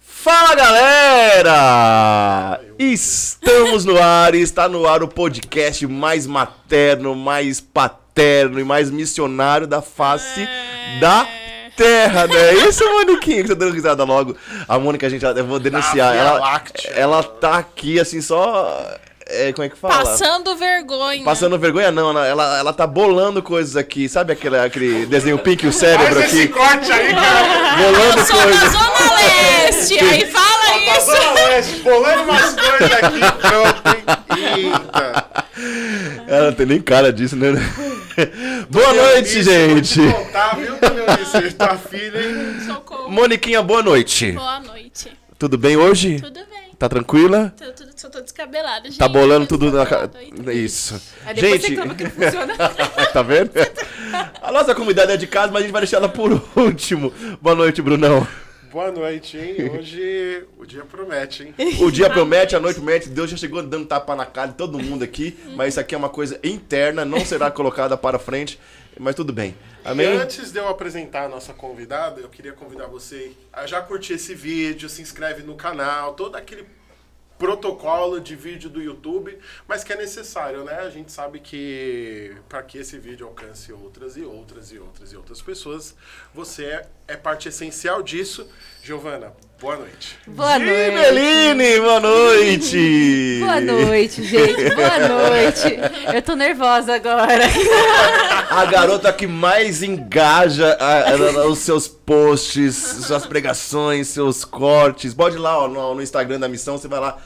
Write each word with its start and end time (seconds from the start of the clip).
Fala 0.00 0.54
galera! 0.54 1.46
Estamos 2.78 3.86
no 3.86 3.96
ar 3.98 4.34
e 4.34 4.42
está 4.42 4.68
no 4.68 4.86
ar 4.86 5.02
o 5.02 5.08
podcast 5.08 5.86
mais 5.86 6.26
materno, 6.26 7.14
mais 7.14 7.58
paterno 7.58 8.60
e 8.60 8.64
mais 8.64 8.90
missionário 8.90 9.66
da 9.66 9.80
face 9.80 10.46
da 11.00 11.26
terra, 11.76 12.26
né? 12.26 12.54
Isso, 12.68 12.84
Moniquinha, 12.84 13.42
que 13.42 13.48
tá 13.48 13.54
dando 13.54 13.72
risada 13.74 14.04
logo. 14.04 14.36
A 14.66 14.78
Mônica, 14.78 15.08
gente, 15.10 15.24
eu 15.24 15.44
vou 15.46 15.58
denunciar. 15.58 16.12
Via 16.12 16.20
Ela, 16.22 16.62
ela 16.94 17.22
tá 17.22 17.58
aqui 17.58 18.00
assim 18.00 18.20
só. 18.20 18.96
é, 19.28 19.52
como 19.52 19.66
é 19.66 19.68
que 19.68 19.76
fala? 19.76 19.94
Passando 20.04 20.56
vergonha. 20.56 21.24
Passando 21.24 21.58
vergonha, 21.58 21.90
não, 21.90 22.10
ela, 22.24 22.58
ela, 22.58 22.72
tá 22.72 22.86
bolando 22.86 23.42
coisas 23.42 23.76
aqui. 23.76 24.08
Sabe 24.08 24.32
aquele, 24.32 24.58
aquele 24.58 25.06
desenho 25.06 25.38
pink, 25.38 25.66
o 25.66 25.72
cérebro 25.72 26.14
Faz 26.20 26.32
esse 26.32 26.42
aqui? 26.44 26.52
corte 26.52 26.90
aí, 26.92 27.14
cara. 27.14 27.76
Bolando 27.76 28.18
Eu 28.18 28.24
sou 28.24 28.36
da 28.36 28.42
coisas. 28.42 28.72
Zona 28.72 29.14
Leste, 29.16 29.98
aí 30.04 30.26
fala 30.26 30.46
Tá 30.66 30.98
isso. 30.98 31.06
Zona 31.10 31.32
Leste, 31.32 31.80
bolando 31.80 32.22
umas 32.22 32.54
coisas 32.54 32.92
aqui, 32.92 33.20
pronto, 33.40 33.88
hein? 33.88 34.64
Eita. 34.64 35.26
Ela 36.28 36.46
não 36.46 36.52
tem 36.52 36.66
nem 36.66 36.80
cara 36.80 37.12
disso, 37.12 37.36
né? 37.36 37.52
Boa 38.70 38.94
noite, 38.94 39.42
gente! 39.42 40.00
Vou 40.00 40.12
te 40.12 40.24
contar, 40.24 40.56
viu, 40.56 40.76
Cleonice? 40.78 41.54
Tua 41.54 41.76
filha, 41.78 42.18
hein? 42.18 42.60
Socorro. 42.66 43.10
Moniquinha, 43.10 43.62
boa 43.62 43.82
noite. 43.82 44.32
Boa 44.32 44.60
noite. 44.60 45.12
Tudo 45.38 45.58
bem 45.58 45.76
hoje? 45.76 46.20
Tudo 46.20 46.40
bem. 46.40 46.72
Tá 46.78 46.88
tranquila? 46.88 47.54
Tô, 47.56 47.64
tô, 47.72 47.84
só 47.94 48.08
tô 48.08 48.20
descabelada, 48.20 48.84
gente. 48.84 48.98
Tá 48.98 49.08
bolando 49.08 49.46
tudo 49.46 49.70
na 49.70 49.84
cara. 49.86 50.10
Isso. 50.52 51.00
Aí 51.24 51.34
depois 51.34 51.62
Gente, 51.62 51.76
você 51.76 51.94
que 51.94 52.04
não 52.04 52.10
funciona. 52.10 52.54
tá 53.12 53.22
vendo? 53.22 53.50
A 54.42 54.52
nossa 54.52 54.74
comunidade 54.74 55.12
é 55.12 55.16
de 55.16 55.26
casa, 55.26 55.52
mas 55.52 55.60
a 55.60 55.62
gente 55.64 55.72
vai 55.72 55.82
deixar 55.82 55.98
ela 55.98 56.08
por 56.08 56.42
último. 56.54 57.12
Boa 57.40 57.54
noite, 57.56 57.80
Brunão. 57.82 58.26
Boa 58.76 58.92
noite, 58.92 59.38
hein? 59.38 59.56
Hoje 59.72 60.46
o 60.58 60.66
dia 60.66 60.84
promete, 60.84 61.44
hein? 61.44 61.54
O 61.80 61.90
dia 61.90 62.10
promete, 62.10 62.54
a 62.54 62.60
noite 62.60 62.76
promete. 62.76 63.08
Deus 63.08 63.30
já 63.30 63.34
chegou 63.34 63.62
dando 63.62 63.86
tapa 63.86 64.14
na 64.14 64.26
cara 64.26 64.48
de 64.48 64.54
todo 64.58 64.78
mundo 64.78 65.02
aqui. 65.02 65.34
Mas 65.54 65.68
isso 65.68 65.80
aqui 65.80 65.94
é 65.94 65.98
uma 65.98 66.10
coisa 66.10 66.38
interna, 66.44 67.02
não 67.02 67.24
será 67.24 67.50
colocada 67.50 67.96
para 67.96 68.18
frente. 68.18 68.60
Mas 69.00 69.14
tudo 69.14 69.32
bem. 69.32 69.56
E 69.82 69.88
Amém? 69.88 70.06
antes 70.08 70.52
de 70.52 70.58
eu 70.58 70.68
apresentar 70.68 71.24
a 71.24 71.28
nossa 71.28 71.54
convidada, 71.54 72.20
eu 72.20 72.28
queria 72.28 72.52
convidar 72.52 72.86
você 72.86 73.32
a 73.50 73.66
já 73.66 73.80
curtir 73.80 74.12
esse 74.12 74.34
vídeo, 74.34 74.90
se 74.90 75.00
inscreve 75.00 75.42
no 75.42 75.54
canal, 75.54 76.12
todo 76.12 76.36
aquele 76.36 76.66
protocolo 77.38 78.20
de 78.20 78.34
vídeo 78.34 78.70
do 78.70 78.80
YouTube, 78.80 79.38
mas 79.68 79.84
que 79.84 79.92
é 79.92 79.96
necessário, 79.96 80.64
né? 80.64 80.80
A 80.80 80.90
gente 80.90 81.12
sabe 81.12 81.40
que 81.40 82.34
para 82.48 82.62
que 82.62 82.78
esse 82.78 82.98
vídeo 82.98 83.26
alcance 83.26 83.72
outras 83.72 84.16
e 84.16 84.22
outras 84.22 84.72
e 84.72 84.78
outras 84.78 85.12
e 85.12 85.16
outras 85.16 85.42
pessoas, 85.42 85.94
você 86.32 86.64
é, 86.64 86.88
é 87.08 87.16
parte 87.16 87.48
essencial 87.48 88.02
disso. 88.02 88.48
Giovana, 88.82 89.34
boa 89.60 89.76
noite. 89.76 90.18
Boa 90.26 90.58
noite. 90.58 90.74
Gimeline, 90.74 91.80
boa 91.80 92.00
noite! 92.00 93.40
Boa 93.40 93.60
noite, 93.60 94.22
gente. 94.22 94.74
Boa 94.74 94.98
noite. 95.08 95.78
Eu 96.14 96.22
tô 96.22 96.34
nervosa 96.36 96.94
agora. 96.94 97.44
A 98.50 98.64
garota 98.66 99.12
que 99.12 99.26
mais 99.26 99.82
engaja 99.82 100.76
a- 100.78 101.10
a- 101.10 101.46
os 101.48 101.58
seus 101.60 101.88
posts, 101.88 102.74
suas 103.06 103.24
pregações, 103.26 104.08
seus 104.08 104.44
cortes. 104.44 105.14
Pode 105.14 105.36
ir 105.36 105.40
lá 105.40 105.58
ó, 105.64 105.68
no, 105.68 105.94
no 105.94 106.02
Instagram 106.02 106.38
da 106.38 106.48
missão, 106.48 106.76
você 106.78 106.88
vai 106.88 107.00
lá. 107.00 107.18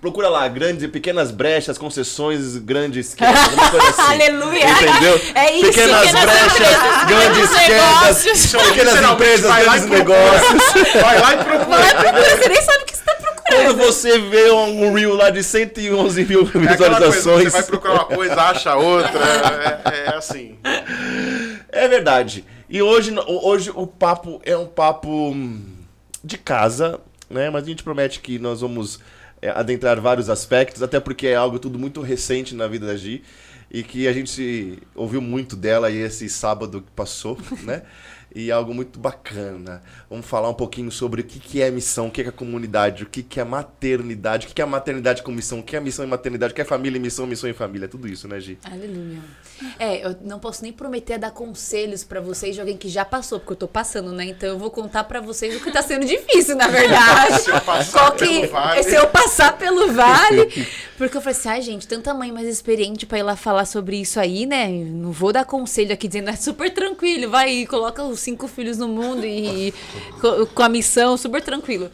Procura 0.00 0.28
lá, 0.28 0.46
grandes 0.48 0.82
e 0.82 0.88
pequenas 0.88 1.30
brechas, 1.30 1.76
concessões, 1.78 2.56
grandes 2.58 3.14
quedas, 3.14 3.38
alguma 3.44 3.70
coisa 3.70 3.88
assim. 3.90 4.02
Aleluia. 4.02 4.70
Entendeu? 4.70 5.20
É 5.34 5.52
isso. 5.52 5.66
Pequenas, 5.66 6.00
pequenas 6.00 6.24
brechas, 6.24 6.52
empresas, 6.52 7.04
grandes 7.06 7.06
grandes 7.06 7.50
quedas, 7.50 8.24
negócios. 8.24 8.52
pequenas 8.68 9.10
empresas, 9.10 9.46
vai 9.50 9.64
lá 9.64 9.78
grandes 9.78 9.84
e 9.84 9.88
procura. 9.88 10.22
negócios. 10.22 11.02
Vai 11.02 11.20
lá 11.20 11.34
e 11.34 11.44
procura. 11.44 11.78
Vai 11.78 11.94
procura, 11.94 12.36
você 12.36 12.48
nem 12.48 12.62
sabe 12.62 12.82
o 12.82 12.86
que 12.86 12.96
você 12.96 13.02
tá 13.04 13.14
procurando. 13.14 13.36
Quando 13.64 13.76
você 13.76 14.18
vê 14.18 14.50
um 14.50 14.92
reel 14.94 15.14
lá 15.14 15.30
de 15.30 15.42
111 15.42 16.24
mil 16.24 16.40
É 16.42 16.44
aquela 16.44 16.58
coisa, 16.58 16.70
visualizações. 16.72 17.44
você 17.44 17.50
vai 17.50 17.62
procurar 17.62 17.94
uma 17.94 18.04
coisa, 18.04 18.34
acha 18.42 18.74
outra, 18.76 19.20
é, 19.84 20.10
é 20.10 20.16
assim. 20.16 20.56
É 21.70 21.88
verdade. 21.88 22.44
E 22.68 22.82
hoje, 22.82 23.14
hoje 23.26 23.70
o 23.74 23.86
papo 23.86 24.40
é 24.44 24.56
um 24.56 24.66
papo 24.66 25.08
hum, 25.08 25.62
de 26.24 26.36
casa, 26.36 26.98
né? 27.30 27.48
Mas 27.50 27.64
a 27.64 27.66
gente 27.66 27.82
promete 27.84 28.18
que 28.20 28.38
nós 28.38 28.60
vamos 28.60 28.98
adentrar 29.50 30.00
vários 30.00 30.28
aspectos, 30.28 30.82
até 30.82 31.00
porque 31.00 31.28
é 31.28 31.36
algo 31.36 31.58
tudo 31.58 31.78
muito 31.78 32.00
recente 32.00 32.54
na 32.54 32.66
vida 32.66 32.86
da 32.86 32.96
Gi. 32.96 33.22
E 33.70 33.82
que 33.82 34.06
a 34.06 34.12
gente 34.12 34.78
ouviu 34.94 35.20
muito 35.20 35.56
dela 35.56 35.88
aí 35.88 35.96
esse 35.96 36.28
sábado 36.28 36.82
que 36.82 36.90
passou, 36.92 37.36
né? 37.64 37.82
E 38.34 38.50
é 38.50 38.52
algo 38.52 38.74
muito 38.74 38.98
bacana. 38.98 39.82
Vamos 40.10 40.26
falar 40.26 40.50
um 40.50 40.54
pouquinho 40.54 40.90
sobre 40.90 41.22
o 41.22 41.24
que, 41.24 41.38
que 41.40 41.62
é 41.62 41.70
missão, 41.70 42.08
o 42.08 42.10
que 42.10 42.20
é 42.20 42.28
a 42.28 42.32
comunidade, 42.32 43.02
o 43.02 43.06
que, 43.06 43.22
que 43.22 43.40
é 43.40 43.44
maternidade, 43.44 44.44
o 44.44 44.48
que, 44.48 44.54
que 44.54 44.60
é 44.60 44.64
a 44.64 44.66
maternidade 44.66 45.22
com 45.22 45.32
missão, 45.32 45.60
o 45.60 45.62
que 45.62 45.74
é 45.74 45.80
missão 45.80 46.04
e 46.04 46.08
maternidade, 46.08 46.52
o 46.52 46.54
que 46.54 46.60
é 46.60 46.64
família 46.64 46.98
e 46.98 47.00
missão, 47.00 47.26
missão 47.26 47.48
e 47.48 47.54
família. 47.54 47.88
Tudo 47.88 48.06
isso, 48.06 48.28
né, 48.28 48.38
Gi? 48.38 48.58
Aleluia. 48.70 49.20
É, 49.78 50.06
eu 50.06 50.16
não 50.22 50.38
posso 50.38 50.62
nem 50.62 50.72
prometer 50.72 51.18
dar 51.18 51.30
conselhos 51.30 52.04
pra 52.04 52.20
vocês 52.20 52.54
de 52.54 52.60
alguém 52.60 52.76
que 52.76 52.88
já 52.88 53.04
passou, 53.06 53.38
porque 53.40 53.54
eu 53.54 53.56
tô 53.56 53.68
passando, 53.68 54.12
né? 54.12 54.24
Então 54.26 54.48
eu 54.48 54.58
vou 54.58 54.70
contar 54.70 55.04
pra 55.04 55.20
vocês 55.20 55.56
o 55.56 55.60
que 55.60 55.72
tá 55.72 55.82
sendo 55.82 56.04
difícil, 56.04 56.56
na 56.56 56.68
verdade. 56.68 57.40
Se 57.40 57.50
eu 57.50 57.60
passar 57.62 57.98
Qual 57.98 58.12
que 58.12 58.40
pelo 58.40 58.52
vale. 58.52 58.82
se 58.82 58.94
eu 58.94 59.06
passar 59.08 59.56
pelo 59.56 59.92
vale, 59.92 60.68
porque 60.96 61.16
eu 61.16 61.20
falei 61.20 61.38
assim, 61.38 61.48
ai 61.48 61.62
gente, 61.62 61.86
tanta 61.86 62.12
mãe 62.14 62.32
mais 62.32 62.46
experiente 62.48 63.04
pra 63.06 63.18
ir 63.18 63.22
lá 63.22 63.36
falar 63.36 63.64
sobre 63.66 63.96
isso 64.00 64.18
aí, 64.18 64.46
né? 64.46 64.68
Não 64.68 65.12
vou 65.12 65.32
dar 65.32 65.44
conselho 65.44 65.92
aqui 65.92 66.08
dizendo, 66.08 66.30
é 66.30 66.36
super 66.36 66.70
tranquilo, 66.72 67.30
vai 67.30 67.50
e 67.52 67.66
coloca 67.66 68.02
os 68.02 68.20
cinco 68.20 68.48
filhos 68.48 68.78
no 68.78 68.88
mundo 68.88 69.24
e 69.26 69.72
co- 70.20 70.46
com 70.46 70.62
a 70.62 70.68
missão, 70.68 71.16
super 71.16 71.42
tranquilo. 71.42 71.90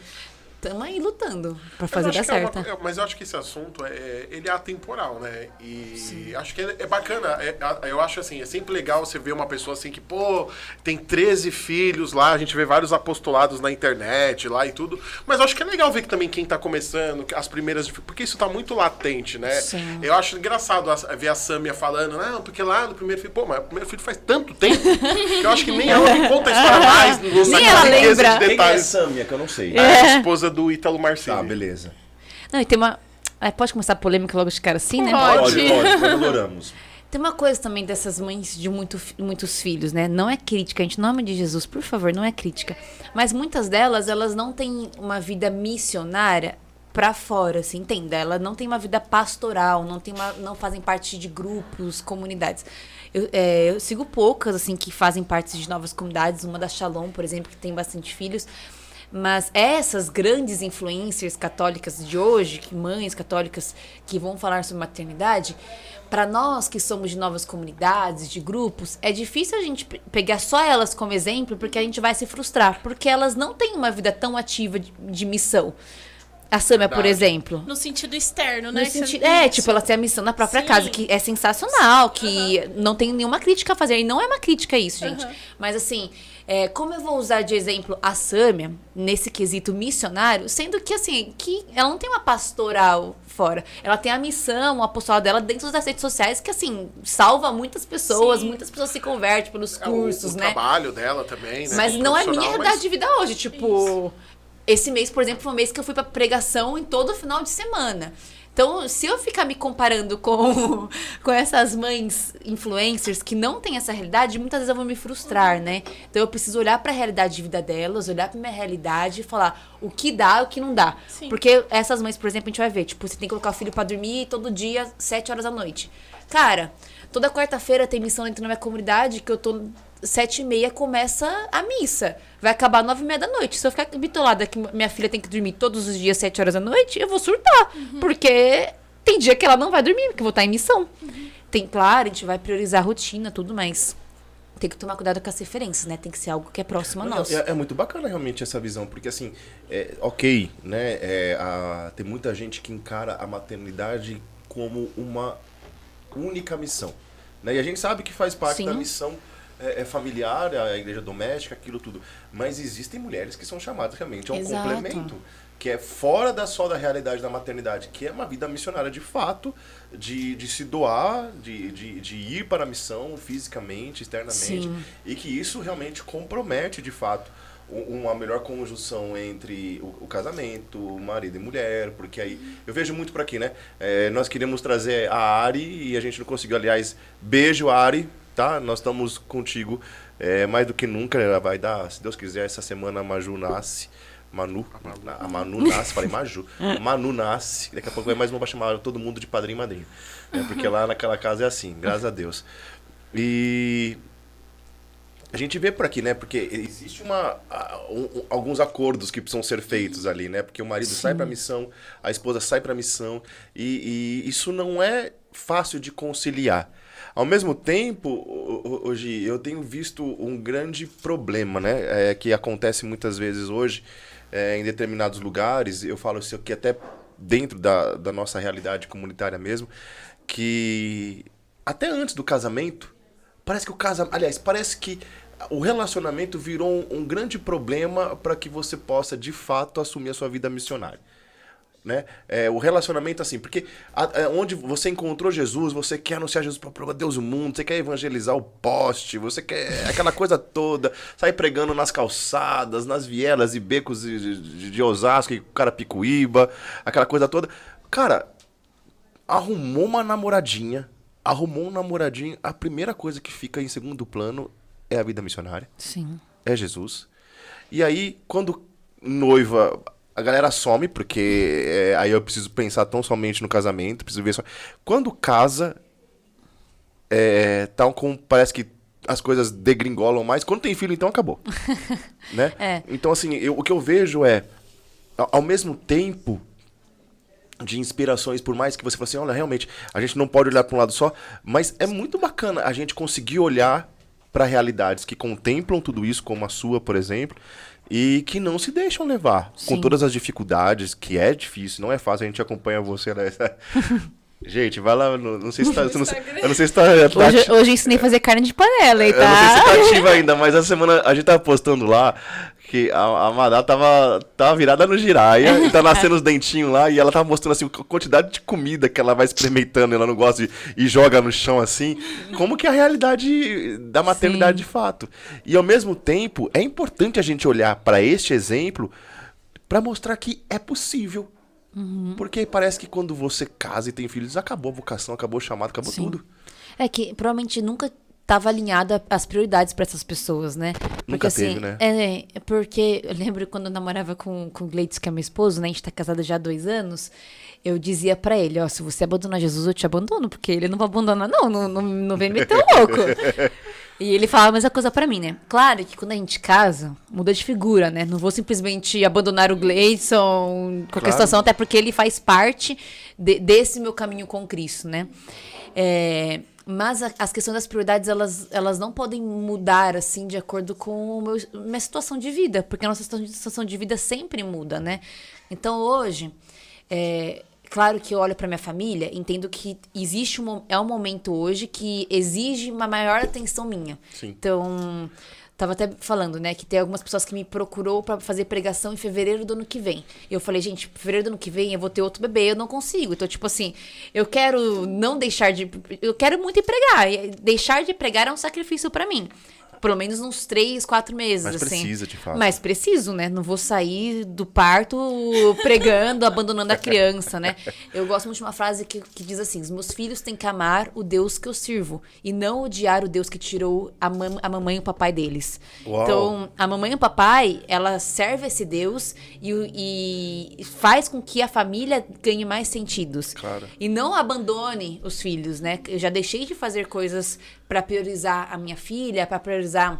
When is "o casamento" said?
180.01-180.77, 233.71-234.15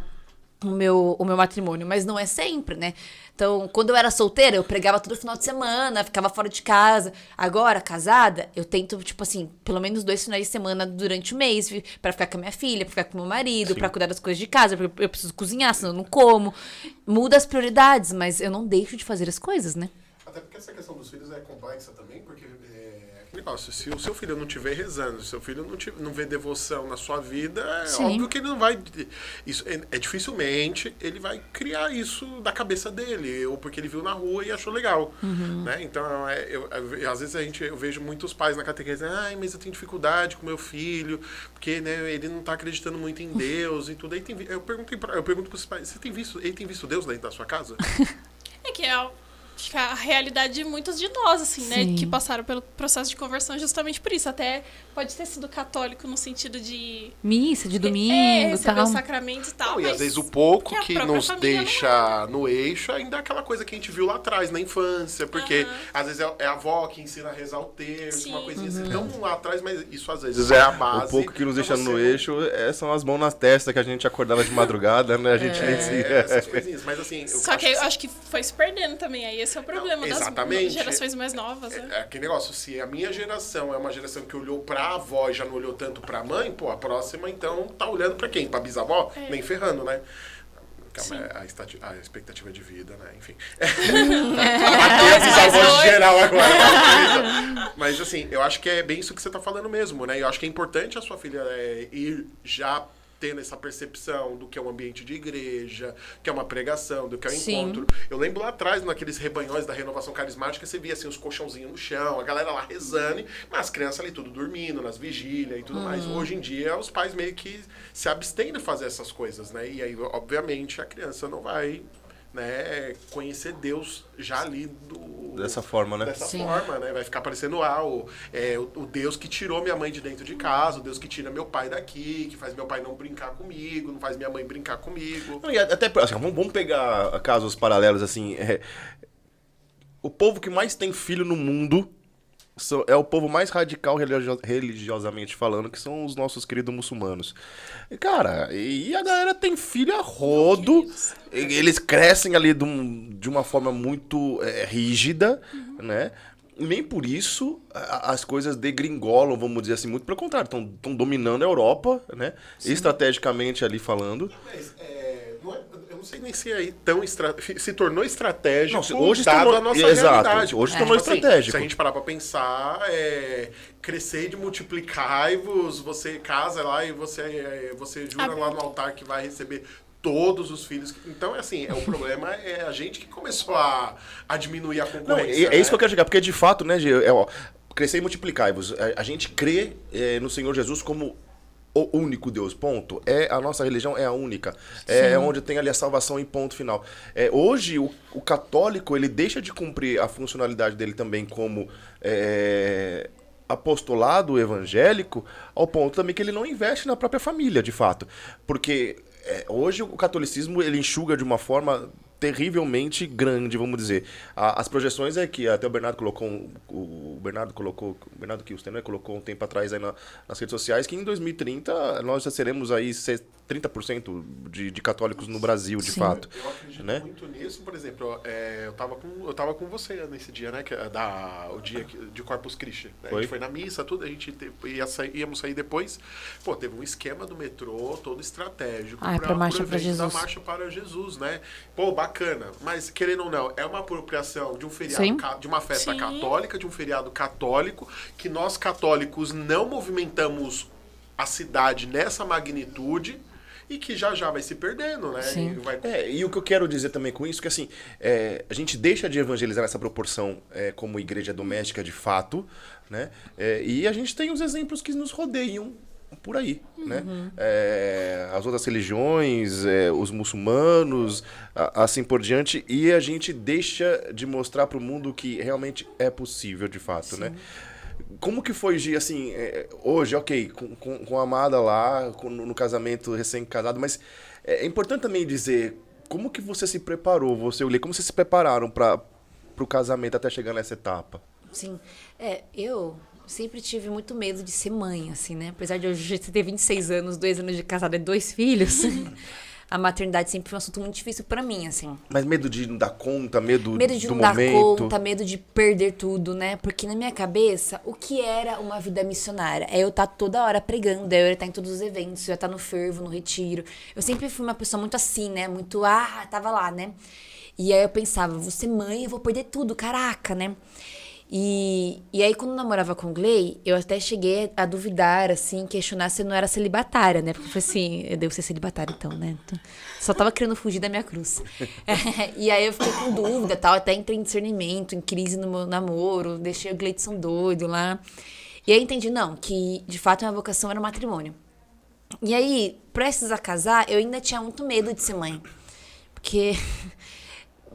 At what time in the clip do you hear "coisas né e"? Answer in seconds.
119.10-119.80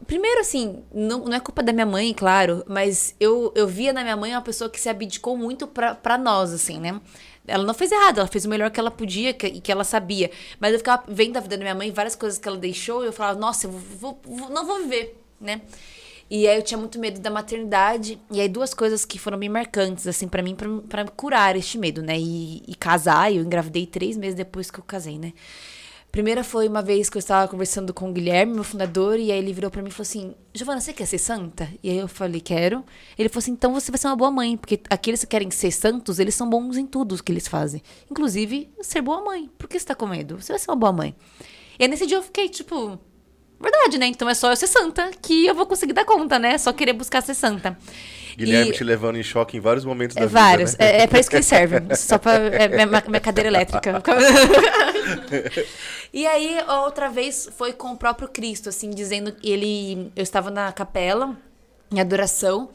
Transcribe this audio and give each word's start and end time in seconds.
Primeiro, 0.10 0.42
assim, 0.42 0.84
não, 0.92 1.20
não 1.26 1.34
é 1.34 1.40
culpa 1.40 1.62
da 1.62 1.72
minha 1.72 1.86
mãe, 1.86 2.12
claro, 2.16 2.64
mas 2.68 3.14
eu, 3.20 3.54
eu 3.56 3.68
via 3.68 3.94
na 3.94 4.02
minha 4.02 4.18
mãe 4.18 4.32
uma 4.32 4.42
pessoa 4.42 4.68
que 4.68 4.80
se 4.82 4.90
abdicou 4.90 5.38
muito 5.38 5.68
pra, 5.68 5.94
pra 5.94 6.18
nós, 6.18 6.52
assim, 6.52 6.80
né? 6.80 7.00
Ela 7.48 7.64
não 7.64 7.76
fez 7.76 7.92
errado, 7.92 8.18
ela 8.20 8.28
fez 8.28 8.44
o 8.44 8.50
melhor 8.50 8.72
que 8.72 8.80
ela 8.80 8.90
podia 8.90 9.30
e 9.30 9.34
que 9.62 9.72
ela 9.72 9.84
sabia. 9.84 10.32
Mas 10.60 10.74
eu 10.74 10.80
ficava 10.80 11.04
vendo 11.08 11.38
a 11.38 11.40
vida 11.40 11.56
da 11.58 11.62
minha 11.64 11.76
mãe, 11.76 11.92
várias 11.92 12.16
coisas 12.16 12.40
que 12.40 12.48
ela 12.48 12.58
deixou, 12.58 13.04
e 13.04 13.08
eu 13.08 13.14
falava, 13.14 13.40
nossa, 13.40 13.68
eu 13.68 13.72
vou, 13.72 14.20
vou- 14.24 14.50
não 14.50 14.66
vou 14.66 14.80
viver, 14.80 15.16
né? 15.40 15.62
E 16.30 16.48
aí 16.48 16.58
eu 16.58 16.64
tinha 16.64 16.78
muito 16.78 17.00
medo 17.00 17.20
da 17.20 17.30
maternidade. 17.30 18.20
E 18.32 18.42
aí 18.42 18.50
duas 18.50 18.74
coisas 18.74 19.06
que 19.06 19.20
foram 19.20 19.38
bem 19.38 19.50
marcantes, 19.50 20.08
assim, 20.08 20.28
pra 20.28 20.44
mim, 20.44 20.56
pra 20.88 21.06
curar 21.06 21.56
este 21.56 21.78
medo, 21.78 22.02
né? 22.04 22.18
E, 22.20 22.64
e 22.68 22.76
casar, 22.76 23.32
eu 23.34 23.44
engravidei 23.44 23.86
três 23.88 24.18
meses 24.18 24.36
depois 24.36 24.70
que 24.72 24.80
eu 24.80 24.84
casei, 24.84 25.18
né? 25.20 25.34
Primeira 26.12 26.44
foi 26.44 26.68
uma 26.68 26.82
vez 26.82 27.08
que 27.08 27.18
eu 27.18 27.20
estava 27.20 27.48
conversando 27.48 27.94
com 27.94 28.10
o 28.10 28.14
Guilherme, 28.14 28.54
meu 28.54 28.64
fundador, 28.64 29.20
e 29.20 29.32
aí 29.32 29.38
ele 29.38 29.54
virou 29.54 29.70
pra 29.70 29.82
mim 29.82 29.90
e 29.90 29.92
falou 29.92 30.04
assim: 30.04 30.34
Giovana, 30.54 30.82
você 30.82 30.92
quer 30.92 31.06
ser 31.06 31.20
santa? 31.20 31.70
E 31.84 31.90
aí 31.90 31.98
eu 31.98 32.08
falei: 32.08 32.42
Quero. 32.42 32.84
Ele 33.18 33.30
falou 33.30 33.40
assim: 33.40 33.52
então 33.52 33.74
você 33.74 33.92
vai 33.92 34.00
ser 34.00 34.08
uma 34.08 34.16
boa 34.16 34.32
mãe, 34.32 34.58
porque 34.58 34.82
aqueles 34.90 35.22
que 35.22 35.28
querem 35.28 35.52
ser 35.52 35.72
santos, 35.72 36.18
eles 36.18 36.34
são 36.34 36.50
bons 36.50 36.78
em 36.78 36.88
tudo 36.88 37.22
que 37.24 37.32
eles 37.32 37.48
fazem, 37.48 37.84
inclusive 38.10 38.72
ser 38.82 39.02
boa 39.02 39.24
mãe. 39.24 39.50
Por 39.56 39.70
que 39.70 39.80
você 39.80 39.86
tá 39.86 39.94
com 39.94 40.08
medo? 40.08 40.42
Você 40.42 40.52
vai 40.52 40.60
ser 40.60 40.72
uma 40.72 40.78
boa 40.78 40.92
mãe. 40.92 41.16
E 41.78 41.84
aí 41.84 41.88
nesse 41.88 42.08
dia 42.08 42.18
eu 42.18 42.24
fiquei 42.24 42.50
tipo: 42.50 43.00
Verdade, 43.60 43.98
né? 43.98 44.08
Então 44.08 44.30
é 44.30 44.34
só 44.34 44.52
eu 44.52 44.56
ser 44.56 44.68
santa 44.68 45.12
que 45.22 45.46
eu 45.46 45.54
vou 45.54 45.66
conseguir 45.66 45.94
dar 45.94 46.06
conta, 46.06 46.40
né? 46.40 46.54
É 46.54 46.58
Só 46.58 46.72
querer 46.72 46.94
buscar 46.94 47.22
ser 47.22 47.34
santa. 47.34 47.78
Guilherme 48.38 48.72
E- 48.72 48.74
te 48.74 48.84
levando 48.86 49.18
em 49.18 49.24
choque 49.24 49.58
em 49.58 49.60
vários 49.60 49.84
momentos 49.84 50.16
da 50.16 50.24
é, 50.24 50.28
vida, 50.28 50.40
vários. 50.40 50.78
né? 50.78 50.86
É, 50.86 51.02
é 51.02 51.08
pra 51.08 51.20
isso 51.20 51.30
que 51.30 51.36
eles 51.36 51.46
servem. 51.46 51.94
Só 51.96 52.18
pra. 52.18 52.34
É 52.36 52.86
minha, 52.86 53.04
minha 53.08 53.20
cadeira 53.20 53.50
elétrica. 53.50 54.02
e 56.14 56.26
aí, 56.26 56.58
outra 56.86 57.10
vez, 57.10 57.50
foi 57.58 57.74
com 57.74 57.92
o 57.92 57.98
próprio 57.98 58.30
Cristo, 58.30 58.70
assim, 58.70 58.92
dizendo 58.92 59.34
que 59.34 59.50
ele. 59.50 60.10
Eu 60.16 60.24
estava 60.24 60.50
na 60.50 60.72
capela, 60.72 61.36
em 61.92 62.00
adoração. 62.00 62.70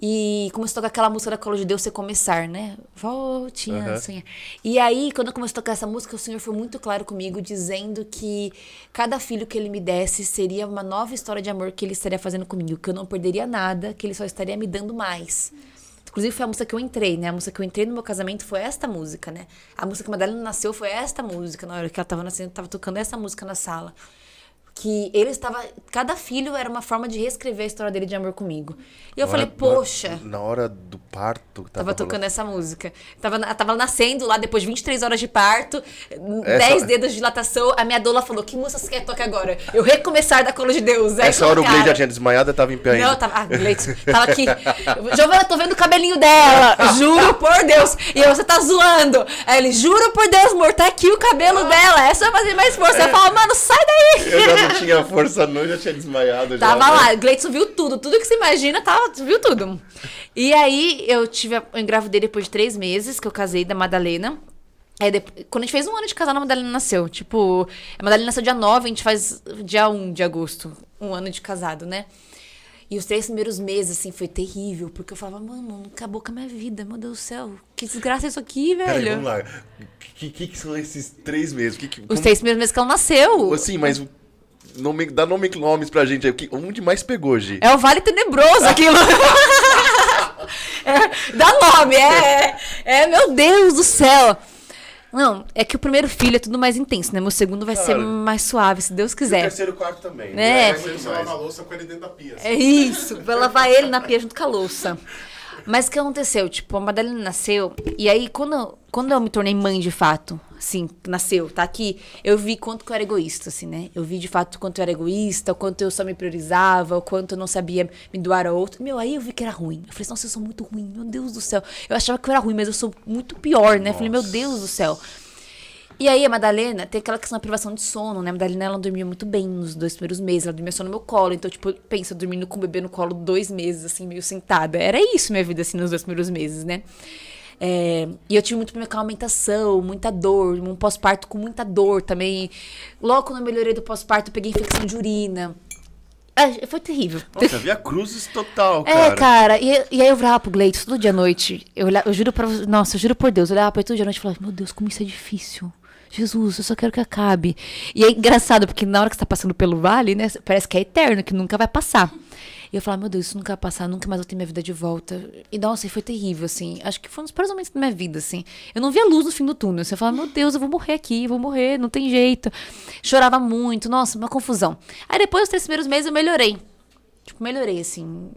E 0.00 0.48
começou 0.52 0.78
a 0.78 0.82
tocar 0.82 0.86
aquela 0.88 1.10
música 1.10 1.32
da 1.32 1.36
Cola 1.36 1.56
de 1.56 1.64
Deus, 1.64 1.82
Você 1.82 1.90
Começar, 1.90 2.48
né? 2.48 2.76
Volte 2.94 3.72
a 3.72 3.74
Aham. 3.74 3.96
sonhar. 3.96 4.22
E 4.62 4.78
aí, 4.78 5.10
quando 5.10 5.32
começou 5.32 5.54
a 5.54 5.56
tocar 5.56 5.72
essa 5.72 5.88
música, 5.88 6.14
o 6.14 6.18
Senhor 6.18 6.38
foi 6.38 6.54
muito 6.54 6.78
claro 6.78 7.04
comigo, 7.04 7.42
dizendo 7.42 8.04
que 8.04 8.52
cada 8.92 9.18
filho 9.18 9.44
que 9.44 9.58
ele 9.58 9.68
me 9.68 9.80
desse 9.80 10.24
seria 10.24 10.68
uma 10.68 10.84
nova 10.84 11.12
história 11.14 11.42
de 11.42 11.50
amor 11.50 11.72
que 11.72 11.84
ele 11.84 11.94
estaria 11.94 12.18
fazendo 12.18 12.46
comigo, 12.46 12.78
que 12.78 12.90
eu 12.90 12.94
não 12.94 13.04
perderia 13.04 13.44
nada, 13.44 13.92
que 13.92 14.06
ele 14.06 14.14
só 14.14 14.24
estaria 14.24 14.56
me 14.56 14.68
dando 14.68 14.94
mais. 14.94 15.52
Inclusive 16.08 16.32
foi 16.32 16.44
a 16.44 16.46
música 16.46 16.64
que 16.64 16.74
eu 16.76 16.78
entrei, 16.78 17.16
né? 17.16 17.28
A 17.28 17.32
música 17.32 17.50
que 17.50 17.60
eu 17.60 17.64
entrei 17.64 17.84
no 17.84 17.92
meu 17.92 18.02
casamento 18.02 18.44
foi 18.44 18.60
esta 18.60 18.86
música, 18.86 19.32
né? 19.32 19.48
A 19.76 19.84
música 19.84 20.04
que 20.04 20.10
a 20.10 20.12
Madalena 20.12 20.40
nasceu 20.40 20.72
foi 20.72 20.90
esta 20.90 21.24
música. 21.24 21.66
Na 21.66 21.74
hora 21.74 21.90
que 21.90 21.98
ela 21.98 22.04
tava 22.04 22.22
nascendo, 22.22 22.50
tava 22.50 22.68
tocando 22.68 22.98
essa 22.98 23.16
música 23.16 23.44
na 23.44 23.56
sala. 23.56 23.92
Que 24.80 25.10
ele 25.12 25.30
estava. 25.30 25.60
Cada 25.90 26.14
filho 26.14 26.54
era 26.54 26.68
uma 26.70 26.80
forma 26.80 27.08
de 27.08 27.18
reescrever 27.18 27.64
a 27.64 27.66
história 27.66 27.90
dele 27.90 28.06
de 28.06 28.14
amor 28.14 28.32
comigo. 28.32 28.76
E 29.16 29.20
eu 29.20 29.26
Na 29.26 29.30
falei, 29.32 29.46
hora- 29.46 29.54
poxa. 29.58 30.20
Na, 30.22 30.38
na 30.38 30.40
hora 30.40 30.68
do 30.68 30.98
parto. 31.10 31.64
que 31.64 31.70
Tava 31.72 31.92
tocando 31.94 32.22
essa 32.22 32.44
música. 32.44 32.92
Tava, 33.20 33.40
tava 33.54 33.74
nascendo 33.74 34.24
lá, 34.24 34.36
depois 34.36 34.62
de 34.62 34.68
23 34.68 35.02
horas 35.02 35.18
de 35.18 35.26
parto, 35.26 35.82
Essa- 36.44 36.68
10 36.68 36.82
dedos 36.84 37.08
de 37.10 37.16
dilatação. 37.16 37.74
A 37.76 37.84
minha 37.84 37.98
doula 37.98 38.22
falou: 38.22 38.44
Que 38.44 38.56
música 38.56 38.78
você 38.78 38.88
quer 38.88 39.04
tocar 39.04 39.24
agora? 39.24 39.58
Eu 39.74 39.82
recomeçar 39.82 40.44
da 40.44 40.52
colo 40.52 40.72
de 40.72 40.80
Deus. 40.80 41.18
Aí 41.18 41.28
Essa 41.28 41.44
hora 41.46 41.60
o. 41.60 41.64
Gleide 41.64 41.88
já 41.88 41.94
tinha 41.94 42.06
desmaiado 42.06 42.54
tava 42.54 42.72
em 42.72 42.78
pé 42.78 42.92
ainda. 42.92 43.08
Não, 43.08 43.16
tava. 43.16 43.34
Ah, 43.34 43.44
Gleitson, 43.46 43.94
tava 44.06 44.30
aqui. 44.30 44.46
Giovana, 45.16 45.44
tô 45.44 45.56
vendo 45.56 45.72
o 45.72 45.76
cabelinho 45.76 46.18
dela. 46.18 46.76
Juro 46.96 47.34
por 47.34 47.64
Deus. 47.64 47.96
E 48.14 48.20
eu, 48.20 48.34
você 48.34 48.44
tá 48.44 48.60
zoando. 48.60 49.26
Aí 49.46 49.58
ele, 49.58 49.72
juro 49.72 50.12
por 50.12 50.28
Deus, 50.28 50.52
amor, 50.52 50.72
tá 50.72 50.86
aqui 50.86 51.08
o 51.10 51.18
cabelo 51.18 51.64
dela. 51.64 52.08
É 52.08 52.14
só 52.14 52.30
fazer 52.30 52.54
mais 52.54 52.76
força. 52.76 53.02
Eu 53.02 53.08
falo, 53.08 53.34
mano, 53.34 53.54
sai 53.56 53.76
daí. 53.86 54.67
Já 54.68 54.74
não 54.80 54.80
tinha 54.80 55.04
força 55.04 55.46
não, 55.46 55.66
já 55.66 55.76
tinha 55.78 55.94
desmaiado. 55.94 56.56
já, 56.58 56.66
Tava 56.74 56.84
né? 56.86 56.90
lá, 56.96 57.14
Gleitson 57.14 57.50
viu 57.50 57.66
tudo, 57.66 57.98
tudo 57.98 58.18
que 58.18 58.24
você 58.24 58.34
imagina, 58.34 58.80
tava, 58.80 59.12
viu 59.14 59.40
tudo. 59.40 59.80
E 60.34 60.52
aí 60.52 61.04
eu 61.08 61.26
tive, 61.26 61.56
eu 61.56 61.62
engravidei 61.74 62.20
depois 62.20 62.44
de 62.44 62.50
três 62.50 62.76
meses 62.76 63.18
que 63.18 63.26
eu 63.26 63.32
casei 63.32 63.64
da 63.64 63.74
Madalena. 63.74 64.38
Aí 65.00 65.10
depois, 65.12 65.46
quando 65.48 65.62
a 65.62 65.66
gente 65.66 65.72
fez 65.72 65.86
um 65.86 65.96
ano 65.96 66.06
de 66.06 66.14
casal, 66.14 66.36
a 66.36 66.40
Madalena 66.40 66.68
nasceu. 66.70 67.08
Tipo, 67.08 67.68
a 67.98 68.02
Madalena 68.02 68.26
nasceu 68.26 68.42
dia 68.42 68.54
9, 68.54 68.84
a 68.84 68.88
gente 68.88 69.02
faz 69.02 69.42
dia 69.64 69.88
1 69.88 70.12
de 70.12 70.22
agosto, 70.24 70.76
um 71.00 71.14
ano 71.14 71.30
de 71.30 71.40
casado, 71.40 71.86
né? 71.86 72.04
E 72.90 72.96
os 72.96 73.04
três 73.04 73.26
primeiros 73.26 73.58
meses, 73.60 73.98
assim, 73.98 74.10
foi 74.10 74.26
terrível, 74.26 74.88
porque 74.88 75.12
eu 75.12 75.16
falava, 75.16 75.44
mano, 75.44 75.82
acabou 75.94 76.22
com 76.22 76.32
a 76.32 76.34
minha 76.34 76.48
vida, 76.48 76.86
meu 76.86 76.96
Deus 76.96 77.18
do 77.18 77.20
céu, 77.20 77.52
que 77.76 77.84
desgraça 77.86 78.26
é 78.26 78.28
isso 78.28 78.40
aqui, 78.40 78.74
Peraí, 78.74 78.94
velho. 79.04 79.10
vamos 79.10 79.24
lá. 79.26 79.38
O 79.78 80.14
que, 80.14 80.30
que, 80.30 80.46
que 80.48 80.58
são 80.58 80.74
esses 80.76 81.10
três 81.22 81.52
meses? 81.52 81.76
Que, 81.78 81.86
que, 81.86 82.00
Os 82.00 82.06
como- 82.06 82.20
três 82.22 82.38
primeiros 82.38 82.58
meses 82.58 82.72
que 82.72 82.78
ela 82.78 82.88
nasceu. 82.88 83.52
Assim, 83.52 83.76
mas 83.76 84.02
nome, 84.76 85.06
dá 85.06 85.24
nome, 85.26 85.48
nomes 85.56 85.90
pra 85.90 86.04
gente 86.04 86.26
aí. 86.26 86.30
O 86.30 86.34
que- 86.34 86.48
Onde 86.52 86.80
mais 86.80 87.02
pegou, 87.02 87.38
Gi? 87.38 87.58
É 87.60 87.72
o 87.74 87.78
Vale 87.78 88.00
Tenebroso 88.00 88.64
aquilo. 88.66 88.96
É, 90.84 91.32
dá 91.36 91.76
nome, 91.76 91.94
é, 91.96 92.56
é. 92.84 93.06
Meu 93.06 93.32
Deus 93.34 93.74
do 93.74 93.84
céu. 93.84 94.36
Não, 95.12 95.44
é 95.54 95.64
que 95.64 95.76
o 95.76 95.78
primeiro 95.78 96.08
filho 96.08 96.36
é 96.36 96.38
tudo 96.38 96.58
mais 96.58 96.76
intenso, 96.76 97.12
né? 97.14 97.20
Meu 97.20 97.30
segundo 97.30 97.64
vai 97.66 97.76
ser 97.76 97.96
mais 97.96 98.42
suave, 98.42 98.80
se 98.82 98.92
Deus 98.92 99.12
E 99.12 99.14
o 99.14 99.16
quiser. 99.18 99.40
terceiro 99.42 99.72
e 99.72 99.74
quarto 99.74 100.00
também. 100.00 100.30
É. 100.32 100.34
né? 100.34 100.72
Mas 100.72 100.86
ele 100.86 100.98
só 100.98 101.10
lava 101.10 101.30
a 101.30 101.34
louça 101.34 101.62
com 101.64 101.74
ele 101.74 101.84
dentro 101.84 102.02
da 102.02 102.08
pia. 102.08 102.36
É 102.42 102.52
isso, 102.54 103.20
vai 103.22 103.36
lavar 103.36 103.70
ele 103.70 103.88
na 103.88 104.00
pia 104.00 104.18
junto 104.20 104.34
com 104.34 104.42
a 104.42 104.46
louça. 104.46 104.98
Mas 105.68 105.86
o 105.86 105.90
que 105.90 105.98
aconteceu? 105.98 106.48
Tipo, 106.48 106.78
a 106.78 106.80
Madalena 106.80 107.18
nasceu, 107.18 107.74
e 107.98 108.08
aí 108.08 108.26
quando, 108.26 108.78
quando 108.90 109.12
eu 109.12 109.20
me 109.20 109.28
tornei 109.28 109.54
mãe 109.54 109.78
de 109.78 109.90
fato, 109.90 110.40
assim, 110.56 110.88
nasceu, 111.06 111.50
tá 111.50 111.62
aqui, 111.62 112.00
eu 112.24 112.38
vi 112.38 112.56
quanto 112.56 112.86
que 112.86 112.90
eu 112.90 112.94
era 112.94 113.02
egoísta, 113.02 113.50
assim, 113.50 113.66
né? 113.66 113.90
Eu 113.94 114.02
vi 114.02 114.18
de 114.18 114.28
fato 114.28 114.58
quanto 114.58 114.78
eu 114.78 114.82
era 114.82 114.92
egoísta, 114.92 115.52
o 115.52 115.54
quanto 115.54 115.82
eu 115.82 115.90
só 115.90 116.04
me 116.04 116.14
priorizava, 116.14 116.96
o 116.96 117.02
quanto 117.02 117.32
eu 117.32 117.38
não 117.38 117.46
sabia 117.46 117.90
me 118.10 118.18
doar 118.18 118.46
a 118.46 118.52
outro. 118.52 118.82
Meu, 118.82 118.98
aí 118.98 119.16
eu 119.16 119.20
vi 119.20 119.30
que 119.30 119.44
era 119.44 119.52
ruim. 119.52 119.84
Eu 119.86 119.92
falei, 119.92 120.08
nossa, 120.08 120.24
eu 120.24 120.30
sou 120.30 120.40
muito 120.40 120.64
ruim, 120.64 120.90
meu 120.96 121.04
Deus 121.04 121.34
do 121.34 121.40
céu. 121.42 121.62
Eu 121.86 121.94
achava 121.94 122.18
que 122.18 122.30
eu 122.30 122.32
era 122.32 122.40
ruim, 122.40 122.54
mas 122.54 122.66
eu 122.66 122.72
sou 122.72 122.94
muito 123.06 123.36
pior, 123.36 123.78
né? 123.78 123.90
Eu 123.90 123.94
falei, 123.94 124.08
meu 124.08 124.22
Deus 124.22 124.60
do 124.60 124.66
céu. 124.66 124.98
E 126.00 126.08
aí 126.08 126.24
a 126.24 126.28
Madalena 126.28 126.86
tem 126.86 127.00
aquela 127.00 127.18
questão 127.18 127.36
da 127.36 127.40
privação 127.40 127.74
de 127.74 127.82
sono, 127.82 128.22
né? 128.22 128.30
A 128.30 128.32
Madalena, 128.32 128.64
ela 128.66 128.78
dormia 128.78 129.04
muito 129.04 129.26
bem 129.26 129.48
nos 129.48 129.74
dois 129.74 129.94
primeiros 129.94 130.20
meses. 130.20 130.46
Ela 130.46 130.52
dormia 130.52 130.70
só 130.70 130.84
no 130.84 130.90
meu 130.90 131.00
colo. 131.00 131.34
Então, 131.34 131.50
tipo, 131.50 131.72
pensa, 131.72 132.14
dormindo 132.14 132.46
com 132.46 132.56
o 132.56 132.60
bebê 132.60 132.80
no 132.80 132.88
colo 132.88 133.12
dois 133.14 133.50
meses, 133.50 133.84
assim, 133.84 134.06
meio 134.06 134.22
sentada. 134.22 134.78
Era 134.78 134.98
isso 135.14 135.32
minha 135.32 135.42
vida, 135.42 135.62
assim, 135.62 135.76
nos 135.76 135.90
dois 135.90 136.02
primeiros 136.02 136.30
meses, 136.30 136.64
né? 136.64 136.82
É, 137.60 138.08
e 138.30 138.36
eu 138.36 138.42
tive 138.42 138.56
muito 138.56 138.72
problema 138.72 138.88
com 138.88 138.96
a 138.96 139.00
amamentação, 139.00 139.82
muita 139.82 140.12
dor, 140.12 140.60
um 140.60 140.76
pós-parto 140.76 141.26
com 141.26 141.36
muita 141.38 141.64
dor 141.64 142.00
também. 142.02 142.48
Logo 143.02 143.24
quando 143.26 143.40
eu 143.40 143.44
melhorei 143.44 143.74
do 143.74 143.82
pós-parto, 143.82 144.28
eu 144.30 144.32
peguei 144.32 144.52
infecção 144.52 144.86
de 144.86 144.96
urina. 144.96 145.56
Ah, 146.36 146.66
foi 146.68 146.78
terrível. 146.78 147.20
Nossa, 147.34 147.58
via 147.58 147.74
cruzes 147.74 148.28
total, 148.28 148.84
É, 148.86 148.92
cara. 148.92 149.14
cara, 149.16 149.58
e, 149.58 149.84
e 149.90 150.00
aí 150.00 150.06
eu 150.06 150.14
virava 150.14 150.38
pro 150.38 150.52
Gleitos 150.52 150.84
todo 150.84 150.96
dia 150.96 151.10
à 151.10 151.12
noite. 151.12 151.66
Eu, 151.74 151.86
olhava, 151.86 152.08
eu 152.08 152.12
juro 152.12 152.32
pra 152.32 152.46
você, 152.46 152.64
nossa, 152.64 152.94
eu 152.94 153.00
juro 153.00 153.16
por 153.16 153.32
Deus, 153.32 153.50
eu 153.50 153.54
olhava 153.56 153.72
pra 153.72 153.80
ele 153.80 153.86
todo 153.88 153.96
dia 153.96 154.04
à 154.04 154.06
noite 154.06 154.18
e 154.18 154.20
falava, 154.20 154.38
meu 154.40 154.52
Deus, 154.52 154.70
como 154.70 154.88
isso 154.88 155.02
é 155.02 155.06
difícil. 155.06 155.72
Jesus, 156.10 156.58
eu 156.58 156.64
só 156.64 156.74
quero 156.74 156.92
que 156.92 157.00
acabe. 157.00 157.56
E 157.94 158.04
é 158.04 158.10
engraçado, 158.10 158.66
porque 158.66 158.86
na 158.86 159.00
hora 159.00 159.10
que 159.10 159.16
você 159.16 159.20
tá 159.20 159.26
passando 159.26 159.54
pelo 159.54 159.78
vale, 159.78 160.14
né, 160.14 160.28
parece 160.44 160.66
que 160.66 160.76
é 160.76 160.80
eterno, 160.80 161.22
que 161.22 161.34
nunca 161.34 161.58
vai 161.58 161.68
passar. 161.68 162.12
E 162.72 162.76
eu 162.76 162.82
falava, 162.82 163.00
meu 163.00 163.08
Deus, 163.08 163.26
isso 163.26 163.36
nunca 163.36 163.52
vai 163.52 163.56
passar, 163.56 163.88
nunca 163.88 164.06
mais 164.08 164.20
vou 164.20 164.26
ter 164.26 164.36
minha 164.36 164.46
vida 164.46 164.62
de 164.62 164.72
volta. 164.72 165.30
E 165.50 165.58
nossa, 165.58 165.88
foi 165.88 166.02
terrível, 166.02 166.44
assim. 166.44 166.78
Acho 166.84 167.00
que 167.00 167.08
foi 167.08 167.22
um 167.22 167.24
dos 167.24 167.32
piores 167.32 167.50
momentos 167.50 167.70
da 167.70 167.80
minha 167.80 167.92
vida, 167.92 168.18
assim. 168.18 168.44
Eu 168.74 168.82
não 168.82 168.90
via 168.90 169.06
luz 169.06 169.24
no 169.24 169.32
fim 169.32 169.44
do 169.44 169.54
túnel. 169.54 169.84
Você 169.84 169.96
falava, 169.96 170.16
meu 170.16 170.26
Deus, 170.26 170.54
eu 170.54 170.60
vou 170.60 170.68
morrer 170.68 170.94
aqui, 170.94 171.26
vou 171.26 171.38
morrer, 171.38 171.78
não 171.78 171.88
tem 171.88 172.10
jeito. 172.10 172.52
Chorava 173.02 173.38
muito, 173.38 173.88
nossa, 173.88 174.18
uma 174.18 174.28
confusão. 174.28 174.76
Aí 175.08 175.18
depois 175.18 175.44
dos 175.44 175.48
três 175.48 175.62
primeiros 175.62 175.86
meses 175.86 176.06
eu 176.06 176.12
melhorei. 176.12 176.58
Tipo, 177.24 177.42
melhorei, 177.42 177.80
assim. 177.80 178.30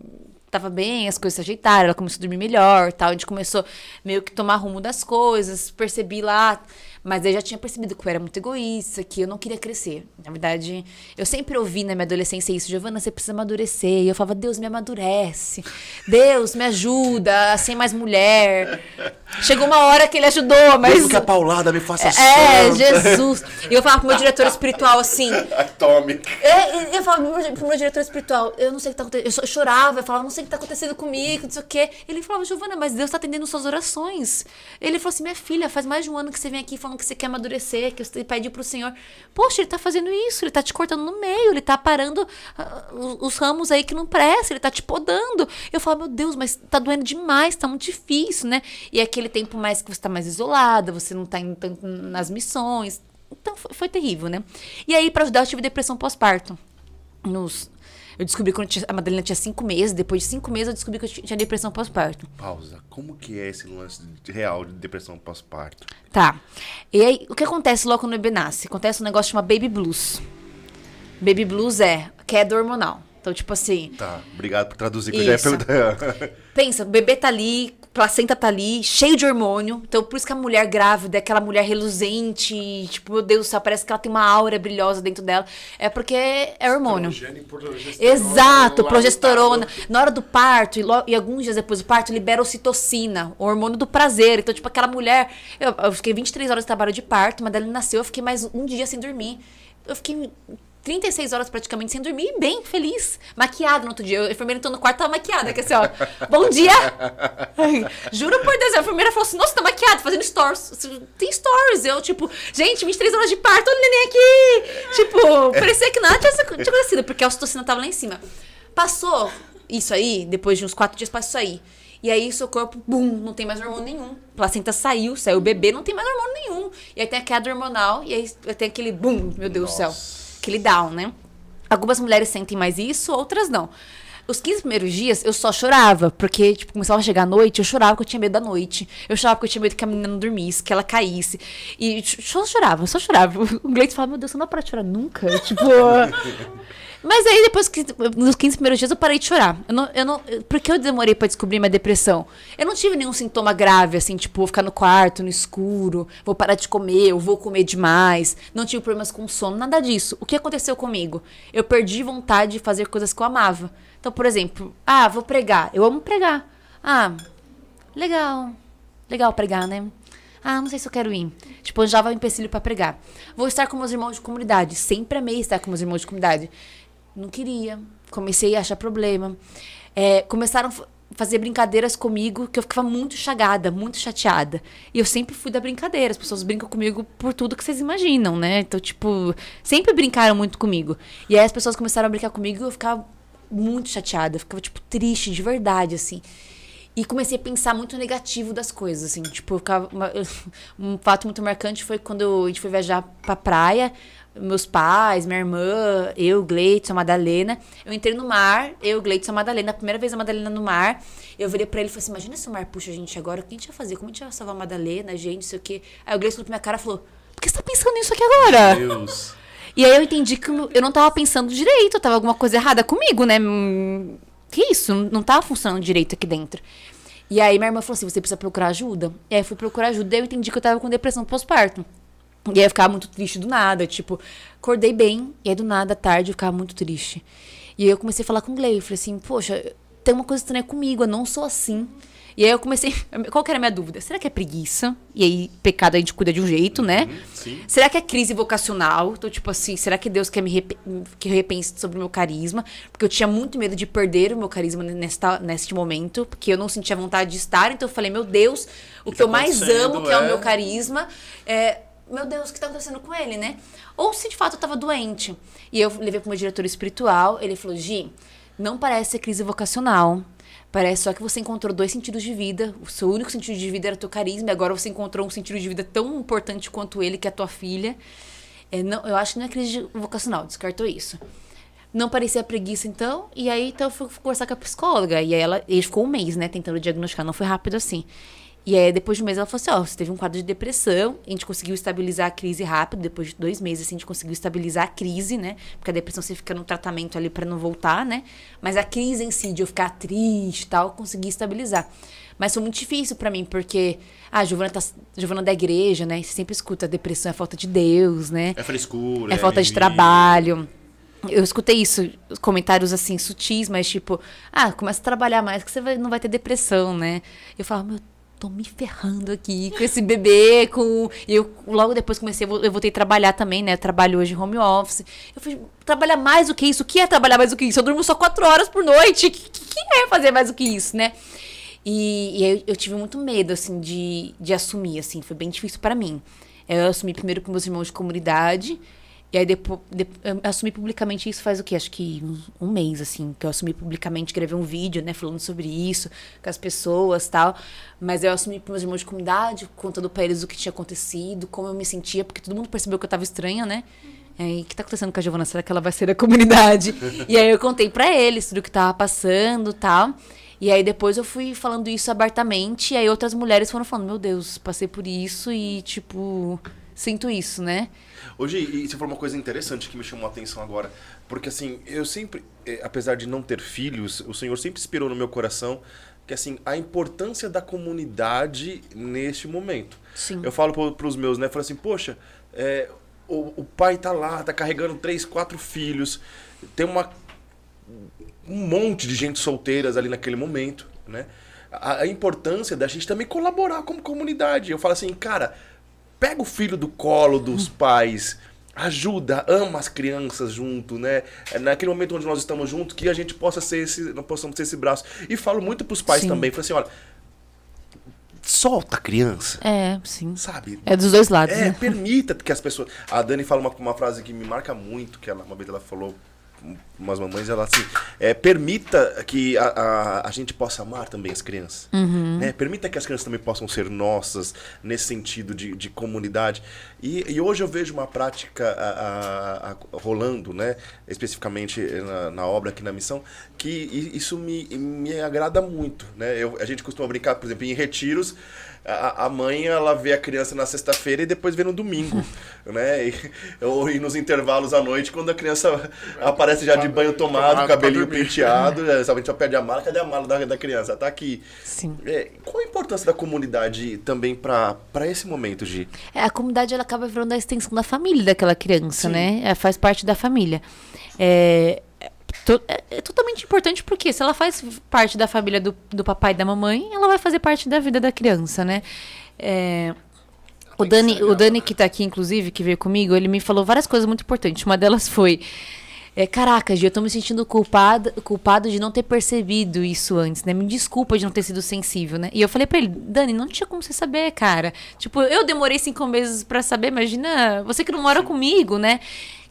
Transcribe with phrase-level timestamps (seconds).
[0.50, 3.10] Tava bem, as coisas se ajeitaram, ela começou a dormir melhor, tal.
[3.10, 3.66] A gente começou
[4.04, 6.62] meio que tomar rumo das coisas, percebi lá.
[7.04, 10.06] Mas eu já tinha percebido que eu era muito egoísta, que eu não queria crescer.
[10.24, 10.86] Na verdade,
[11.18, 14.04] eu sempre ouvi na minha adolescência isso, Giovana, você precisa amadurecer.
[14.04, 15.64] E eu falava, Deus me amadurece.
[16.08, 18.84] Deus me ajuda a ser mais mulher.
[19.42, 20.94] Chegou uma hora que ele ajudou, mas.
[20.94, 22.76] Mesmo que a paulada me faça É, santa.
[22.76, 23.44] Jesus.
[23.70, 25.32] E eu falava pro meu diretor espiritual assim.
[25.58, 26.30] Atômica.
[26.42, 29.04] É, eu falava pro meu, pro meu diretor espiritual, eu não sei o que tá
[29.04, 29.26] acontecendo.
[29.38, 31.66] Eu, eu chorava, eu falava, não sei o que tá acontecendo comigo, não sei o
[31.66, 31.90] quê.
[32.08, 34.46] Ele falava, Giovana, mas Deus tá atendendo suas orações.
[34.80, 36.91] Ele falou assim, minha filha, faz mais de um ano que você vem aqui falando
[36.98, 38.94] que você quer amadurecer, que você pede pro Senhor.
[39.34, 42.28] Poxa, ele tá fazendo isso, ele tá te cortando no meio, ele tá parando
[42.58, 45.48] ah, os, os ramos aí que não prestam, ele tá te podando.
[45.72, 48.62] Eu falava, meu Deus, mas tá doendo demais, tá muito difícil, né?
[48.92, 51.86] E é aquele tempo mais que você tá mais isolada, você não tá indo tanto
[51.86, 53.02] nas missões.
[53.32, 54.44] Então foi, foi terrível, né?
[54.88, 56.58] E aí, pra ajudar, eu tive depressão pós-parto.
[57.24, 57.70] Nos,
[58.20, 59.94] eu descobri quando tinha- a Madalena tinha cinco meses.
[59.94, 62.28] Depois de cinco meses, eu descobri que eu ti- tinha depressão pós-parto.
[62.38, 62.80] Pausa.
[62.90, 65.86] Como que é esse lance real de depressão pós-parto?
[66.12, 66.40] Tá.
[66.92, 68.68] E aí, o que acontece logo quando o bebê nasce?
[68.68, 70.22] Acontece um negócio chamado baby blues.
[71.20, 73.02] Baby blues é queda hormonal.
[73.22, 75.96] Então, tipo assim, Tá, obrigado por traduzir, que eu já ia perguntar.
[76.56, 79.82] pensa, o bebê tá ali, placenta tá ali, cheio de hormônio.
[79.84, 83.50] Então, por isso que a mulher grávida é aquela mulher reluzente, tipo, meu Deus do
[83.50, 85.46] céu, parece que ela tem uma aura brilhosa dentro dela.
[85.78, 87.12] É porque é hormônio.
[87.48, 89.68] Progesterona Exato, progesterona.
[89.90, 93.46] Na hora do parto, e, lo- e alguns dias depois do parto, libera ocitocina, o
[93.46, 94.40] hormônio do prazer.
[94.40, 95.30] Então, tipo, aquela mulher.
[95.60, 98.50] Eu, eu fiquei 23 horas de trabalho de parto, mas ela nasceu, eu fiquei mais
[98.54, 99.40] um dia sem dormir.
[99.86, 100.32] Eu fiquei
[100.84, 103.20] 36 horas praticamente sem dormir, bem feliz.
[103.36, 104.24] Maquiada no outro dia.
[104.24, 105.88] A enfermeira entrou no quarto, tava maquiada, que assim, ó.
[106.28, 106.72] Bom dia!
[108.12, 110.90] Juro por Deus, a enfermeira falou assim: Nossa, tá maquiada, fazendo stories.
[111.18, 111.86] Tem stories.
[111.86, 114.96] Eu, tipo, gente, 23 horas de parto, olha o neném aqui.
[114.96, 118.20] Tipo, parecia que nada tinha tinha acontecido, porque a ocitocina tava lá em cima.
[118.74, 119.32] Passou
[119.70, 121.62] isso aí, depois de uns quatro dias passou isso aí.
[122.04, 124.16] E aí seu corpo, bum, não tem mais hormônio nenhum.
[124.36, 126.72] Placenta saiu, saiu o bebê, não tem mais hormônio nenhum.
[126.96, 130.21] E aí tem a queda hormonal, e aí tem aquele bum, meu Deus do céu.
[130.42, 131.14] Aquele down, né?
[131.70, 133.70] Algumas mulheres sentem mais isso, outras não.
[134.28, 137.66] Os 15 primeiros dias eu só chorava, porque, tipo, começava a chegar a noite, eu
[137.66, 138.88] chorava porque eu tinha medo da noite.
[139.08, 141.40] Eu chorava porque eu tinha medo que a menina não dormisse, que ela caísse.
[141.80, 143.40] E só chorava, só chorava.
[143.64, 145.28] O Gleice falava, meu Deus, você não vai parar de chorar nunca?
[145.42, 145.64] Tipo.
[147.04, 147.86] Mas aí, depois que.
[148.16, 149.58] Nos 15 primeiros dias, eu parei de chorar.
[149.68, 152.28] Eu não, eu não, por que eu demorei pra descobrir minha depressão?
[152.58, 156.36] Eu não tive nenhum sintoma grave, assim, tipo, vou ficar no quarto, no escuro, vou
[156.36, 158.38] parar de comer, eu vou comer demais.
[158.54, 160.16] Não tive problemas com sono, nada disso.
[160.20, 161.24] O que aconteceu comigo?
[161.52, 163.72] Eu perdi vontade de fazer coisas que eu amava.
[164.00, 165.72] Então, por exemplo, ah, vou pregar.
[165.74, 166.48] Eu amo pregar.
[166.84, 167.14] Ah,
[167.96, 168.52] legal.
[169.10, 169.86] Legal pregar, né?
[170.44, 171.32] Ah, não sei se eu quero ir.
[171.62, 173.00] Tipo, já um empecilho pra pregar.
[173.38, 174.76] Vou estar com meus irmãos de comunidade.
[174.76, 176.50] Sempre amei estar com meus irmãos de comunidade.
[177.16, 177.80] Não queria.
[178.10, 179.36] Comecei a achar problema.
[179.96, 184.62] É, começaram a fa- fazer brincadeiras comigo que eu ficava muito chagada, muito chateada.
[184.94, 186.12] E eu sempre fui da brincadeira.
[186.12, 188.60] As pessoas brincam comigo por tudo que vocês imaginam, né?
[188.62, 190.98] Então, tipo, sempre brincaram muito comigo.
[191.30, 193.06] E aí as pessoas começaram a brincar comigo e eu ficava
[193.50, 194.36] muito chateada.
[194.36, 196.22] Eu ficava, tipo, triste de verdade, assim.
[196.94, 199.22] E comecei a pensar muito negativo das coisas, assim.
[199.22, 200.12] Tipo, eu ficava, uma-
[200.80, 203.92] um fato muito marcante foi quando a gente foi viajar pra praia.
[204.34, 207.58] Meus pais, minha irmã, eu, Gleitson, a Madalena.
[207.86, 209.72] Eu entrei no mar, eu, Gleitson, a Madalena.
[209.72, 211.04] A primeira vez a Madalena no mar.
[211.38, 213.42] Eu virei pra ele e falei assim, imagina se o mar puxa a gente agora.
[213.42, 213.96] O que a gente vai fazer?
[213.98, 215.82] Como a gente vai salvar a Madalena, a gente, não sei o quê.
[216.06, 217.00] Aí o Gleitson olhou pra minha cara e falou,
[217.36, 218.76] por que você tá pensando nisso aqui agora?
[218.76, 219.34] Deus.
[219.74, 223.24] E aí eu entendi que eu não tava pensando direito, tava alguma coisa errada comigo,
[223.24, 223.40] né?
[223.40, 224.18] Hum,
[224.52, 224.94] Que isso?
[224.94, 226.62] Não tava funcionando direito aqui dentro.
[227.30, 229.14] E aí minha irmã falou assim: você precisa procurar ajuda.
[229.30, 231.86] E aí eu fui procurar ajuda, daí eu entendi que eu tava com depressão pós-parto.
[232.54, 234.20] E aí eu ficava muito triste do nada, tipo,
[234.58, 237.24] acordei bem, e aí do nada, à tarde, eu ficava muito triste.
[237.78, 239.74] E aí eu comecei a falar com o Glei, eu falei assim, poxa,
[240.04, 241.88] tem uma coisa estranha comigo, eu não sou assim.
[242.36, 242.94] E aí eu comecei.
[243.30, 244.00] Qual que era a minha dúvida?
[244.00, 244.96] Será que é preguiça?
[245.14, 247.10] E aí, pecado a gente cuida de um jeito, né?
[247.34, 247.62] sim.
[247.68, 249.14] Será que é crise vocacional?
[249.14, 250.78] Então, tipo assim, será que Deus quer me rep
[251.20, 252.64] que eu repense sobre o meu carisma?
[252.92, 256.58] Porque eu tinha muito medo de perder o meu carisma nesta, neste momento, porque eu
[256.58, 257.72] não sentia vontade de estar.
[257.72, 258.68] Então eu falei, meu Deus,
[259.04, 260.28] o que, tá eu mais amo, que é, o é?
[260.28, 261.08] meu carisma,
[261.46, 261.80] é,
[262.12, 263.58] meu Deus, o que tá acontecendo com ele, né?
[263.96, 265.36] Ou se de fato eu tava doente.
[265.72, 268.12] E eu levei pro meu diretor espiritual, ele falou, Gi,
[268.58, 270.24] não parece ser crise vocacional.
[270.72, 272.74] Parece só que você encontrou dois sentidos de vida.
[272.82, 275.30] O seu único sentido de vida era o teu carisma, e agora você encontrou um
[275.30, 277.98] sentido de vida tão importante quanto ele, que é a tua filha.
[278.72, 281.20] É, não, eu acho que não é crise vocacional, descartou isso.
[281.94, 283.30] Não parecia preguiça, então.
[283.36, 285.22] E aí, então, eu fui conversar com a psicóloga.
[285.22, 287.26] E aí, ela, ele ficou um mês, né, tentando diagnosticar.
[287.26, 288.06] Não foi rápido assim.
[288.64, 290.44] E aí, depois de um mês, ela falou assim: Ó, você teve um quadro de
[290.44, 291.18] depressão.
[291.26, 293.02] A gente conseguiu estabilizar a crise rápido.
[293.02, 295.56] Depois de dois meses, assim, a gente conseguiu estabilizar a crise, né?
[295.80, 298.24] Porque a depressão você fica no tratamento ali para não voltar, né?
[298.62, 301.90] Mas a crise em si, de eu ficar triste e tal, eu consegui estabilizar.
[302.38, 303.98] Mas foi muito difícil para mim, porque
[304.32, 304.80] ah, a Giovana, tá,
[305.18, 306.22] Giovana da igreja, né?
[306.22, 308.54] Você sempre escuta a depressão é falta de Deus, né?
[308.56, 309.34] É frescura.
[309.34, 310.68] É falta de trabalho.
[311.30, 312.10] Eu escutei isso,
[312.42, 314.20] comentários assim, sutis, mas tipo,
[314.52, 317.22] ah, começa a trabalhar mais que você vai- não vai ter depressão, né?
[317.60, 318.00] Eu falo, meu,
[318.42, 321.08] tô me ferrando aqui com esse bebê, com.
[321.28, 323.74] E eu logo depois comecei, eu vo- eu voltei a trabalhar também, né?
[323.74, 325.02] Eu trabalho hoje home office.
[325.36, 326.82] Eu falei, trabalhar mais do que isso?
[326.82, 327.80] O que é trabalhar mais do que isso?
[327.80, 329.28] Eu durmo só quatro horas por noite.
[329.72, 331.14] O que, que, é fazer mais do que isso, né?
[331.86, 335.80] E, e eu, eu tive muito medo, assim, de, de assumir, assim, foi bem difícil
[335.80, 336.22] pra mim.
[336.68, 338.80] Eu assumi primeiro com meus irmãos de comunidade,
[339.34, 339.80] e aí depois,
[340.24, 341.76] eu assumi publicamente isso faz o quê?
[341.76, 345.40] Acho que um, um mês, assim, que eu assumi publicamente, gravei um vídeo, né, falando
[345.40, 346.10] sobre isso,
[346.44, 347.56] com as pessoas tal.
[348.00, 351.48] Mas eu assumi para meus irmãos de comunidade, contando pra eles o que tinha acontecido,
[351.48, 353.86] como eu me sentia, porque todo mundo percebeu que eu tava estranha, né?
[354.38, 355.46] E o que tá acontecendo com a Giovana?
[355.46, 356.94] Será que ela vai ser da comunidade?
[357.30, 360.14] e aí eu contei pra eles tudo o que tava passando tal.
[360.60, 364.20] E aí depois eu fui falando isso abertamente, e aí outras mulheres foram falando, meu
[364.20, 366.60] Deus, passei por isso e, tipo,
[366.96, 367.90] sinto isso, né?
[368.38, 370.92] Hoje, e você falou uma coisa interessante que me chamou a atenção agora.
[371.28, 375.16] Porque assim, eu sempre, eh, apesar de não ter filhos, o Senhor sempre inspirou no
[375.16, 375.82] meu coração
[376.32, 379.98] que assim, a importância da comunidade neste momento.
[380.16, 380.40] Sim.
[380.44, 381.50] Eu falo para os meus, né?
[381.50, 382.18] Falo assim, poxa,
[382.54, 382.90] é,
[383.28, 386.22] o, o pai tá lá, tá carregando três, quatro filhos,
[386.76, 387.10] tem uma
[388.48, 391.26] um monte de gente solteiras ali naquele momento, né?
[391.72, 394.72] A importância da gente também colaborar como comunidade.
[394.72, 395.56] Eu falo assim, cara,
[396.22, 398.38] pega o filho do colo dos pais,
[398.76, 401.24] ajuda, ama as crianças junto, né?
[401.52, 404.56] É naquele momento onde nós estamos juntos, que a gente possa ser esse, nós possamos
[404.56, 405.04] ser esse braço.
[405.28, 406.28] E falo muito pros pais Sim.
[406.28, 406.86] também, falo assim, olha,
[408.44, 410.36] solta a criança, É, sim.
[410.36, 410.80] sabe?
[410.86, 411.76] É dos dois lados, É, né?
[411.80, 412.88] permita que as pessoas.
[413.10, 415.80] A Dani fala uma, uma frase que me marca muito, que ela, uma vez ela
[415.80, 416.16] falou
[417.00, 417.84] umas mamães, ela assim,
[418.20, 421.90] é, permita que a, a, a gente possa amar também as crianças.
[421.92, 422.38] Uhum.
[422.40, 422.52] Né?
[422.54, 426.62] Permita que as crianças também possam ser nossas, nesse sentido de, de comunidade.
[427.02, 430.76] E, e hoje eu vejo uma prática a- rolando, né?
[431.08, 433.24] especificamente na, na obra aqui na missão,
[433.58, 433.70] que
[434.14, 436.06] isso me, me agrada muito.
[436.16, 436.38] Né?
[436.38, 438.36] Eu, a gente costuma brincar, por exemplo, em retiros,
[438.84, 442.24] a, a mãe ela vê a criança na sexta-feira e depois vê no domingo,
[442.66, 443.08] né?
[443.08, 443.14] E,
[443.62, 445.90] ou e nos intervalos à noite, quando a criança
[446.20, 449.04] aparece já de banho tomado, Tomado cabelinho penteado, né?
[449.06, 450.96] sabe, a gente só perde a mala, cadê a mala da, da criança?
[450.98, 451.44] Tá aqui.
[451.64, 451.98] Sim.
[452.06, 455.88] É, qual a importância da comunidade também para esse momento, Gi?
[456.14, 459.42] É, a comunidade ela acaba virando a extensão da família daquela criança, né?
[459.44, 460.62] É, faz parte da família.
[461.20, 461.82] É,
[462.68, 466.36] é é- totalmente importante porque se ela faz parte da família do, do papai e
[466.36, 468.82] da mamãe, ela vai fazer parte da vida da criança, né?
[469.38, 469.94] É,
[470.78, 473.86] o Dani, o Dani que tá aqui, inclusive, que veio comigo, ele me falou várias
[473.86, 474.64] coisas muito importantes.
[474.66, 475.42] Uma delas foi.
[476.14, 480.44] É, caraca, Gi, eu tô me sentindo culpado, culpado de não ter percebido isso antes,
[480.44, 480.54] né?
[480.54, 482.30] Me desculpa de não ter sido sensível, né?
[482.34, 484.74] E eu falei pra ele, Dani, não tinha como você saber, cara.
[484.98, 489.00] Tipo, eu demorei cinco meses pra saber, imagina, você que não mora comigo, né?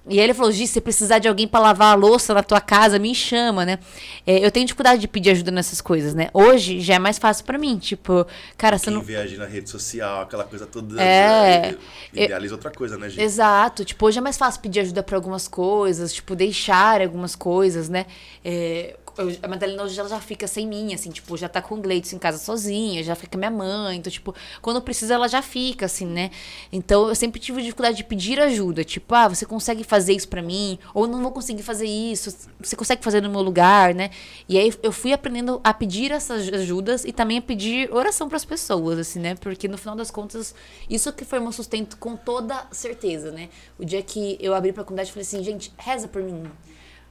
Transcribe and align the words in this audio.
E 0.08 0.18
aí 0.18 0.24
ele 0.24 0.34
falou, 0.34 0.50
Gi, 0.50 0.66
se 0.66 0.74
você 0.74 0.80
precisar 0.80 1.18
de 1.18 1.28
alguém 1.28 1.46
pra 1.46 1.60
lavar 1.60 1.92
a 1.92 1.94
louça 1.94 2.32
na 2.32 2.42
tua 2.42 2.60
casa, 2.60 2.98
me 2.98 3.14
chama, 3.14 3.66
né? 3.66 3.78
É, 4.26 4.44
eu 4.44 4.50
tenho 4.50 4.64
dificuldade 4.64 5.00
de 5.00 5.06
pedir 5.06 5.30
ajuda 5.30 5.50
nessas 5.50 5.80
coisas, 5.80 6.14
né? 6.14 6.30
Hoje 6.32 6.80
já 6.80 6.94
é 6.94 6.98
mais 6.98 7.18
fácil 7.18 7.44
pra 7.44 7.58
mim, 7.58 7.78
tipo, 7.78 8.26
cara, 8.56 8.78
você 8.78 8.90
não... 8.90 9.02
agir 9.02 9.36
na 9.36 9.44
rede 9.44 9.68
social, 9.68 10.22
aquela 10.22 10.44
coisa 10.44 10.66
toda. 10.66 11.00
É. 11.00 11.72
né, 11.72 11.78
Idealiza 12.14 12.54
outra 12.54 12.70
coisa, 12.70 12.96
né, 12.96 13.10
Gi? 13.10 13.20
Exato, 13.20 13.84
tipo, 13.84 14.06
hoje 14.06 14.18
é 14.18 14.22
mais 14.22 14.38
fácil 14.38 14.62
pedir 14.62 14.80
ajuda 14.80 15.02
pra 15.02 15.16
algumas 15.16 15.46
coisas, 15.46 16.14
tipo, 16.14 16.34
deixar 16.34 17.02
algumas 17.02 17.36
coisas, 17.36 17.88
né? 17.90 18.06
É, 18.42 18.96
eu- 19.18 19.37
a 19.42 19.49
Madalena 19.49 19.83
hoje 19.83 19.99
ela 19.99 20.09
já 20.09 20.20
fica 20.20 20.46
sem 20.46 20.66
mim, 20.66 20.92
assim, 20.94 21.11
tipo, 21.11 21.37
já 21.37 21.49
tá 21.49 21.61
com 21.62 21.75
o 21.77 21.81
Gleitson 21.81 22.16
em 22.16 22.18
casa 22.18 22.38
sozinha, 22.38 23.03
já 23.03 23.14
fica 23.14 23.33
com 23.33 23.38
minha 23.38 23.51
mãe, 23.51 23.99
então, 23.99 24.11
tipo, 24.11 24.35
quando 24.62 24.81
precisa 24.83 25.14
ela 25.14 25.29
já 25.29 25.42
fica, 25.42 25.87
assim, 25.87 26.07
né? 26.07 26.31
Então 26.73 27.09
eu 27.09 27.14
sempre 27.14 27.40
tive 27.40 27.61
dificuldade 27.62 27.96
de 27.96 28.05
pedir 28.05 28.40
ajuda, 28.40 28.85
tipo, 28.85 29.14
ah, 29.14 29.29
você 29.29 29.44
consegue 29.46 29.85
fazer 29.85 30.12
isso 30.14 30.29
pra 30.29 30.42
mim? 30.42 30.79
Ou 30.94 31.07
não 31.07 31.23
vou 31.23 31.33
conseguir 31.33 31.62
fazer 31.62 31.87
isso, 31.87 32.35
você 32.61 32.77
consegue 32.77 33.03
fazer 33.05 33.20
no 33.20 33.31
meu 33.31 33.42
lugar, 33.42 33.94
né? 33.94 34.11
E 34.49 34.59
aí 34.59 34.73
eu 34.83 34.92
fui 34.92 35.12
aprendendo 35.12 35.61
a 35.62 35.73
pedir 35.75 36.11
essas 36.12 36.49
ajudas 36.49 37.05
e 37.05 37.12
também 37.12 37.38
a 37.38 37.42
pedir 37.42 37.92
oração 37.92 38.29
pras 38.29 38.44
pessoas, 38.44 38.99
assim, 38.99 39.18
né? 39.20 39.35
Porque 39.35 39.68
no 39.68 39.79
final 39.79 39.94
das 39.96 40.11
contas, 40.11 40.55
isso 40.88 41.12
que 41.12 41.25
foi 41.25 41.40
meu 41.40 41.53
sustento 41.53 41.96
com 41.96 42.16
toda 42.16 42.66
certeza, 42.70 43.31
né? 43.31 43.49
O 43.79 43.85
dia 43.85 44.03
que 44.03 44.37
eu 44.40 44.55
abri 44.55 44.73
pra 44.73 44.85
comunidade, 44.85 45.09
eu 45.11 45.14
falei 45.14 45.23
assim, 45.27 45.42
gente, 45.42 45.73
reza 45.79 46.09
por 46.09 46.23
mim. 46.23 46.44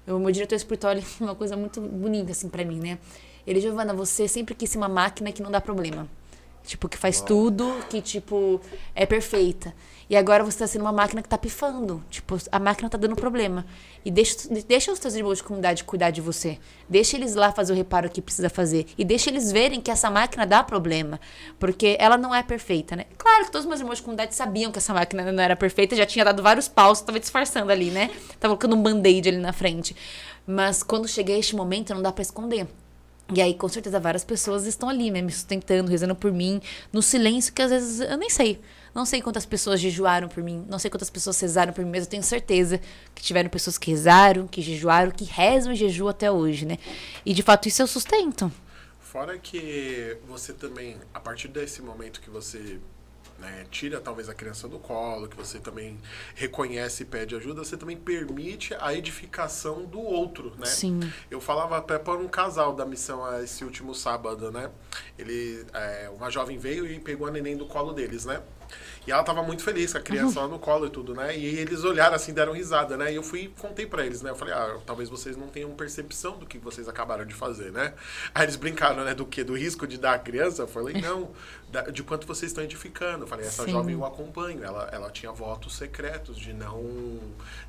O 0.09 0.19
meu 0.19 0.31
diretor 0.31 0.55
espiritual 0.55 0.93
ele 0.93 1.01
falou 1.01 1.31
uma 1.31 1.35
coisa 1.37 1.55
muito 1.55 1.79
bonita, 1.81 2.31
assim, 2.31 2.49
pra 2.49 2.65
mim, 2.65 2.79
né? 2.79 2.97
Ele, 3.45 3.59
Giovana, 3.61 3.93
você 3.93 4.27
sempre 4.27 4.53
quis 4.53 4.69
ser 4.69 4.77
uma 4.77 4.89
máquina 4.89 5.31
que 5.31 5.41
não 5.41 5.51
dá 5.51 5.61
problema. 5.61 6.07
Tipo, 6.63 6.87
que 6.87 6.97
faz 6.97 7.21
tudo, 7.21 7.73
que, 7.89 8.01
tipo, 8.01 8.61
é 8.93 9.05
perfeita. 9.05 9.73
E 10.09 10.17
agora 10.17 10.43
você 10.43 10.57
tá 10.57 10.65
sendo 10.65 10.81
uma 10.81 10.91
máquina 10.91 11.21
que 11.21 11.29
tá 11.29 11.37
pifando. 11.37 12.03
Tipo, 12.09 12.35
a 12.51 12.59
máquina 12.59 12.89
tá 12.89 12.97
dando 12.97 13.15
problema. 13.15 13.63
E 14.03 14.09
deixa, 14.09 14.35
deixa 14.67 14.91
os 14.91 14.97
teus 14.97 15.13
irmãos 15.13 15.37
de 15.37 15.43
comunidade 15.43 15.83
cuidar 15.83 16.09
de 16.09 16.19
você. 16.19 16.57
Deixa 16.89 17.15
eles 17.15 17.35
lá 17.35 17.51
fazer 17.51 17.73
o 17.73 17.75
reparo 17.75 18.09
que 18.09 18.19
precisa 18.19 18.49
fazer. 18.49 18.87
E 18.97 19.05
deixa 19.05 19.29
eles 19.29 19.51
verem 19.51 19.79
que 19.79 19.91
essa 19.91 20.09
máquina 20.09 20.47
dá 20.47 20.63
problema. 20.63 21.19
Porque 21.59 21.95
ela 21.99 22.17
não 22.17 22.33
é 22.33 22.41
perfeita, 22.41 22.95
né? 22.95 23.05
Claro 23.19 23.45
que 23.45 23.51
todos 23.51 23.65
os 23.65 23.69
meus 23.69 23.81
irmãos 23.81 23.97
de 23.97 24.01
comunidade 24.01 24.33
sabiam 24.33 24.71
que 24.71 24.79
essa 24.79 24.93
máquina 24.93 25.31
não 25.31 25.43
era 25.43 25.55
perfeita. 25.55 25.95
Já 25.95 26.07
tinha 26.07 26.25
dado 26.25 26.41
vários 26.41 26.67
paus, 26.67 27.01
tava 27.01 27.19
disfarçando 27.19 27.71
ali, 27.71 27.91
né? 27.91 28.09
Tava 28.39 28.55
colocando 28.55 28.75
um 28.75 28.81
band-aid 28.81 29.29
ali 29.29 29.37
na 29.37 29.53
frente. 29.53 29.95
Mas 30.47 30.81
quando 30.81 31.07
cheguei 31.07 31.35
a 31.35 31.39
este 31.39 31.55
momento, 31.55 31.93
não 31.93 32.01
dá 32.01 32.11
pra 32.11 32.21
esconder. 32.23 32.67
E 33.31 33.41
aí, 33.41 33.53
com 33.53 33.67
certeza, 33.67 33.99
várias 33.99 34.23
pessoas 34.23 34.65
estão 34.65 34.89
ali, 34.89 35.11
né, 35.11 35.21
me 35.21 35.31
sustentando, 35.31 35.91
rezando 35.91 36.15
por 36.15 36.31
mim, 36.31 36.59
no 36.91 36.99
silêncio 36.99 37.53
que 37.53 37.61
às 37.61 37.69
vezes 37.69 37.99
eu 37.99 38.17
nem 38.17 38.29
sei. 38.29 38.59
Não 38.93 39.05
sei 39.05 39.21
quantas 39.21 39.45
pessoas 39.45 39.79
jejuaram 39.79 40.27
por 40.27 40.43
mim, 40.43 40.65
não 40.67 40.79
sei 40.79 40.89
quantas 40.89 41.09
pessoas 41.09 41.39
rezaram 41.39 41.73
por 41.73 41.83
mim, 41.83 41.91
mas 41.91 42.05
eu 42.05 42.09
tenho 42.09 42.23
certeza 42.23 42.79
que 43.13 43.21
tiveram 43.21 43.49
pessoas 43.49 43.77
que 43.77 43.91
rezaram, 43.91 44.47
que 44.47 44.61
jejuaram, 44.61 45.11
que 45.11 45.25
rezam 45.25 45.71
e 45.73 45.75
jejuam 45.75 46.09
até 46.09 46.31
hoje, 46.31 46.65
né? 46.65 46.77
E 47.25 47.33
de 47.33 47.43
fato 47.43 47.67
isso 47.67 47.81
eu 47.81 47.87
sustento. 47.87 48.51
Fora 48.99 49.37
que 49.37 50.17
você 50.27 50.53
também, 50.53 50.97
a 51.13 51.19
partir 51.19 51.47
desse 51.47 51.81
momento 51.81 52.21
que 52.21 52.29
você 52.29 52.79
né, 53.39 53.65
tira 53.71 53.99
talvez 53.99 54.29
a 54.29 54.33
criança 54.33 54.67
do 54.67 54.77
colo, 54.77 55.27
que 55.27 55.35
você 55.35 55.59
também 55.59 55.97
reconhece 56.35 57.03
e 57.03 57.05
pede 57.05 57.35
ajuda, 57.35 57.63
você 57.63 57.77
também 57.77 57.97
permite 57.97 58.75
a 58.79 58.93
edificação 58.93 59.85
do 59.85 59.99
outro, 59.99 60.53
né? 60.57 60.65
Sim. 60.65 60.99
Eu 61.31 61.39
falava 61.39 61.77
até 61.77 61.97
para 61.97 62.19
um 62.19 62.27
casal 62.27 62.73
da 62.73 62.85
missão 62.85 63.25
esse 63.41 63.63
último 63.63 63.95
sábado, 63.95 64.51
né? 64.51 64.69
Ele, 65.17 65.65
é, 65.73 66.09
uma 66.15 66.29
jovem 66.29 66.57
veio 66.57 66.85
e 66.85 66.99
pegou 66.99 67.27
a 67.27 67.31
neném 67.31 67.57
do 67.57 67.65
colo 67.65 67.93
deles, 67.93 68.25
né? 68.25 68.41
E 69.07 69.11
ela 69.11 69.23
tava 69.23 69.41
muito 69.41 69.63
feliz 69.63 69.91
com 69.91 69.97
a 69.97 70.01
criança 70.01 70.41
lá 70.41 70.47
no 70.47 70.59
colo 70.59 70.85
e 70.85 70.89
tudo, 70.89 71.15
né? 71.15 71.35
E 71.35 71.45
eles 71.45 71.83
olharam 71.83 72.15
assim, 72.15 72.33
deram 72.33 72.53
risada, 72.53 72.95
né? 72.95 73.11
E 73.11 73.15
eu 73.15 73.23
fui 73.23 73.51
contei 73.57 73.85
para 73.85 74.05
eles, 74.05 74.21
né? 74.21 74.29
Eu 74.29 74.35
falei, 74.35 74.53
ah, 74.53 74.77
talvez 74.85 75.09
vocês 75.09 75.35
não 75.35 75.47
tenham 75.47 75.71
percepção 75.71 76.37
do 76.37 76.45
que 76.45 76.57
vocês 76.57 76.87
acabaram 76.87 77.25
de 77.25 77.33
fazer, 77.33 77.71
né? 77.71 77.93
Aí 78.33 78.45
eles 78.45 78.55
brincaram, 78.55 79.03
né? 79.03 79.13
Do 79.13 79.25
que? 79.25 79.43
Do 79.43 79.57
risco 79.57 79.87
de 79.87 79.97
dar 79.97 80.13
a 80.13 80.19
criança? 80.19 80.63
Eu 80.63 80.67
falei, 80.67 81.01
não, 81.01 81.31
de 81.91 82.03
quanto 82.03 82.27
vocês 82.27 82.51
estão 82.51 82.63
edificando. 82.63 83.23
Eu 83.23 83.27
falei, 83.27 83.45
essa 83.45 83.63
Sim. 83.63 83.71
jovem 83.71 83.95
eu 83.95 84.05
acompanho. 84.05 84.63
Ela, 84.63 84.89
ela 84.91 85.09
tinha 85.09 85.31
votos 85.31 85.75
secretos 85.75 86.37
de 86.37 86.53
não, 86.53 87.19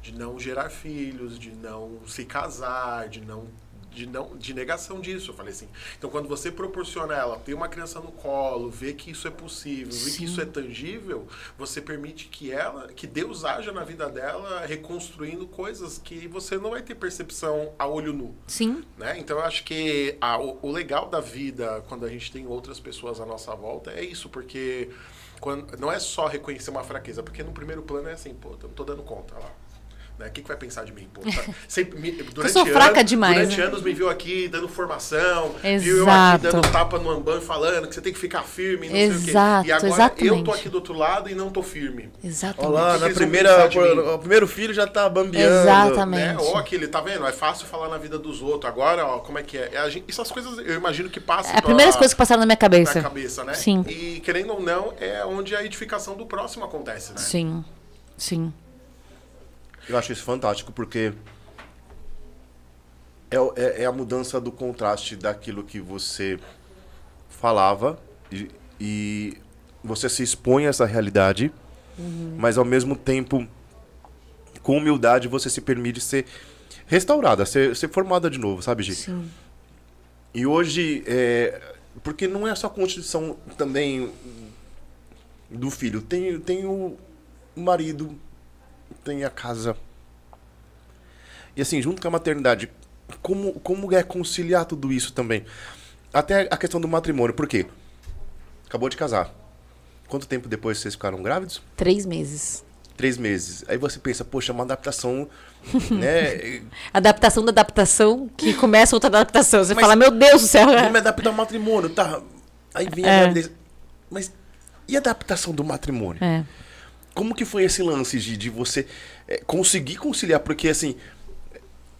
de 0.03 0.13
não 0.13 0.39
gerar 0.39 0.69
filhos, 0.69 1.39
de 1.39 1.53
não 1.53 2.01
se 2.07 2.25
casar, 2.25 3.09
de 3.09 3.21
não 3.21 3.47
de, 3.93 4.07
não, 4.07 4.37
de 4.37 4.55
negação 4.55 5.01
disso. 5.01 5.31
Eu 5.31 5.35
falei 5.35 5.53
assim. 5.53 5.69
Então, 5.99 6.09
quando 6.11 6.29
você 6.29 6.51
proporciona 6.51 7.15
ela 7.15 7.39
ter 7.39 7.55
uma 7.55 7.69
criança 7.69 8.01
no 8.01 8.13
colo, 8.13 8.71
ver 8.71 8.95
que 8.95 9.11
isso 9.11 9.27
é 9.27 9.31
possível, 9.31 9.93
ver 9.93 10.17
que 10.17 10.25
isso 10.25 10.41
é 10.41 10.45
tangível, 10.45 11.27
você 11.59 11.81
permite 11.81 12.27
que 12.29 12.51
ela, 12.53 12.89
que 12.89 13.07
Deus 13.07 13.45
haja 13.45 13.73
na 13.73 13.85
vida 13.85 14.09
dela, 14.09 14.65
reconstruindo 14.67 15.47
coisas 15.47 15.99
que 15.99 16.27
você 16.29 16.57
não 16.59 16.71
vai 16.71 16.83
ter 16.83 16.95
percepção 16.95 17.73
a 17.79 17.87
olho 17.87 18.13
nu. 18.13 18.35
Sim. 18.47 18.85
Né? 18.97 19.19
Então 19.19 19.39
eu 19.39 19.45
acho 19.45 19.65
que 19.65 20.17
a- 20.21 20.39
o, 20.41 20.59
o 20.63 20.71
legal 20.71 21.09
da 21.09 21.21
vida, 21.21 21.85
quando 21.89 22.05
a 22.05 22.09
gente 22.09 22.31
tem 22.33 22.47
outras 22.47 22.79
pessoas 22.81 23.21
à 23.21 23.27
nossa 23.27 23.55
volta, 23.55 23.91
é 23.91 24.05
isso, 24.05 24.29
porque 24.29 24.91
quando, 25.41 25.77
não 25.79 25.91
é 25.91 25.99
só 25.99 26.27
reconhecer 26.27 26.71
uma 26.71 26.85
fraqueza, 26.85 27.23
porque 27.23 27.43
no 27.43 27.53
primeiro 27.53 27.83
plano 27.83 28.09
é 28.09 28.13
assim, 28.13 28.35
pô, 28.35 28.51
eu 28.51 28.59
não 28.69 28.71
tô 28.71 28.85
dando 28.85 29.03
conta, 29.03 29.35
lá. 29.35 29.51
Né? 30.21 30.27
O 30.27 30.31
que, 30.33 30.43
que 30.43 30.49
vai 30.49 30.57
pensar 30.59 30.85
de 30.85 30.93
mim? 30.93 31.09
Pô, 31.15 31.23
tá- 31.23 31.45
sempre 31.67 31.99
me, 31.99 32.13
durante 32.13 32.53
sou 32.53 32.67
fraca 32.67 33.03
demais, 33.03 33.37
Durante 33.37 33.59
né? 33.59 33.65
anos 33.67 33.83
me 33.83 33.95
viu 33.95 34.11
aqui 34.11 34.49
dando 34.49 34.69
formação, 34.69 35.55
viu 35.81 35.97
eu 35.99 36.03
aqui 36.05 36.11
Exato. 36.37 36.43
dando 36.61 36.71
tapa 36.71 36.99
no 36.99 37.11
ambão 37.11 37.41
falando 37.41 37.89
que 37.89 37.95
você 37.95 38.03
tem 38.03 38.13
que 38.13 38.19
ficar 38.19 38.43
firme, 38.43 38.87
não 38.89 38.95
sei 38.95 39.09
o 39.09 39.13
Exato, 39.15 39.65
quê. 39.65 39.71
E 39.71 39.73
agora 39.73 39.89
eu 39.89 39.95
exatamente. 39.95 40.45
tô 40.45 40.53
aqui 40.53 40.69
do 40.69 40.75
outro 40.75 40.93
lado 40.93 41.31
e 41.31 41.35
não 41.35 41.49
tô 41.49 41.63
firme. 41.63 42.11
Exatamente. 42.23 42.67
Olha 42.75 42.83
lá, 42.83 42.95
que 42.95 43.01
na 43.01 43.07
vão 43.07 43.15
primeira, 43.15 43.65
o 44.15 44.19
primeiro 44.19 44.47
filho 44.47 44.75
já 44.75 44.87
tá 44.87 45.09
bambeando. 45.09 45.55
Exatamente. 45.63 46.35
Né? 46.35 46.37
Ou 46.39 46.57
aquele, 46.59 46.87
tá 46.87 47.01
vendo? 47.01 47.27
É 47.27 47.33
fácil 47.33 47.67
falar 47.67 47.89
na 47.89 47.97
vida 47.97 48.19
dos 48.19 48.43
outros. 48.43 48.71
Agora, 48.71 49.07
ó, 49.07 49.19
como 49.21 49.39
é 49.39 49.43
que 49.43 49.57
é? 49.57 49.71
É 49.73 49.79
a 49.79 49.89
gente- 49.89 50.05
essas 50.07 50.31
coisas 50.31 50.59
eu 50.59 50.75
imagino 50.75 51.09
que 51.09 51.19
passam 51.19 51.55
É 51.55 51.59
a 51.59 51.63
primeira 51.63 51.91
coisa 51.95 52.13
que 52.15 52.19
passaram 52.19 52.41
na 52.41 52.47
minha 52.47 52.55
na 52.55 52.57
cabeça. 52.61 53.01
cabeça, 53.01 53.43
né? 53.45 53.55
Sim. 53.55 53.83
E 53.89 54.21
querendo 54.21 54.53
ou 54.53 54.61
não, 54.61 54.93
é 55.01 55.25
onde 55.25 55.57
a 55.57 55.65
edificação 55.65 56.15
do 56.15 56.27
próximo 56.27 56.65
acontece, 56.65 57.13
né? 57.13 57.19
Sim. 57.19 57.65
Sim. 58.19 58.53
Eu 59.91 59.99
acho 59.99 60.13
isso 60.13 60.23
fantástico, 60.23 60.71
porque 60.71 61.13
é, 63.29 63.37
é, 63.57 63.83
é 63.83 63.87
a 63.87 63.93
mudança 63.93 64.41
do 64.41 64.53
contraste 64.53 65.17
daquilo 65.17 65.65
que 65.65 65.81
você 65.81 66.39
falava 67.29 67.99
e, 68.31 68.49
e 68.81 69.37
você 69.83 70.09
se 70.09 70.23
expõe 70.23 70.67
a 70.67 70.69
essa 70.69 70.87
realidade, 70.87 71.53
mas 72.39 72.57
ao 72.57 72.65
mesmo 72.65 72.95
tempo, 72.95 73.45
com 74.63 74.77
humildade, 74.77 75.27
você 75.27 75.51
se 75.51 75.61
permite 75.61 76.01
ser 76.01 76.25
restaurada, 76.87 77.45
ser, 77.45 77.75
ser 77.75 77.89
formada 77.89 78.31
de 78.31 78.39
novo, 78.39 78.63
sabe, 78.63 78.85
Gi? 78.85 78.95
Sim. 78.95 79.29
E 80.33 80.47
hoje, 80.47 81.03
é, 81.05 81.61
porque 82.05 82.29
não 82.29 82.47
é 82.47 82.55
só 82.55 82.69
a 82.69 82.71
constituição 82.71 83.37
também 83.59 84.13
do 85.51 85.69
filho, 85.69 86.01
tem, 86.01 86.39
tem 86.39 86.65
o 86.65 86.97
marido, 87.57 88.17
tem 89.05 89.25
a 89.25 89.31
casa. 89.31 89.77
E 91.57 91.63
assim, 91.63 91.81
junto 91.83 92.01
com 92.01 92.09
a 92.09 92.11
maternidade, 92.11 92.71
como, 93.23 93.53
como 93.61 93.93
é 93.95 94.03
conciliar 94.03 94.65
tudo 94.65 94.93
isso 94.93 95.13
também? 95.13 95.45
Até 96.13 96.49
a 96.51 96.57
questão 96.57 96.81
do 96.81 96.89
matrimônio, 96.89 97.35
por 97.35 97.47
quê? 97.47 97.67
Acabou 98.67 98.89
de 98.89 98.97
casar. 98.97 99.33
Quanto 100.09 100.27
tempo 100.27 100.49
depois 100.49 100.79
vocês 100.79 100.95
ficaram 100.95 101.23
grávidos? 101.23 101.63
Três 101.77 102.05
meses. 102.07 102.65
Três 102.97 103.17
meses. 103.17 103.65
Aí 103.69 103.79
você 103.79 103.99
pensa, 103.99 104.25
poxa, 104.25 104.53
é 104.53 104.55
uma 104.55 104.65
adaptação, 104.65 105.29
né? 105.91 106.63
Adaptação 106.93 107.45
da 107.45 107.51
adaptação, 107.51 108.29
que 108.37 108.55
começa 108.55 108.95
outra 108.95 109.09
adaptação. 109.09 109.65
Você 109.65 109.75
Mas- 109.75 109.83
fala, 109.83 109.97
meu 109.97 110.11
Deus 110.11 110.43
do 110.43 110.49
céu. 110.49 110.67
Vou 110.67 110.91
me 110.91 110.99
adaptar 110.99 111.31
ao 111.31 111.35
matrimônio, 111.37 111.91
tá? 111.91 112.21
Aí 112.75 112.89
vem 112.93 113.05
a 113.05 113.09
É. 113.09 113.19
gravidez. 113.21 113.51
Mas 114.11 114.33
e 114.87 114.97
a 114.97 115.01
adaptação 115.01 115.53
do 115.55 115.63
matrimônio? 115.65 116.23
É. 116.23 116.45
Como 117.15 117.35
que 117.35 117.45
foi 117.45 117.65
esse 117.65 117.83
lance 117.83 118.19
de, 118.19 118.37
de 118.37 118.51
você 118.51 118.87
é, 119.27 119.39
conseguir 119.39 119.97
conciliar? 119.97 120.41
Porque 120.41 120.69
assim, 120.69 120.97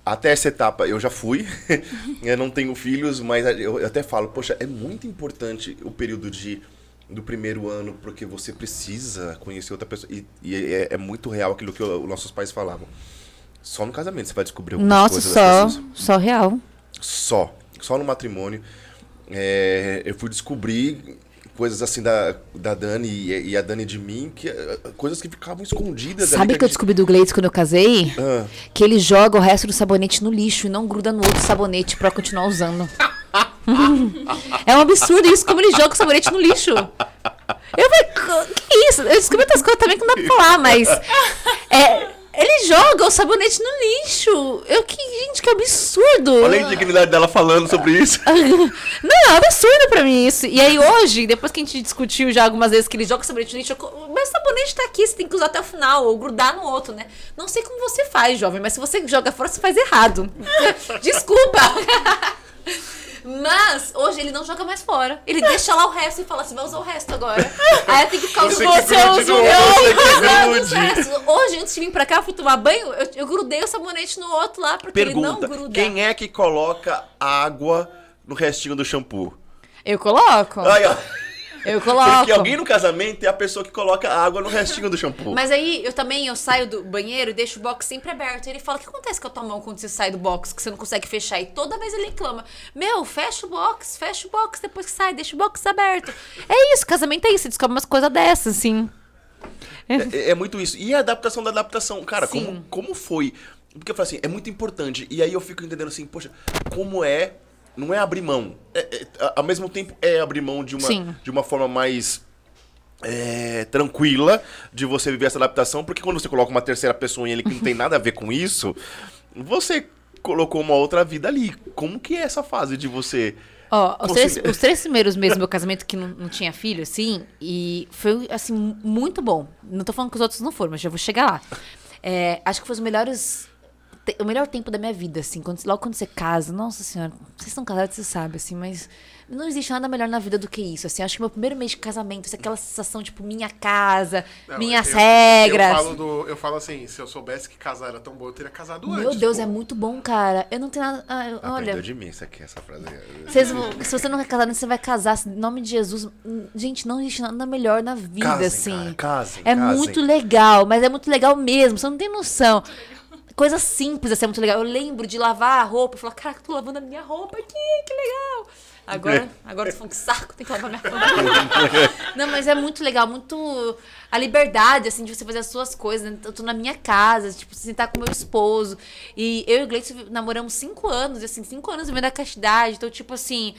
até 0.05 0.31
essa 0.31 0.49
etapa 0.49 0.87
eu 0.87 0.99
já 0.99 1.11
fui, 1.11 1.47
eu 2.23 2.37
não 2.37 2.51
tenho 2.51 2.75
filhos, 2.75 3.21
mas 3.21 3.45
eu 3.59 3.85
até 3.85 4.03
falo, 4.03 4.29
poxa, 4.29 4.57
é 4.59 4.67
muito 4.67 5.07
importante 5.07 5.77
o 5.83 5.91
período 5.91 6.31
de 6.31 6.63
do 7.11 7.23
primeiro 7.23 7.69
ano, 7.69 7.99
porque 8.01 8.25
você 8.25 8.53
precisa 8.53 9.37
conhecer 9.41 9.73
outra 9.73 9.87
pessoa. 9.87 10.11
E, 10.13 10.25
e 10.43 10.55
é, 10.55 10.89
é 10.93 10.97
muito 10.97 11.29
real 11.29 11.53
aquilo 11.53 11.73
que 11.73 11.83
os 11.83 12.09
nossos 12.09 12.31
pais 12.31 12.53
falavam. 12.53 12.87
Só 13.63 13.85
no 13.85 13.93
casamento 13.93 14.29
você 14.29 14.35
vai 14.35 14.45
descobrir 14.45 14.75
algumas 14.75 14.97
Nossa, 14.97 15.15
coisas 15.15 15.33
só, 15.33 15.65
das 15.65 15.77
pessoas. 15.77 15.99
só 15.99 16.17
real. 16.17 16.59
Só. 17.01 17.55
Só 17.81 17.99
no 17.99 18.05
matrimônio. 18.05 18.63
É, 19.31 20.03
eu 20.05 20.15
fui 20.15 20.29
descobrir 20.29 21.19
coisas 21.57 21.83
assim 21.83 22.03
da, 22.03 22.35
da 22.55 22.75
Dani 22.75 23.09
e, 23.09 23.51
e 23.51 23.57
a 23.57 23.63
Dani 23.63 23.85
de 23.85 23.99
mim, 23.99 24.33
que, 24.35 24.49
eh, 24.49 24.79
coisas 24.97 25.21
que 25.21 25.29
ficavam 25.29 25.63
escondidas. 25.63 26.31
Sabe 26.31 26.57
que 26.57 26.65
eu 26.65 26.69
descobri 26.69 26.95
do 26.95 27.05
Gleides 27.05 27.33
quando 27.33 27.45
eu 27.47 27.51
casei? 27.51 28.13
Ah, 28.19 28.45
Que 28.73 28.83
ele 28.85 28.99
joga 28.99 29.39
o 29.39 29.41
resto 29.41 29.67
do 29.67 29.73
sabonete 29.73 30.25
no 30.25 30.31
lixo 30.31 30.67
e 30.67 30.71
não 30.71 30.87
gruda 30.87 31.13
no 31.13 31.19
outro 31.25 31.41
sabonete 31.41 31.97
pra 31.97 32.11
continuar 32.11 32.47
usando. 32.47 32.89
é 34.67 34.77
um 34.77 34.81
absurdo 34.81 35.29
isso, 35.29 35.45
como 35.47 35.61
ele 35.61 35.71
joga 35.73 35.93
o 35.93 35.97
sabonete 35.97 36.31
no 36.33 36.41
lixo. 36.41 36.71
Eu 36.71 37.89
falei, 37.89 38.05
"Co- 38.15 38.55
que 38.69 38.77
isso? 38.91 39.03
Eu 39.03 39.09
descobri 39.15 39.43
outras 39.43 39.63
coisas 39.63 39.79
também 39.79 39.99
que 39.99 40.05
não 40.05 40.15
dá 40.15 40.23
pra 40.23 40.37
falar, 40.37 40.59
mas. 40.59 40.89
É, 41.71 42.09
ele 42.33 42.67
joga 42.67 43.07
o 43.07 43.11
sabonete 43.11 43.61
no 43.61 43.69
lixo. 43.81 44.63
Eu 44.69 44.85
que. 44.85 44.97
Gente, 44.97 45.43
que 45.43 45.51
absurdo! 45.51 46.43
olha 46.43 46.59
a 46.59 46.63
indignidade 46.63 47.11
dela 47.11 47.27
falando 47.27 47.69
sobre 47.69 47.93
isso. 47.93 48.21
Não, 48.27 49.35
é 49.35 49.37
absurdo 49.37 49.89
pra 49.89 50.03
mim 50.03 50.27
isso. 50.27 50.47
E 50.47 50.61
aí 50.61 50.79
hoje, 50.79 51.27
depois 51.27 51.51
que 51.51 51.61
a 51.61 51.65
gente 51.65 51.83
discutiu 51.83 52.31
já 52.33 52.45
algumas 52.45 52.71
vezes 52.71 52.89
que 52.89 52.97
ele 52.97 53.05
joga 53.05 53.23
o 53.23 53.27
sabonete 53.27 53.53
no 53.53 53.59
lixo, 53.59 53.73
eu 53.73 54.09
mas 54.15 54.29
o 54.29 54.33
sabonete 54.33 54.75
tá 54.75 54.85
aqui, 54.85 55.07
você 55.07 55.17
tem 55.17 55.29
que 55.29 55.35
usar 55.35 55.47
até 55.47 55.61
o 55.61 55.65
final, 55.65 56.07
ou 56.07 56.19
grudar 56.19 56.57
no 56.57 56.63
outro, 56.63 56.95
né? 56.95 57.07
Não 57.37 57.49
sei 57.49 57.63
como 57.63 57.81
você 57.81 58.05
faz, 58.07 58.39
jovem, 58.39 58.61
mas 58.61 58.73
se 58.73 58.81
você 58.81 59.07
joga 59.07 59.33
fora, 59.33 59.49
você 59.49 59.61
faz 59.61 59.77
errado. 59.77 60.31
Desculpa! 61.03 61.61
Mas 63.25 63.93
hoje 63.95 64.21
ele 64.21 64.33
não 64.33 64.45
joga 64.45 64.65
mais 64.65 64.83
fora. 64.83 65.23
Ele 65.27 65.41
deixa 65.41 65.75
lá 65.75 65.87
o 65.87 65.91
resto 65.91 66.23
e 66.23 66.25
fala 66.25 66.43
assim: 66.43 66.55
vai 66.55 66.65
usar 66.65 66.79
o 66.79 66.83
resto 66.83 67.15
agora. 67.15 67.43
Aí 67.87 68.05
eu 68.05 68.11
tenho 68.11 68.23
que 68.23 68.29
ficar 68.29 68.45
Você 68.45 68.67
usando 68.67 68.87
você 68.87 69.09
usa 69.21 69.35
o 69.35 69.43
meu, 69.43 70.65
você 70.65 70.75
restos. 70.77 71.23
Hoje, 71.27 71.59
antes 71.59 71.75
de 71.75 71.81
vir 71.81 71.91
pra 71.91 72.07
cá, 72.07 72.17
eu 72.17 72.23
fui 72.23 72.33
tomar 72.33 72.57
banho, 72.57 72.93
eu, 72.95 73.11
eu 73.17 73.27
grudei 73.27 73.63
o 73.63 73.67
sabonete 73.67 74.19
no 74.19 74.31
outro 74.31 74.63
lá, 74.63 74.79
porque 74.79 74.99
ele 74.99 75.13
Pergunta: 75.13 75.47
não 75.47 75.57
gruda. 75.57 75.75
quem 75.75 76.05
é 76.05 76.13
que 76.15 76.29
coloca 76.29 77.05
água 77.19 77.91
no 78.27 78.35
restinho 78.35 78.75
do 78.77 78.85
shampoo? 78.85 79.35
Eu 79.85 79.99
coloco. 79.99 80.61
Aí, 80.61 80.85
ó. 80.87 80.95
Eu 81.65 81.81
coloco. 81.83 82.19
Porque 82.19 82.33
alguém 82.33 82.57
no 82.57 82.65
casamento 82.65 83.25
é 83.25 83.29
a 83.29 83.33
pessoa 83.33 83.65
que 83.65 83.71
coloca 83.71 84.09
água 84.09 84.41
no 84.41 84.49
restinho 84.49 84.89
do 84.89 84.97
shampoo. 84.97 85.35
Mas 85.35 85.51
aí 85.51 85.85
eu 85.85 85.93
também 85.93 86.27
eu 86.27 86.37
saio 86.37 86.67
do 86.67 86.83
banheiro 86.83 87.31
e 87.31 87.35
deixo 87.35 87.59
o 87.59 87.63
box 87.63 87.87
sempre 87.87 88.11
aberto. 88.11 88.47
E 88.47 88.51
ele 88.51 88.61
fala: 88.61 88.79
o 88.79 88.81
que 88.81 88.89
acontece 88.89 89.21
com 89.21 89.29
a 89.29 89.31
tua 89.31 89.43
mão 89.43 89.61
quando 89.61 89.79
você 89.79 89.89
sai 89.89 90.11
do 90.11 90.19
box, 90.19 90.53
que 90.53 90.63
você 90.63 90.71
não 90.71 90.77
consegue 90.77 91.07
fechar? 91.07 91.41
E 91.41 91.47
toda 91.47 91.79
vez 91.79 91.93
ele 91.95 92.07
reclama: 92.07 92.45
Meu, 92.75 93.05
fecha 93.05 93.47
o 93.47 93.51
box, 93.51 93.97
fecha 93.97 94.27
o 94.27 94.31
box 94.31 94.61
depois 94.61 94.87
que 94.87 94.93
sai, 94.93 95.15
deixa 95.15 95.35
o 95.35 95.39
box 95.39 95.67
aberto. 95.67 96.13
É 96.49 96.75
isso, 96.75 96.87
casamento 96.87 97.27
é 97.27 97.31
isso, 97.31 97.43
você 97.43 97.49
descobre 97.49 97.75
umas 97.75 97.85
coisas 97.85 98.11
dessas, 98.11 98.57
assim. 98.57 98.89
É, 99.89 100.31
é 100.31 100.35
muito 100.35 100.61
isso. 100.61 100.77
E 100.79 100.95
a 100.95 101.01
adaptação 101.01 101.43
da 101.43 101.51
adaptação. 101.51 102.03
Cara, 102.05 102.29
como, 102.29 102.63
como 102.71 102.95
foi? 102.95 103.35
Porque 103.73 103.91
eu 103.91 103.95
falo 103.95 104.07
assim, 104.07 104.21
é 104.23 104.29
muito 104.29 104.49
importante. 104.51 105.07
E 105.11 105.23
aí 105.23 105.33
eu 105.33 105.41
fico 105.41 105.65
entendendo 105.65 105.89
assim, 105.89 106.07
poxa, 106.07 106.31
como 106.75 107.05
é. 107.05 107.35
Não 107.81 107.95
é 107.95 107.99
abrir 107.99 108.21
mão. 108.21 108.55
É- 108.75 109.03
é- 109.03 109.33
ao 109.35 109.43
mesmo 109.43 109.69
tempo 109.69 109.95
é 110.03 110.21
abrir 110.21 110.41
mão 110.41 110.63
de 110.65 110.77
uma, 110.77 110.87
Sim. 110.87 111.15
de 111.23 111.31
uma 111.31 111.43
forma 111.43 111.67
mais. 111.67 112.25
é, 113.03 113.65
tranquila 113.65 114.43
de 114.75 114.85
você 114.85 115.11
viver 115.11 115.25
essa 115.25 115.39
adaptação, 115.39 115.83
porque 115.83 116.03
quando 116.03 116.21
você 116.21 116.29
coloca 116.29 116.51
uma 116.51 116.61
terceira 116.61 116.93
pessoa 116.93 117.27
em 117.27 117.33
ele 117.33 117.43
que 117.43 117.49
não 117.55 117.61
tem 117.61 117.73
nada 117.75 117.97
a 117.97 117.99
ver 117.99 118.13
com 118.13 118.31
isso, 118.31 118.77
você 119.35 119.87
colocou 120.23 120.61
uma 120.61 120.75
outra 120.75 121.03
vida 121.03 121.27
ali. 121.27 121.51
Como 121.75 121.99
que 121.99 122.15
é 122.15 122.21
essa 122.21 122.43
fase 122.43 122.77
de 122.77 122.87
você. 122.87 123.35
Ó, 123.71 123.97
os 124.05 124.13
três, 124.13 124.37
os 124.47 124.59
três 124.59 124.81
primeiros 124.83 125.17
meses 125.17 125.37
do 125.37 125.39
meu 125.39 125.49
casamento 125.49 125.87
que 125.87 125.97
não, 125.97 126.09
não 126.09 126.29
tinha 126.29 126.53
filho, 126.53 126.83
assim, 126.83 127.25
e 127.41 127.89
foi, 127.91 128.27
assim, 128.31 128.53
muito 128.85 129.23
bom. 129.23 129.49
Não 129.63 129.83
tô 129.83 129.95
falando 129.95 130.11
que 130.11 130.17
os 130.17 130.21
outros 130.21 130.41
não 130.43 130.53
foram, 130.53 130.73
mas 130.73 130.81
já 130.83 130.91
vou 130.91 130.99
chegar 130.99 131.25
lá. 131.25 131.41
É, 132.03 132.43
acho 132.45 132.61
que 132.61 132.67
foi 132.67 132.75
os 132.75 132.81
melhores. 132.81 133.49
O 134.19 134.25
melhor 134.25 134.47
tempo 134.47 134.71
da 134.71 134.79
minha 134.79 134.93
vida, 134.93 135.21
assim, 135.21 135.41
quando, 135.43 135.61
logo 135.65 135.79
quando 135.83 135.95
você 135.95 136.07
casa, 136.07 136.53
nossa 136.53 136.83
senhora, 136.83 137.13
vocês 137.37 137.49
estão 137.49 137.65
casados, 137.65 137.95
você 137.97 138.05
sabe, 138.05 138.37
assim, 138.37 138.55
mas 138.55 138.89
não 139.29 139.47
existe 139.47 139.71
nada 139.71 139.87
melhor 139.87 140.09
na 140.09 140.19
vida 140.19 140.37
do 140.37 140.49
que 140.49 140.61
isso, 140.61 140.87
assim, 140.89 141.03
acho 141.05 141.15
que 141.17 141.23
meu 141.23 141.31
primeiro 141.31 141.55
mês 141.55 141.71
de 141.71 141.77
casamento, 141.77 142.27
assim, 142.27 142.37
aquela 142.37 142.57
sensação, 142.57 143.01
tipo, 143.03 143.23
minha 143.23 143.49
casa, 143.49 144.25
Não, 144.49 144.59
minhas 144.59 144.89
eu- 144.89 144.97
regras. 144.97 145.69
Eu 145.71 145.77
falo, 145.77 145.95
do, 145.97 146.29
eu 146.29 146.37
falo 146.37 146.57
assim, 146.57 146.87
se 146.89 147.01
eu 147.01 147.07
soubesse 147.07 147.49
que 147.49 147.57
casar 147.57 147.91
era 147.91 148.01
tão 148.01 148.13
bom, 148.15 148.27
eu 148.27 148.33
teria 148.33 148.51
casado 148.51 148.91
antes. 148.91 148.99
Meu 149.05 149.15
Deus, 149.15 149.37
pô. 149.37 149.43
é 149.43 149.47
muito 149.47 149.75
bom, 149.75 150.01
cara. 150.01 150.47
Eu 150.51 150.59
não 150.59 150.69
tenho 150.69 150.85
nada. 150.85 151.05
ah, 151.09 151.29
eu- 151.31 151.41
olha. 151.45 151.81
de 151.81 151.95
mim 151.95 152.09
isso 152.09 152.25
aqui, 152.25 152.43
essa 152.43 152.61
frase. 152.61 152.85
Vocês 153.27 153.49
se 153.83 153.93
você 153.93 154.09
não 154.09 154.19
é 154.19 154.25
casado, 154.25 154.53
você 154.53 154.67
vai 154.67 154.79
casar. 154.79 155.17
Em 155.27 155.31
nome 155.31 155.61
de 155.61 155.71
Jesus. 155.71 156.09
Gente, 156.55 156.89
não 156.89 157.01
existe 157.01 157.23
nada 157.23 157.47
melhor 157.47 157.83
na 157.83 157.95
vida, 157.95 158.27
Casem, 158.27 158.47
assim. 158.47 158.95
cara, 158.95 158.95
casem, 159.21 159.43
é 159.45 159.55
casem. 159.55 159.77
muito 159.79 160.01
legal, 160.01 160.67
mas 160.67 160.83
é 160.83 160.89
muito 160.89 161.09
legal 161.09 161.37
mesmo. 161.37 161.79
Você 161.79 161.89
não 161.89 161.97
tem 161.97 162.11
noção. 162.11 162.63
Coisa 163.41 163.59
simples 163.59 164.13
assim 164.13 164.27
é 164.27 164.29
muito 164.29 164.41
legal. 164.43 164.59
Eu 164.59 164.71
lembro 164.71 165.07
de 165.07 165.17
lavar 165.17 165.63
a 165.63 165.65
roupa 165.65 165.97
e 165.97 165.99
falar, 165.99 166.13
cara, 166.13 166.37
eu 166.37 166.43
tô 166.43 166.53
lavando 166.53 166.77
a 166.77 166.81
minha 166.83 167.01
roupa 167.01 167.39
aqui, 167.39 167.55
que 167.87 167.95
legal. 167.95 168.51
Agora, 168.87 169.29
agora 169.47 169.71
eu 169.71 169.73
tô 169.73 169.79
falando 169.79 169.93
que 169.93 169.97
saco, 169.97 170.35
tem 170.35 170.45
que 170.45 170.53
lavar 170.53 170.69
minha 170.69 170.83
roupa. 170.83 172.13
não, 172.17 172.27
mas 172.27 172.47
é 172.47 172.55
muito 172.55 172.85
legal, 172.85 173.07
muito. 173.07 173.79
A 174.13 174.19
liberdade, 174.19 174.89
assim, 174.89 175.07
de 175.07 175.15
você 175.15 175.25
fazer 175.25 175.39
as 175.39 175.47
suas 175.47 175.75
coisas. 175.75 176.13
né? 176.13 176.19
Eu 176.23 176.35
tô 176.35 176.43
na 176.43 176.53
minha 176.53 176.77
casa, 176.77 177.33
tipo, 177.33 177.55
sentar 177.55 177.91
com 177.91 178.01
meu 178.01 178.13
esposo. 178.13 178.77
E 179.17 179.43
eu 179.49 179.61
e 179.61 179.63
o 179.63 179.67
Gleison 179.67 179.95
namoramos 180.11 180.53
cinco 180.53 180.87
anos, 180.87 181.23
e 181.23 181.25
assim, 181.25 181.43
cinco 181.43 181.71
anos 181.71 181.89
vivendo 181.89 182.05
a 182.05 182.11
castidade. 182.11 182.77
Então, 182.77 182.91
tipo 182.91 183.15
assim, 183.15 183.55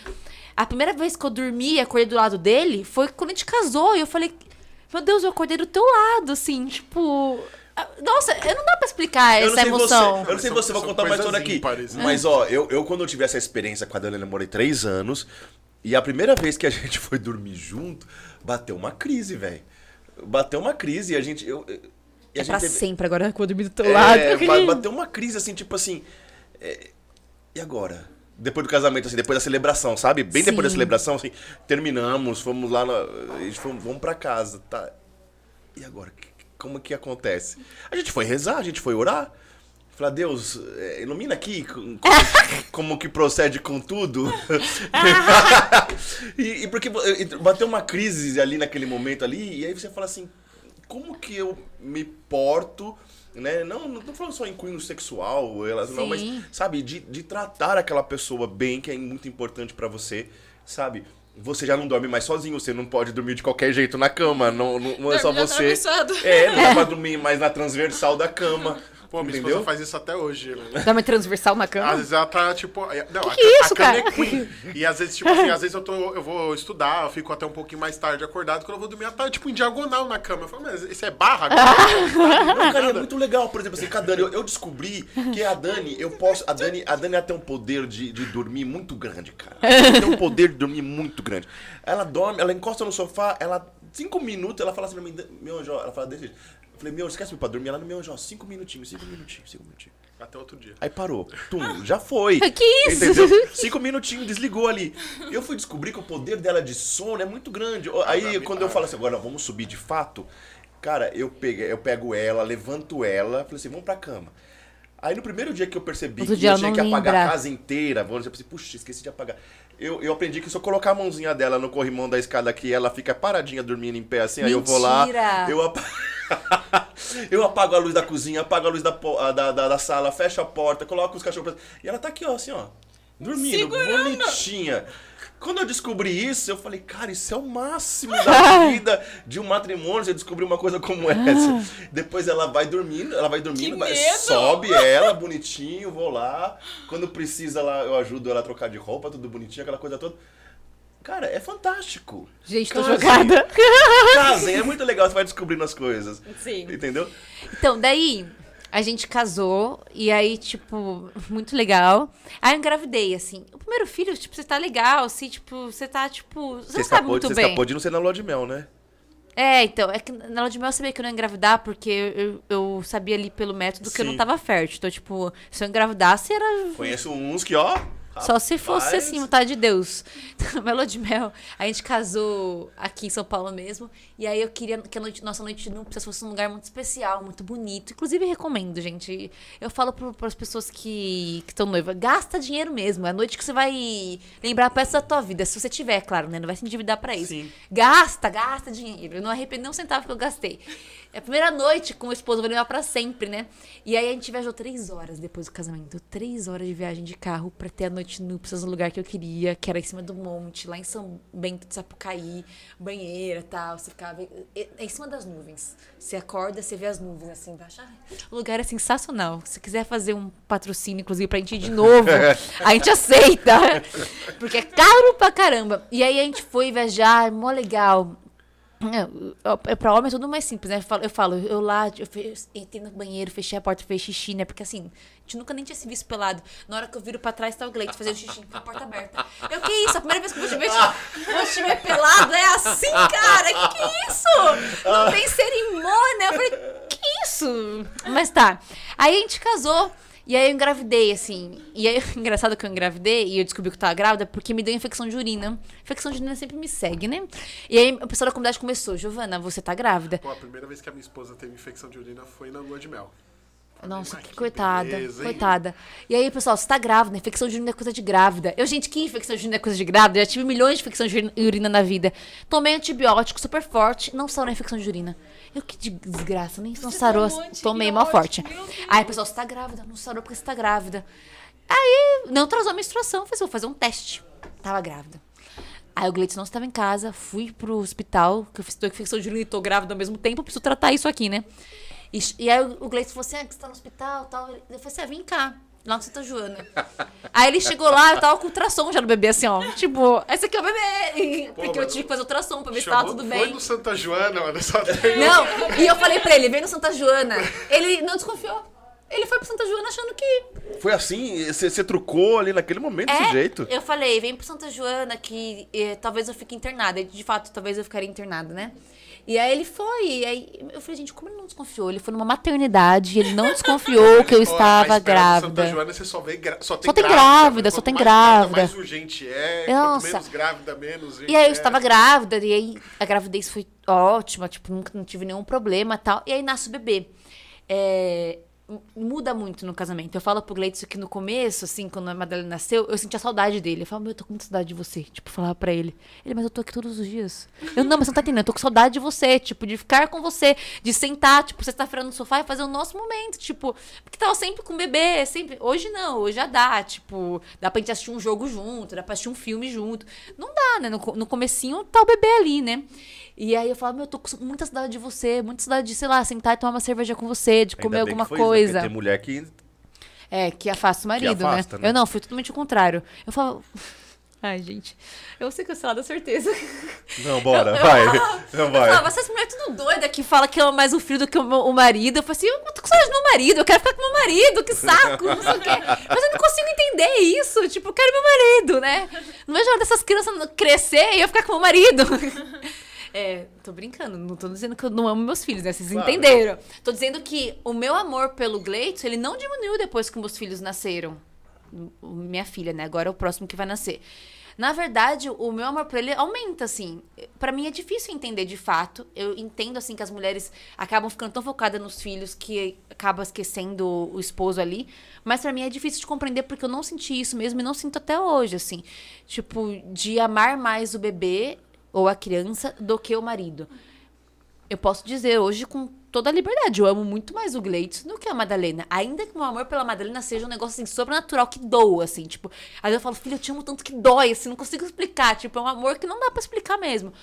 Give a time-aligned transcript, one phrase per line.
[0.55, 3.45] a primeira vez que eu dormi e acordei do lado dele foi quando a gente
[3.45, 3.95] casou.
[3.95, 4.31] E eu falei,
[4.93, 7.39] meu Deus, eu acordei do teu lado, assim, tipo.
[7.75, 10.11] Ah, Nossa, eu não dá pra explicar Eu não essa sei emoção.
[10.25, 11.95] Você, eu não sei São- você, vou contar uma coisas história aqui.
[11.97, 12.03] né?
[12.03, 14.85] Mas, ó, eu, eu quando eu tive essa experiência com a Dani, eu namorei três
[14.85, 15.27] anos.
[15.83, 18.07] E a primeira vez que a gente foi dormir junto,
[18.43, 19.61] bateu uma crise, velho.
[20.23, 21.47] Bateu uma crise e a gente.
[21.47, 23.91] Eu, e a É gente pra teve- sempre agora quando eu dormi do teu É,
[23.93, 24.19] lado.
[24.45, 26.03] ba- bateu uma crise, assim, tipo assim.
[26.59, 26.91] é,
[27.55, 28.09] e agora?
[28.37, 30.23] Depois do casamento, assim, depois da celebração, sabe?
[30.23, 30.75] Bem depois da Sim.
[30.75, 31.31] celebração, assim,
[31.67, 32.93] terminamos, fomos lá, na,
[33.35, 34.91] a gente foi, vamos pra casa, tá?
[35.75, 36.11] E agora?
[36.11, 36.29] Que-
[36.61, 37.57] Como que acontece?
[37.89, 39.31] A gente foi rezar, a gente foi orar.
[39.95, 42.15] Falar, Deus, é, ilumina aqui com- como,
[42.71, 44.31] como que procede com tudo.
[46.37, 46.87] e, e porque
[47.41, 50.29] bateu uma crise ali naquele momento ali, e aí você fala assim,
[50.87, 52.95] como que eu me porto,
[53.33, 53.63] né?
[53.63, 58.03] Não, não tô falando só em cunho sexual, não, mas, sabe, de, de tratar aquela
[58.03, 60.29] pessoa bem, que é muito importante pra você,
[60.63, 61.03] sabe?
[61.37, 64.51] Você já não dorme mais sozinho, você não pode dormir de qualquer jeito na cama,
[64.51, 65.53] não, não, não é só Dorme você.
[65.53, 66.13] atravessado.
[66.23, 68.77] É, não dá pra dormir mais na transversal da cama.
[69.11, 69.57] Pô, minha entendeu?
[69.59, 70.55] esposa faz isso até hoje.
[70.55, 70.81] Né?
[70.85, 71.95] Dá uma transversal na Às cama?
[71.97, 72.79] vezes ela tá, tipo...
[73.11, 73.97] Não, a, que é isso, a cama cara?
[73.99, 74.49] é queen.
[74.73, 77.45] E às vezes, tipo assim, às vezes eu, tô, eu vou estudar, eu fico até
[77.45, 80.17] um pouquinho mais tarde acordado, quando eu vou dormir, ela tá, tipo, em diagonal na
[80.17, 80.43] cama.
[80.43, 81.49] Eu falo, mas isso é barra?
[82.55, 83.49] Não, cara, é muito legal.
[83.49, 85.03] Por exemplo, assim, com a Dani, eu, eu descobri
[85.33, 86.45] que a Dani, eu posso.
[86.47, 89.57] A Dani, a Dani ela tem um poder de, de dormir muito grande, cara.
[89.61, 91.49] Ela tem um poder de dormir muito grande.
[91.83, 93.69] Ela dorme, ela encosta no sofá, ela.
[93.91, 96.35] Cinco minutos, ela fala assim pra mim, meu anjo, ela fala desse jeito.
[96.81, 97.69] Eu falei, meu, esquece pra dormir.
[97.69, 99.95] Ela no meu anjo, ó, cinco minutinhos, cinco minutinhos, cinco minutinhos.
[100.19, 100.73] Até outro dia.
[100.81, 101.27] Aí parou.
[101.49, 102.39] Tum, já foi.
[102.51, 103.05] Que isso?
[103.05, 103.47] Entendeu?
[103.53, 104.95] Cinco minutinhos, desligou ali.
[105.31, 107.89] Eu fui descobrir que o poder dela de sono é muito grande.
[108.05, 110.25] Aí, quando eu falo assim, agora vamos subir de fato,
[110.81, 114.31] cara, eu pego, eu pego ela, levanto ela, falei assim, vamos pra cama.
[115.01, 117.23] Aí no primeiro dia que eu percebi Outro que eu tinha que apagar lembra.
[117.23, 119.35] a casa inteira, vamos dizer puxa, esqueci de apagar.
[119.79, 122.71] Eu, eu aprendi que se eu colocar a mãozinha dela no corrimão da escada aqui,
[122.71, 125.47] ela fica paradinha dormindo em pé assim, aí eu vou lá, Mentira!
[125.49, 125.87] eu apago.
[127.31, 130.39] eu apago a luz da cozinha, apago a luz da, da, da, da sala, fecho
[130.39, 131.61] a porta, coloco os cachorros pra...
[131.83, 132.67] E ela tá aqui, ó, assim, ó.
[133.19, 134.85] Dormindo, bonitinha.
[135.41, 139.43] Quando eu descobri isso, eu falei, cara, isso é o máximo da vida de um
[139.43, 141.87] matrimônio, você descobrir uma coisa como essa.
[141.91, 146.57] Depois ela vai dormindo, ela vai dormindo, vai- sobe ela, bonitinho, vou lá.
[146.87, 150.15] Quando precisa, lá, eu ajudo ela a trocar de roupa, tudo bonitinho, aquela coisa toda.
[151.03, 152.29] Cara, é fantástico.
[152.45, 152.93] Gente, tô Casem.
[152.99, 153.47] jogada.
[154.13, 156.21] Casem, é muito legal, você vai descobrindo as coisas.
[156.39, 156.71] Sim.
[156.71, 157.09] Entendeu?
[157.57, 158.27] Então, daí
[158.71, 162.11] a gente casou e aí, tipo, muito legal.
[162.41, 163.45] Aí eu engravidei, assim.
[163.53, 166.57] O primeiro filho, tipo, você tá legal, assim, tipo, você tá, tipo.
[166.57, 167.45] Você, não sabe muito você bem.
[167.45, 168.67] escapou de não ser na lua de mel, né?
[169.35, 171.59] É, então, é que na lua de mel eu sabia que eu não ia engravidar,
[171.63, 174.17] porque eu, eu sabia ali pelo método que eu não Sim.
[174.17, 174.77] tava fértil.
[174.77, 176.71] Então, tipo, se eu engravidasse, era.
[176.75, 177.77] Conheço uns que, ó,
[178.19, 179.07] Só se fosse Rapaz.
[179.07, 180.03] assim, vontade de Deus.
[180.63, 181.31] Melo de mel.
[181.57, 183.89] A gente casou aqui em São Paulo mesmo.
[184.19, 186.63] E aí eu queria que a noite, nossa noite de núpcias fosse um lugar muito
[186.63, 187.93] especial, muito bonito.
[187.93, 189.31] Inclusive, recomendo, gente.
[189.59, 193.07] Eu falo para as pessoas que estão noivas, gasta dinheiro mesmo.
[193.07, 195.45] É a noite que você vai lembrar pra essa da tua vida.
[195.45, 196.39] Se você tiver, claro, né?
[196.39, 197.29] Não vai se endividar pra isso.
[197.29, 197.51] Sim.
[197.71, 199.15] Gasta, gasta dinheiro.
[199.15, 200.59] Eu não arrependo nem um centavo que eu gastei.
[201.13, 203.47] É a primeira noite com o esposo, vou lembrar pra sempre, né?
[203.85, 205.99] E aí a gente viajou três horas depois do casamento.
[205.99, 209.03] Três horas de viagem de carro pra ter a noite núpcias no lugar que eu
[209.03, 212.45] queria, que era em cima do monte, lá em São Bento de Sapucaí,
[212.79, 213.77] banheira e tal.
[213.77, 215.75] Você ficava é em cima das nuvens.
[215.99, 217.81] Você acorda, você vê as nuvens assim embaixo.
[217.81, 219.41] Ai, O lugar é sensacional.
[219.43, 222.07] Se quiser fazer um patrocínio, inclusive, pra gente ir de novo,
[222.63, 223.83] a gente aceita.
[224.39, 225.85] Porque é caro pra caramba.
[225.91, 228.15] E aí a gente foi viajar, mó legal.
[229.65, 230.77] É, pra homem é tudo mais simples, né?
[230.77, 234.33] Eu falo, eu, falo, eu lá, eu entrei no banheiro, fechei a porta, fez xixi,
[234.33, 234.43] né?
[234.43, 236.41] Porque assim, a gente nunca nem tinha se visto pelado.
[236.67, 238.83] Na hora que eu viro pra trás, tá o Gleito fazendo xixi com a porta
[238.83, 239.25] aberta.
[239.49, 239.97] Eu, que isso?
[239.97, 243.53] A primeira vez que eu te ver, vou te ver pelado é assim, cara?
[243.53, 244.85] Que que isso?
[244.85, 246.25] Não tem cerimônia.
[246.25, 246.51] Eu falei,
[246.89, 247.85] que isso?
[248.07, 248.59] Mas tá.
[248.97, 249.91] Aí a gente casou.
[250.25, 251.59] E aí eu engravidei, assim.
[251.73, 254.63] E aí, engraçado que eu engravidei e eu descobri que eu tava grávida porque me
[254.63, 255.59] deu infecção de urina.
[255.83, 257.27] Infecção de urina sempre me segue, né?
[257.69, 260.17] E aí a pessoa da comunidade começou, Giovana, você tá grávida.
[260.17, 262.79] Pô, a primeira vez que a minha esposa teve infecção de urina foi na lua
[262.79, 263.11] de mel.
[263.87, 265.75] Nossa, mas que coitada, beleza, coitada.
[266.09, 268.53] E aí, pessoal, você tá grávida, infecção de urina é coisa de grávida.
[268.55, 270.19] Eu, gente, que infecção de urina é coisa de grávida?
[270.19, 272.13] Já tive milhões de infecções de urina- na vida.
[272.47, 275.17] Tomei antibiótico super forte, não sarou a infecção de urina.
[275.55, 278.43] Eu, que de- desgraça, nem não Você sarou, tomou tomei mal forte.
[278.87, 281.03] Aí, pessoal, você tá grávida, não sarou porque você tá grávida.
[281.67, 284.23] Aí, não atrasou a menstruação, falei, vou fazer um teste.
[284.61, 285.19] Tava grávida.
[285.95, 289.27] Aí o Gleitson não estava em casa, fui pro hospital, que eu fiz infecção de
[289.27, 291.43] urina e tô grávida ao mesmo tempo, eu preciso tratar isso aqui, né?
[292.13, 294.49] E, e aí o Gleitson falou assim, ah, que você tá no hospital e tal.
[294.49, 295.55] Eu falei assim, ah, vem cá,
[295.85, 296.65] lá no Santa Joana.
[297.33, 299.61] aí ele chegou lá, eu tava com ultrassom já no bebê, assim, ó.
[299.73, 301.51] Tipo, esse aqui é o bebê.
[301.55, 303.53] Porque eu tive que fazer ultrassom pra ver se tava tudo Foi bem.
[303.53, 304.61] no Santa Joana, mano.
[304.61, 305.19] Só tem...
[305.19, 305.45] Não,
[305.79, 307.35] e eu falei pra ele, vem no Santa Joana.
[307.69, 308.71] Ele não desconfiou.
[309.09, 310.43] Ele foi pro Santa Joana achando que
[310.79, 311.51] Foi assim?
[311.51, 313.67] Você trucou ali naquele momento desse É, jeito?
[313.69, 316.97] Eu falei, vem pro Santa Joana que eh, talvez eu fique internada.
[317.01, 318.71] E, de fato, talvez eu ficaria internada, né?
[319.27, 320.07] E aí ele foi.
[320.07, 321.89] E aí eu falei, gente, como ele não desconfiou?
[321.89, 325.47] Ele foi numa maternidade, ele não desconfiou que eu estava grávida.
[325.47, 326.57] Santa Joana, você só vê gra...
[326.61, 327.71] só tem Só tem grávida, grávida, né?
[327.71, 328.57] só tem mais grávida.
[328.57, 330.07] Mais urgente é, Nossa.
[330.07, 331.51] menos grávida, menos E aí eu é.
[331.51, 335.99] estava grávida, e aí a gravidez foi ótima, tipo, nunca não tive nenhum problema e
[335.99, 336.23] tal.
[336.25, 337.07] E aí nasce o bebê.
[337.69, 338.39] É,
[338.95, 340.15] muda muito no casamento.
[340.15, 343.59] Eu falo pro Gleitson que no começo, assim, quando a Madalena nasceu, eu sentia saudade
[343.59, 343.81] dele.
[343.81, 345.03] Eu falava, meu, eu tô com muita saudade de você.
[345.03, 345.95] Tipo, falava pra ele.
[346.25, 347.47] Ele, mas eu tô aqui todos os dias.
[347.75, 348.39] Eu, não, mas você não tá entendendo.
[348.39, 352.03] Eu tô com saudade de você, tipo, de ficar com você, de sentar, tipo, sexta-feira
[352.03, 355.57] no sofá e fazer o nosso momento, tipo, porque tava sempre com o bebê, sempre.
[355.59, 359.13] Hoje não, hoje já dá, tipo, dá pra gente assistir um jogo junto, dá pra
[359.13, 360.05] assistir um filme junto.
[360.37, 360.89] Não dá, né?
[360.89, 362.83] No, no comecinho tá o bebê ali, né?
[363.37, 365.95] E aí eu falo, meu, eu tô com muita saudade de você, muita saudade de,
[365.95, 368.29] sei lá, sentar e tomar uma cerveja com você, de comer Ainda bem alguma que
[368.29, 368.47] foi isso, né?
[368.73, 368.81] coisa.
[368.81, 369.47] Tem mulher que.
[370.29, 371.83] É, que afasta o marido, afasta, né?
[371.83, 371.89] né?
[371.89, 373.01] Eu não, foi totalmente o contrário.
[373.25, 373.63] Eu falo.
[374.43, 374.97] Ai, gente.
[375.39, 376.51] Eu vou ser cancelada, certeza.
[377.19, 378.05] Não, bora, vai.
[378.53, 378.87] Não Eu vai.
[378.89, 381.43] falava, essas mulheres tudo doida que fala que ama mais o filho do que o,
[381.43, 382.17] meu- o marido.
[382.17, 384.13] Eu falei assim, eu tô com saudade do meu marido, eu quero ficar com meu
[384.13, 385.69] marido, que saco, não sei o quê.
[386.09, 387.69] Mas eu não consigo entender isso.
[387.69, 389.09] Tipo, eu quero meu marido, né?
[389.45, 392.03] Não vejo hora dessas crianças crescer e eu ficar com meu marido.
[393.13, 395.73] É, tô brincando, não tô dizendo que eu não amo meus filhos, né?
[395.73, 396.09] Vocês Claro.
[396.09, 396.57] entenderam.
[396.83, 400.61] Tô dizendo que o meu amor pelo Gleitson, ele não diminuiu depois que meus filhos
[400.61, 401.17] nasceram.
[402.01, 402.83] Minha filha, né?
[402.83, 404.01] Agora é o próximo que vai nascer.
[404.57, 407.01] Na verdade, o meu amor por ele aumenta, assim.
[407.39, 409.07] Pra mim é difícil entender de fato.
[409.15, 413.87] Eu entendo, assim, que as mulheres acabam ficando tão focadas nos filhos que acaba esquecendo
[414.13, 414.87] o esposo ali.
[415.23, 417.73] Mas pra mim é difícil de compreender porque eu não senti isso mesmo e não
[417.73, 418.83] sinto até hoje, assim.
[419.25, 421.57] Tipo, de amar mais o bebê
[421.91, 423.67] ou a criança do que o marido.
[424.69, 428.17] Eu posso dizer hoje com toda a liberdade, eu amo muito mais o Gleitson do
[428.17, 428.85] que a Madalena.
[428.89, 432.25] Ainda que o meu amor pela Madalena seja um negócio assim, sobrenatural, que doa, assim,
[432.25, 432.51] tipo.
[432.81, 435.35] Aí eu falo, filho, eu te amo tanto que dói, assim, não consigo explicar.
[435.35, 437.13] Tipo, é um amor que não dá pra explicar mesmo.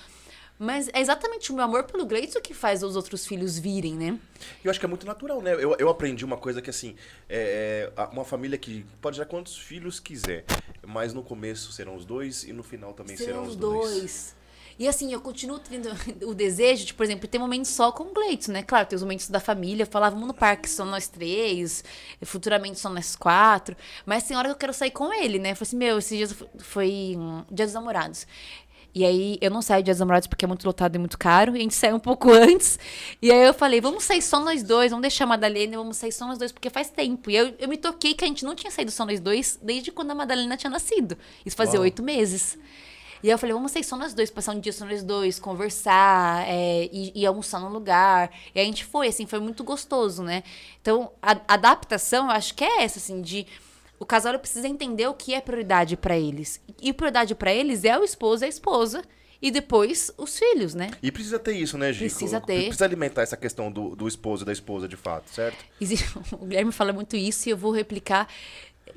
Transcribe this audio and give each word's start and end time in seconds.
Mas 0.59 0.89
é 0.89 0.99
exatamente 0.99 1.53
o 1.53 1.55
meu 1.55 1.63
amor 1.63 1.85
pelo 1.85 2.05
Gleitson 2.05 2.41
que 2.41 2.53
faz 2.53 2.83
os 2.83 2.97
outros 2.97 3.25
filhos 3.25 3.57
virem, 3.57 3.93
né? 3.95 4.19
Eu 4.61 4.69
acho 4.69 4.77
que 4.77 4.85
é 4.85 4.89
muito 4.89 5.05
natural, 5.05 5.41
né? 5.41 5.53
Eu, 5.53 5.73
eu 5.79 5.87
aprendi 5.87 6.25
uma 6.25 6.35
coisa 6.35 6.61
que, 6.61 6.69
assim, 6.69 6.95
é, 7.29 7.89
é, 7.95 8.03
uma 8.11 8.25
família 8.25 8.57
que 8.57 8.85
pode 9.01 9.17
ter 9.17 9.25
quantos 9.25 9.57
filhos 9.57 10.01
quiser, 10.01 10.43
mas 10.85 11.13
no 11.13 11.23
começo 11.23 11.71
serão 11.71 11.95
os 11.95 12.03
dois 12.03 12.43
e 12.43 12.51
no 12.51 12.61
final 12.61 12.93
também 12.93 13.15
serão, 13.15 13.43
os 13.43 13.55
dois. 13.55 14.35
E 14.79 14.87
assim, 14.87 15.11
eu 15.11 15.19
continuo 15.19 15.59
tendo 15.59 15.89
o 16.25 16.33
desejo 16.33 16.85
de, 16.85 16.93
por 16.93 17.03
exemplo, 17.03 17.27
ter 17.27 17.37
momentos 17.37 17.69
só 17.69 17.91
com 17.91 18.05
o 18.05 18.13
Gleitson, 18.13 18.53
né? 18.53 18.63
Claro, 18.63 18.87
tem 18.87 18.95
os 18.95 19.03
momentos 19.03 19.27
da 19.29 19.41
família. 19.41 19.83
Eu 19.83 19.87
falava, 19.87 20.15
vamos 20.15 20.29
no 20.29 20.33
parque, 20.33 20.69
só 20.69 20.85
nós 20.85 21.09
três. 21.09 21.83
Futuramente 22.23 22.79
só 22.79 22.89
nós 22.89 23.13
quatro. 23.13 23.75
Mas 24.05 24.23
tem 24.23 24.37
hora 24.37 24.47
que 24.47 24.53
eu 24.53 24.57
quero 24.57 24.73
sair 24.73 24.91
com 24.91 25.13
ele, 25.13 25.37
né? 25.37 25.51
Eu 25.51 25.55
falei 25.57 25.67
assim, 25.67 25.77
meu, 25.77 25.99
esses 25.99 26.17
dias 26.17 26.35
foi 26.59 27.13
um 27.17 27.43
dia 27.51 27.65
dos 27.65 27.73
namorados. 27.73 28.25
E 28.95 29.05
aí 29.05 29.37
eu 29.41 29.51
não 29.51 29.61
saio 29.61 29.83
de 29.83 29.85
Dias 29.85 29.99
Namorados 29.99 30.27
porque 30.27 30.45
é 30.45 30.47
muito 30.47 30.65
lotado 30.65 30.95
e 30.95 30.99
muito 30.99 31.17
caro. 31.17 31.55
E 31.55 31.59
a 31.59 31.61
gente 31.61 31.75
saiu 31.75 31.97
um 31.97 31.99
pouco 31.99 32.31
antes. 32.33 32.79
E 33.21 33.31
aí 33.31 33.45
eu 33.45 33.53
falei, 33.53 33.81
vamos 33.81 34.03
sair 34.05 34.21
só 34.21 34.39
nós 34.39 34.63
dois, 34.63 34.91
vamos 34.91 35.01
deixar 35.01 35.25
a 35.25 35.27
Madalena, 35.27 35.77
vamos 35.77 35.97
sair 35.97 36.11
só 36.11 36.25
nós 36.25 36.37
dois, 36.37 36.51
porque 36.51 36.69
faz 36.69 36.89
tempo. 36.89 37.29
E 37.29 37.35
eu, 37.35 37.53
eu 37.59 37.67
me 37.67 37.77
toquei 37.77 38.13
que 38.13 38.23
a 38.23 38.27
gente 38.27 38.45
não 38.45 38.55
tinha 38.55 38.71
saído 38.71 38.91
só 38.91 39.05
nós 39.05 39.19
dois 39.19 39.59
desde 39.61 39.91
quando 39.91 40.11
a 40.11 40.15
Madalena 40.15 40.57
tinha 40.57 40.69
nascido. 40.69 41.17
Isso 41.45 41.55
fazia 41.55 41.79
oito 41.79 42.01
meses. 42.01 42.57
E 43.21 43.27
aí 43.27 43.31
eu 43.33 43.37
falei, 43.37 43.53
vamos 43.53 43.71
sair 43.71 43.83
só 43.83 43.97
nós 43.97 44.13
dois, 44.13 44.29
passar 44.31 44.53
um 44.53 44.59
dia 44.59 44.71
só 44.71 44.85
nós 44.85 45.03
dois, 45.03 45.39
conversar, 45.39 46.47
é, 46.47 46.89
e, 46.91 47.11
e 47.15 47.25
almoçar 47.25 47.59
num 47.59 47.69
lugar. 47.69 48.31
E 48.55 48.59
a 48.59 48.63
gente 48.63 48.85
foi, 48.85 49.07
assim, 49.07 49.25
foi 49.25 49.39
muito 49.39 49.63
gostoso, 49.63 50.23
né? 50.23 50.43
Então, 50.81 51.11
a, 51.21 51.31
adaptação, 51.47 52.25
eu 52.25 52.31
acho 52.31 52.53
que 52.55 52.63
é 52.63 52.83
essa, 52.83 52.97
assim, 52.99 53.21
de 53.21 53.45
o 53.99 54.05
casal 54.05 54.37
precisa 54.39 54.67
entender 54.67 55.07
o 55.07 55.13
que 55.13 55.33
é 55.33 55.41
prioridade 55.41 55.97
pra 55.97 56.17
eles. 56.17 56.61
E 56.81 56.93
prioridade 56.93 57.35
pra 57.35 57.51
eles 57.53 57.83
é 57.83 57.97
o 57.99 58.03
esposo 58.03 58.43
e 58.43 58.45
a 58.45 58.49
esposa. 58.49 59.03
E 59.41 59.51
depois 59.51 60.11
os 60.17 60.37
filhos, 60.37 60.73
né? 60.75 60.91
E 61.01 61.09
precisa 61.13 61.39
ter 61.39 61.53
isso, 61.53 61.77
né, 61.77 61.93
Gico? 61.93 62.09
Precisa 62.09 62.41
ter. 62.41 62.63
Precisa 62.65 62.83
alimentar 62.83 63.21
essa 63.21 63.37
questão 63.37 63.71
do, 63.71 63.95
do 63.95 64.05
esposo 64.05 64.43
e 64.43 64.45
da 64.45 64.51
esposa, 64.51 64.85
de 64.85 64.97
fato, 64.97 65.29
certo? 65.29 65.57
Existe- 65.79 66.09
O 66.33 66.45
Guilherme 66.45 66.73
fala 66.73 66.91
muito 66.91 67.15
isso 67.15 67.47
e 67.47 67.51
eu 67.51 67.57
vou 67.57 67.71
replicar. 67.71 68.27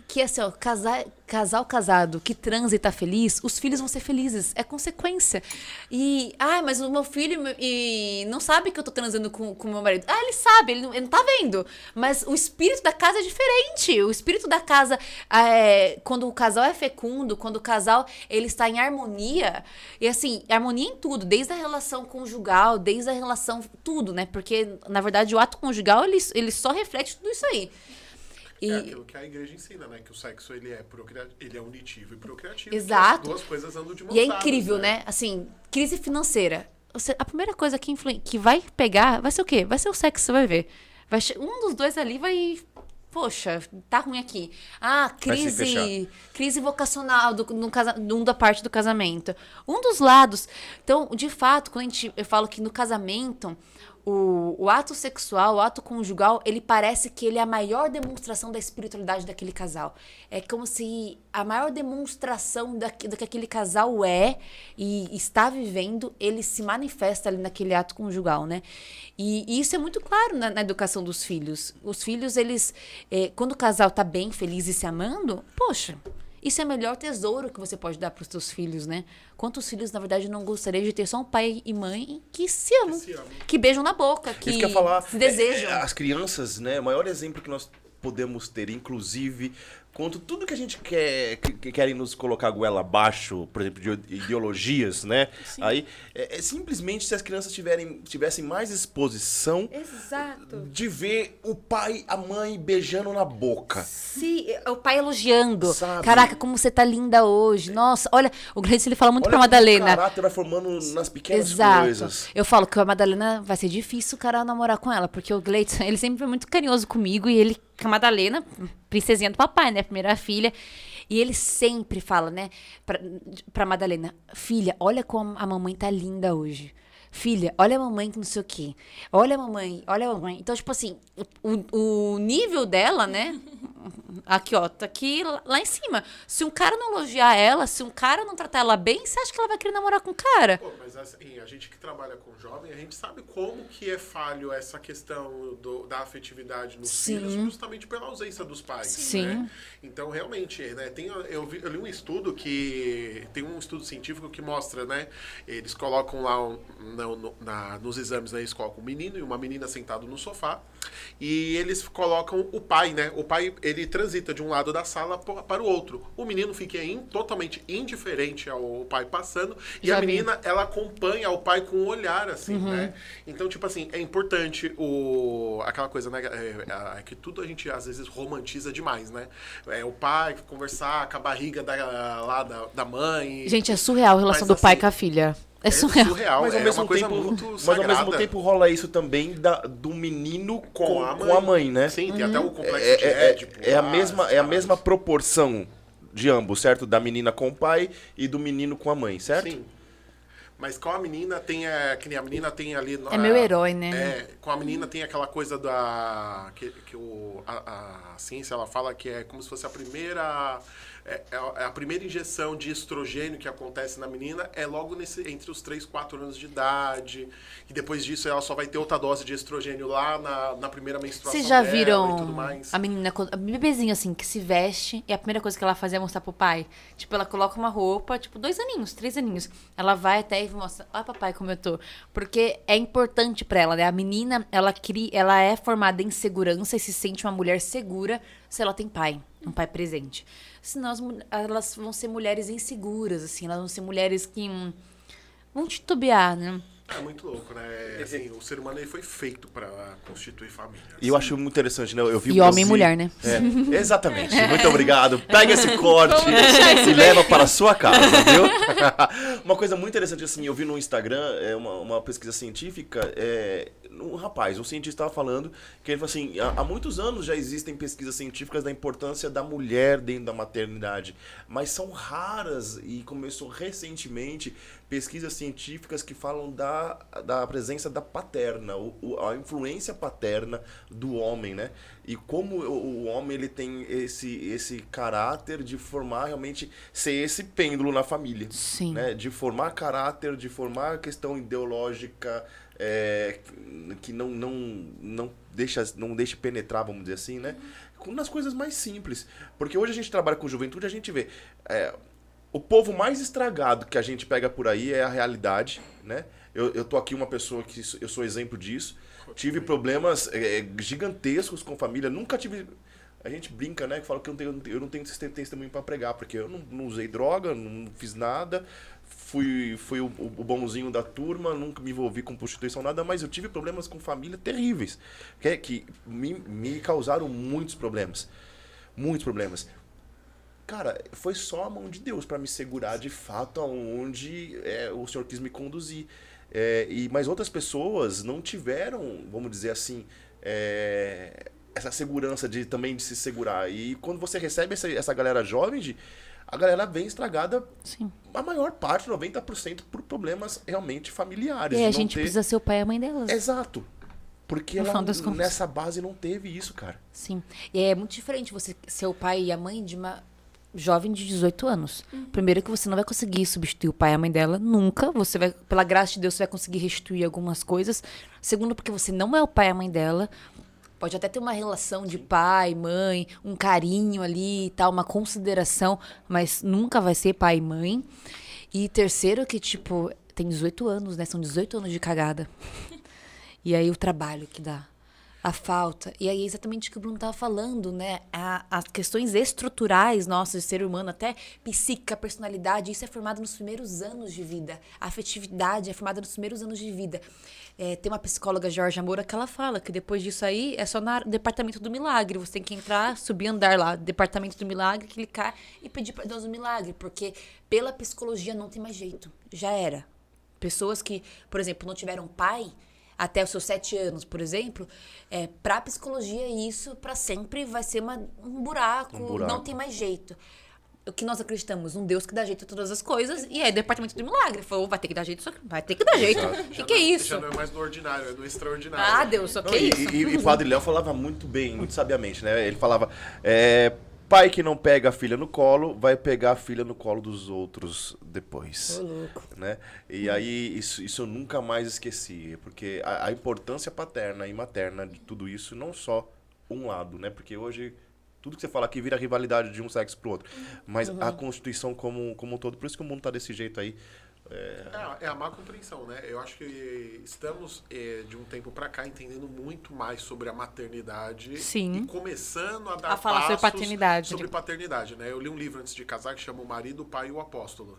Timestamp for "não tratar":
138.24-138.60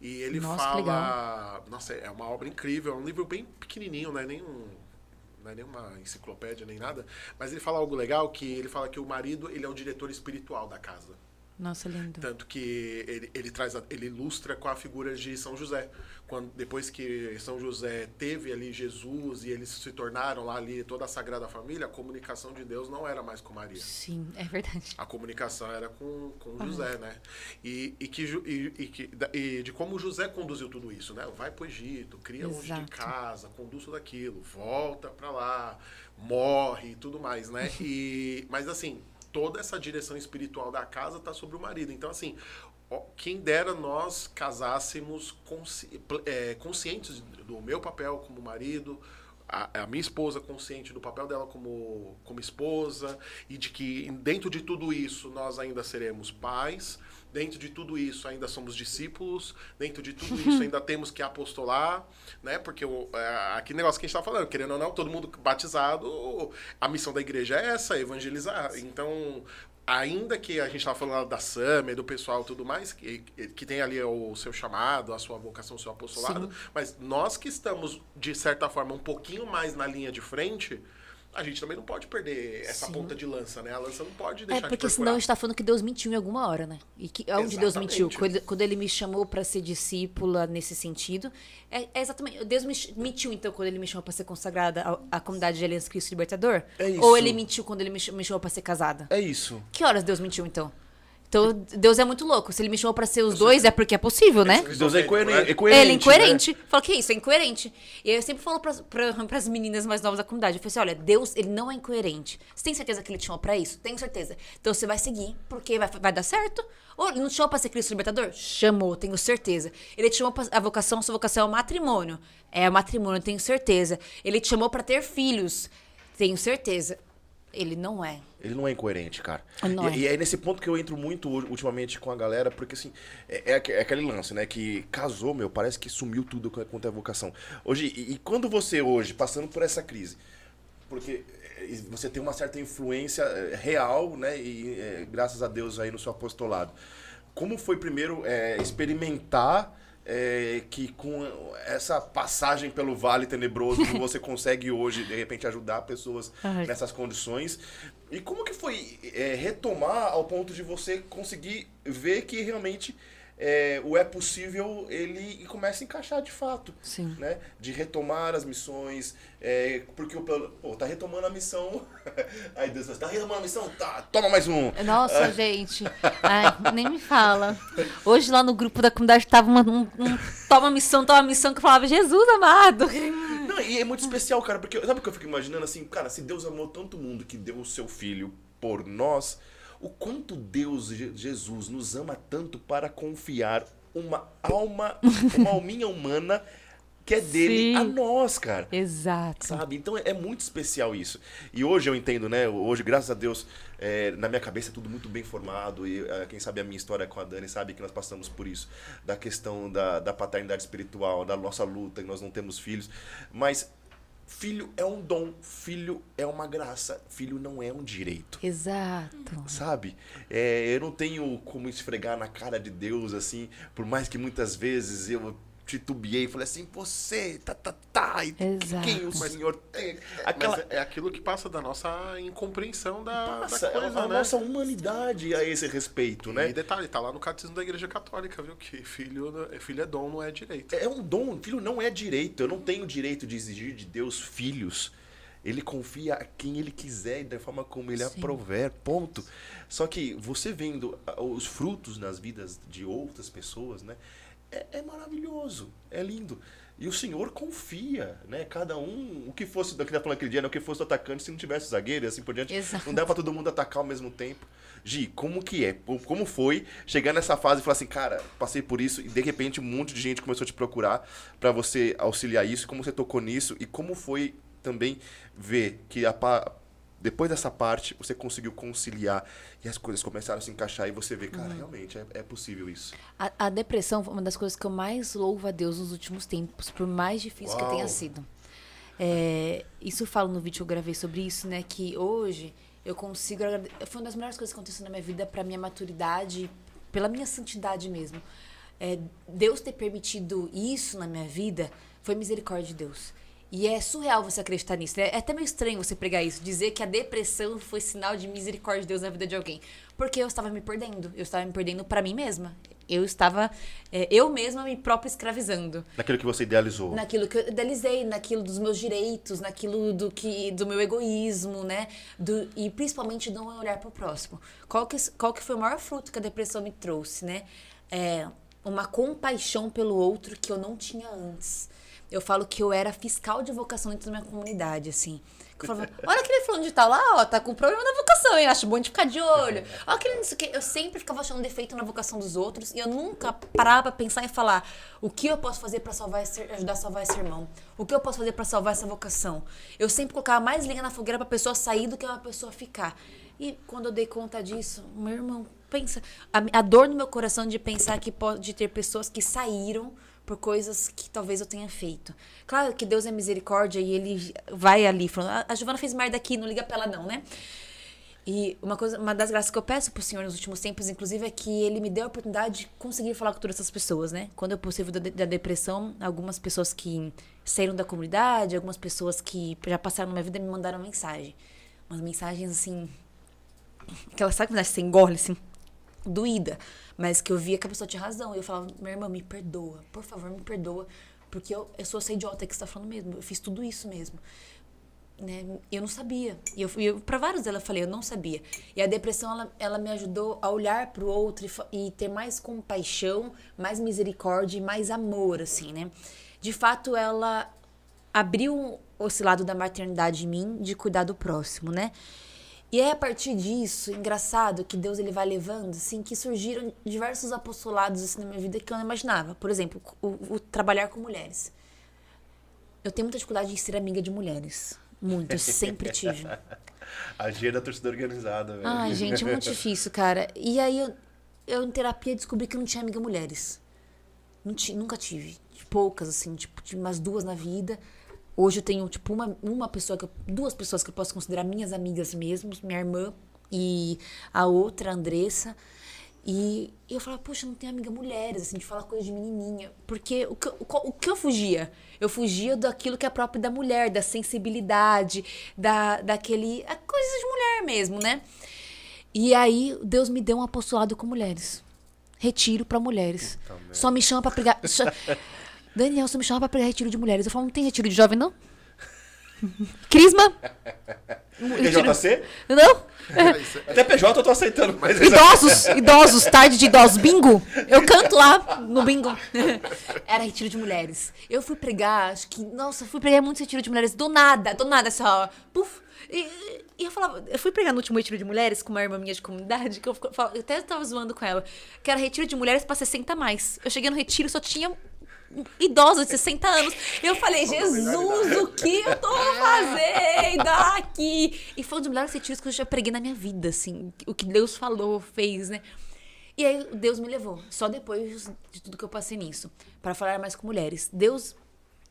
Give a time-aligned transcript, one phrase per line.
[0.00, 1.64] E ele Nossa, fala...
[1.68, 2.92] Nossa, é uma obra incrível.
[2.92, 4.68] É um livro bem pequenininho, não é nem um...
[5.42, 7.06] Não é nenhuma enciclopédia nem nada,
[7.38, 10.10] mas ele fala algo legal que ele fala que o marido ele é o diretor
[10.10, 11.14] espiritual da casa.
[11.58, 12.20] Nossa, lindo.
[12.20, 15.88] Tanto que ele, ele traz, a- ele ilustra com a figura de São José.
[16.28, 21.04] Quando, depois que São José teve ali Jesus e eles se tornaram lá ali toda
[21.04, 23.80] a Sagrada Família, a comunicação de Deus não era mais com Maria.
[23.80, 24.92] Sim, é verdade.
[24.98, 27.16] A comunicação era com, com José, né?
[27.64, 31.26] E, e, que, e, e que, e de como José conduziu tudo isso, né?
[31.36, 32.90] Vai pro Egito, cria longe de Exato.
[32.90, 35.78] casa, conduz tudo aquilo, volta pra lá,
[36.18, 37.70] morre e tudo mais, né?
[37.80, 39.00] E, mas assim,
[39.36, 41.92] toda essa direção espiritual da casa tá sobre o marido.
[41.92, 42.38] Então, assim,
[43.18, 48.98] quem dera nós casássemos consci- é, conscientes do meu papel como marido,
[49.48, 53.18] a, a minha esposa consciente do papel dela como, como esposa
[53.48, 56.98] e de que dentro de tudo isso nós ainda seremos pais,
[57.32, 62.06] dentro de tudo isso ainda somos discípulos, dentro de tudo isso ainda temos que apostolar,
[62.42, 62.58] né?
[62.58, 65.30] Porque o, é, aquele negócio que a gente está falando, querendo ou não, todo mundo
[65.38, 68.72] batizado, a missão da igreja é essa, evangelizar.
[68.78, 69.44] Então,
[69.86, 73.18] ainda que a gente tava falando da Summer, do pessoal e tudo mais, que,
[73.54, 77.48] que tem ali o seu chamado, a sua vocação, o seu apostolado, mas nós que
[77.48, 80.82] estamos, de certa forma, um pouquinho mais na linha de frente,
[81.36, 82.92] a gente também não pode perder essa Sim.
[82.92, 83.72] ponta de lança, né?
[83.72, 85.82] A lança não pode É, deixar porque de senão a gente tá falando que Deus
[85.82, 86.78] mentiu em alguma hora, né?
[86.96, 88.08] E que, onde Deus mentiu?
[88.16, 91.30] Quando, quando ele me chamou pra ser discípula nesse sentido.
[91.70, 92.44] É, é exatamente.
[92.44, 92.64] Deus
[92.96, 96.10] mentiu, então, quando ele me chamou pra ser consagrada à, à comunidade de Aliança Cristo
[96.10, 96.62] Libertador?
[96.78, 97.02] É isso.
[97.02, 99.06] Ou ele mentiu quando ele me ch- me chamou pra ser casada?
[99.10, 99.62] É isso.
[99.72, 100.72] Que horas Deus mentiu, então?
[101.36, 102.52] Então, Deus é muito louco.
[102.52, 104.62] Se ele me chamou pra ser os dois, é porque é possível, né?
[104.62, 105.32] Deus é incoerente.
[105.36, 105.94] É Ele é incoerente.
[105.94, 106.56] incoerente.
[106.68, 107.72] Fala que isso, é incoerente.
[108.04, 110.56] E eu sempre falo pras, pra, pras meninas mais novas da comunidade.
[110.56, 112.40] Eu falei assim: olha, Deus, ele não é incoerente.
[112.54, 113.78] Você tem certeza que ele te chamou pra isso?
[113.78, 114.36] Tenho certeza.
[114.60, 116.64] Então você vai seguir, porque vai, vai dar certo.
[116.96, 118.32] Ou ele não te chamou pra ser Cristo Libertador?
[118.32, 119.70] Chamou, tenho certeza.
[119.96, 122.18] Ele te chamou pra a vocação, sua vocação é o matrimônio.
[122.50, 123.98] É o matrimônio, tenho certeza.
[124.24, 125.68] Ele te chamou pra ter filhos.
[126.16, 126.98] Tenho certeza.
[127.56, 128.20] Ele não é.
[128.40, 129.42] Ele não é incoerente, cara.
[129.62, 129.98] Não e, é.
[129.98, 132.92] e é nesse ponto que eu entro muito ultimamente com a galera, porque assim,
[133.28, 134.44] é, é é aquele lance, né?
[134.46, 137.32] Que casou, meu, parece que sumiu tudo qu- quanto é vocação.
[137.64, 140.16] Hoje, e, e quando você hoje, passando por essa crise,
[140.88, 141.24] porque
[141.58, 144.38] é, você tem uma certa influência é, real, né?
[144.38, 146.72] E é, graças a Deus aí no seu apostolado.
[147.34, 149.76] Como foi primeiro é, experimentar
[150.06, 151.26] é, que com
[151.66, 156.66] essa passagem pelo vale tenebroso você consegue hoje, de repente, ajudar pessoas Ai.
[156.66, 157.58] nessas condições.
[158.10, 162.96] E como que foi é, retomar ao ponto de você conseguir ver que realmente
[163.38, 167.14] é, o é possível ele começa a encaixar de fato, Sim.
[167.18, 167.38] né?
[167.60, 171.86] De retomar as missões, é, porque o pô, tá retomando a missão.
[172.56, 173.68] Aí Deus tá retomando a missão?
[173.78, 174.72] Tá, toma mais um.
[174.84, 175.84] Nossa, gente.
[176.22, 177.58] Ai, nem me fala.
[178.04, 180.18] Hoje lá no grupo da comunidade tava uma, um, um
[180.48, 182.86] toma missão, toma missão, que eu falava, Jesus amado.
[183.46, 186.08] Não, e é muito especial, cara, porque sabe o que eu fico imaginando assim, cara,
[186.08, 189.38] se Deus amou tanto mundo que deu o seu filho por nós,
[189.80, 193.64] o quanto Deus, Je- Jesus, nos ama tanto para confiar
[193.94, 194.98] uma alma,
[195.38, 196.42] uma alminha humana
[197.04, 197.76] que é dele Sim.
[197.76, 198.66] a nós, cara.
[198.72, 199.46] Exato.
[199.46, 199.76] Sabe?
[199.76, 201.20] Então é muito especial isso.
[201.54, 202.48] E hoje eu entendo, né?
[202.48, 203.46] Hoje, graças a Deus,
[203.78, 205.86] é, na minha cabeça é tudo muito bem formado.
[205.86, 208.48] E é, quem sabe a minha história com a Dani sabe que nós passamos por
[208.48, 208.68] isso.
[209.04, 212.90] Da questão da, da paternidade espiritual, da nossa luta, que nós não temos filhos.
[213.32, 213.70] Mas
[214.26, 218.38] filho é um dom, filho é uma graça, filho não é um direito.
[218.42, 219.44] Exato.
[219.46, 219.96] Sabe?
[220.28, 224.56] É, eu não tenho como esfregar na cara de Deus, assim, por mais que muitas
[224.56, 225.36] vezes eu
[225.66, 228.84] titubeei e falei assim, você, tá, tá, tá, e Exato.
[228.84, 229.98] quem o senhor tem?
[230.24, 230.58] Aquela...
[230.58, 234.14] Mas é aquilo que passa da nossa incompreensão da, Passa, da coisa, a, a né?
[234.14, 236.50] nossa humanidade a esse respeito, né?
[236.50, 238.54] E detalhe, tá lá no catecismo da Igreja Católica, viu?
[238.54, 240.72] Que filho, filho é dom, não é direito.
[240.76, 242.44] É um dom, filho não é direito.
[242.44, 244.92] Eu não tenho direito de exigir de Deus filhos.
[245.44, 248.18] Ele confia a quem ele quiser e da forma como ele Sim.
[248.18, 249.24] aprover, ponto.
[249.68, 253.96] Só que você vendo os frutos nas vidas de outras pessoas, né?
[254.50, 256.40] É, é maravilhoso, é lindo.
[256.78, 258.44] E o Senhor confia, né?
[258.44, 260.48] Cada um, o que fosse, do que tá falando aquele dia, né?
[260.48, 262.52] o que fosse o atacante se não tivesse zagueiro e assim por diante.
[262.52, 262.84] Exato.
[262.86, 264.46] Não dá pra todo mundo atacar ao mesmo tempo.
[264.84, 265.72] Gi, como que é?
[266.04, 269.58] Como foi chegar nessa fase e falar assim, cara, passei por isso e de repente
[269.58, 271.08] um monte de gente começou a te procurar
[271.40, 274.98] pra você auxiliar isso, como você tocou nisso e como foi também
[275.34, 276.12] ver que a
[277.06, 279.24] depois dessa parte você conseguiu conciliar
[279.64, 282.68] e as coisas começaram a se encaixar e você vê, cara, realmente é, é possível
[282.68, 282.94] isso.
[283.16, 286.26] A, a depressão foi uma das coisas que eu mais louvo a Deus nos últimos
[286.26, 287.70] tempos, por mais difícil que Uau.
[287.70, 288.26] tenha sido.
[288.98, 291.62] É, isso eu falo no vídeo que eu gravei sobre isso, né?
[291.62, 292.52] Que hoje
[292.84, 293.44] eu consigo.
[293.86, 296.50] Foi uma das melhores coisas que aconteceu na minha vida pra minha maturidade,
[296.90, 298.20] pela minha santidade mesmo.
[298.80, 298.98] É,
[299.28, 301.70] Deus ter permitido isso na minha vida
[302.02, 303.14] foi misericórdia de Deus.
[303.50, 304.98] E é surreal você acreditar nisso.
[304.98, 305.08] né?
[305.12, 308.82] É até meio estranho você pregar isso, dizer que a depressão foi sinal de misericórdia
[308.82, 309.60] de Deus na vida de alguém.
[309.96, 311.12] Porque eu estava me perdendo.
[311.14, 312.56] Eu estava me perdendo pra mim mesma.
[312.88, 313.50] Eu estava,
[313.90, 316.92] é, eu mesma me própria escravizando Naquilo que você idealizou.
[316.94, 321.88] naquilo que eu idealizei, naquilo dos meus direitos, naquilo do que do meu egoísmo, né?
[322.16, 324.40] Do, e principalmente não olhar para o próximo.
[324.68, 327.42] Qual que, qual que foi o maior fruto que a depressão me trouxe, né?
[327.90, 328.28] É
[328.64, 331.68] uma compaixão pelo outro que eu não tinha antes.
[332.10, 335.20] Eu falo que eu era fiscal de vocação dentro da minha comunidade, assim.
[335.58, 338.46] Eu falava, olha aquele fulano de tal lá, ó, tá com problema na vocação, hein?
[338.46, 339.64] Acho bom de ficar de olho.
[339.86, 340.50] Olha aquele não sei o quê.
[340.52, 344.22] Eu sempre ficava achando defeito na vocação dos outros e eu nunca parava pra pensar
[344.22, 344.68] e falar
[345.00, 347.48] o que eu posso fazer pra salvar esse, ajudar a salvar esse irmão.
[347.78, 349.44] O que eu posso fazer pra salvar essa vocação.
[349.78, 352.94] Eu sempre colocava mais lenha na fogueira pra pessoa sair do que uma pessoa ficar.
[353.40, 357.46] E quando eu dei conta disso, meu irmão, pensa, a, a dor no meu coração
[357.46, 359.94] de pensar que pode ter pessoas que saíram
[360.26, 362.12] por coisas que talvez eu tenha feito.
[362.46, 366.16] Claro que Deus é misericórdia e ele vai ali falando, "Ah, a Giovana fez merda
[366.16, 367.22] aqui, não liga pra ela não, né?
[368.26, 371.24] E uma coisa, uma das graças que eu peço pro Senhor nos últimos tempos, inclusive,
[371.24, 374.28] é que ele me deu a oportunidade de conseguir falar com todas essas pessoas, né?
[374.34, 377.12] Quando eu vídeo da, da depressão, algumas pessoas que
[377.44, 381.36] saíram da comunidade, algumas pessoas que já passaram na minha vida me mandaram mensagem.
[381.88, 382.88] Umas mensagens assim.
[384.12, 385.36] Aquela, sabe quando você engole, assim?
[386.08, 386.58] Doída.
[386.96, 388.34] Mas que eu via que a pessoa tinha razão.
[388.34, 389.84] E eu falava, minha irmã, me perdoa.
[389.92, 390.86] Por favor, me perdoa.
[391.30, 393.14] Porque eu, eu sou essa idiota que você tá falando mesmo.
[393.14, 394.18] Eu fiz tudo isso mesmo
[395.18, 395.44] né?
[395.70, 396.38] Eu não sabia.
[396.56, 398.42] E eu, eu para vários dela eu falei, eu não sabia.
[398.74, 402.08] E a depressão ela, ela me ajudou a olhar para o outro e, e, ter
[402.08, 405.90] mais compaixão, mais misericórdia e mais amor, assim, né?
[406.40, 407.50] De fato, ela
[408.12, 411.92] abriu esse lado da maternidade em mim, de cuidar do próximo, né?
[412.72, 417.30] E é a partir disso, engraçado, que Deus ele vai levando, assim, que surgiram diversos
[417.32, 419.34] apostolados assim, na minha vida que eu não imaginava.
[419.36, 421.52] Por exemplo, o, o trabalhar com mulheres.
[422.82, 426.26] Eu tenho muita dificuldade em ser amiga de mulheres muito, eu sempre tive.
[427.18, 428.68] a G da torcida organizada, velho.
[428.68, 430.28] Ai, gente, é muito difícil, cara.
[430.34, 430.94] E aí eu,
[431.46, 433.60] eu em terapia descobri que não tinha amiga mulheres.
[434.44, 435.38] Não nunca tive.
[435.68, 437.78] Poucas, assim, tipo, tive umas duas na vida.
[438.36, 441.42] Hoje eu tenho, tipo, uma, uma pessoa, que eu, duas pessoas que eu posso considerar
[441.42, 443.12] minhas amigas mesmo, minha irmã
[443.50, 443.98] e
[444.32, 445.56] a outra, a Andressa.
[446.28, 449.72] E eu falava, poxa, não tenho amiga mulheres, assim, de falar coisa de menininha.
[449.86, 450.56] Porque o que, o,
[450.88, 451.70] o que eu fugia?
[452.00, 455.24] Eu fugia daquilo que é próprio da mulher, da sensibilidade,
[455.56, 456.64] da, daquele.
[456.66, 458.20] A coisa de mulher mesmo, né?
[459.14, 461.64] E aí Deus me deu um apostolado com mulheres.
[462.18, 463.38] Retiro para mulheres.
[463.72, 464.60] Só me chama para pregar.
[465.76, 467.26] Daniel, só me chama pra pregar retiro de mulheres.
[467.26, 468.32] Eu falo, não tem retiro de jovem, não?
[469.90, 470.32] Crisma?
[471.36, 472.22] PJC?
[472.48, 472.86] Não?
[473.68, 474.78] Até PJ eu tô aceitando.
[474.80, 477.42] Mas idosos, idosos, tarde de idosos, bingo.
[477.68, 479.16] Eu canto lá no bingo.
[480.06, 481.12] Era retiro de mulheres.
[481.28, 484.64] Eu fui pregar, acho que, nossa, fui pregar muito retiro de mulheres, do nada, do
[484.64, 485.80] nada, só, puf.
[486.10, 486.26] E,
[486.78, 489.12] e, eu falava, eu fui pregar no último retiro de mulheres com uma irmã minha
[489.12, 491.44] de comunidade, que eu, eu até tava zoando com ela,
[491.82, 493.58] que era retiro de mulheres pra 60 mais.
[493.64, 494.72] Eu cheguei no retiro só tinha
[495.60, 496.74] idosa de 60 anos.
[497.02, 501.40] Eu falei, Jesus, o que eu tô fazendo aqui?
[501.56, 503.92] E foi um dos melhores retiros que eu já preguei na minha vida, assim.
[504.06, 505.60] O que Deus falou, fez, né?
[506.36, 509.50] E aí Deus me levou, só depois de tudo que eu passei nisso,
[509.80, 510.90] para falar mais com mulheres.
[510.92, 511.34] Deus,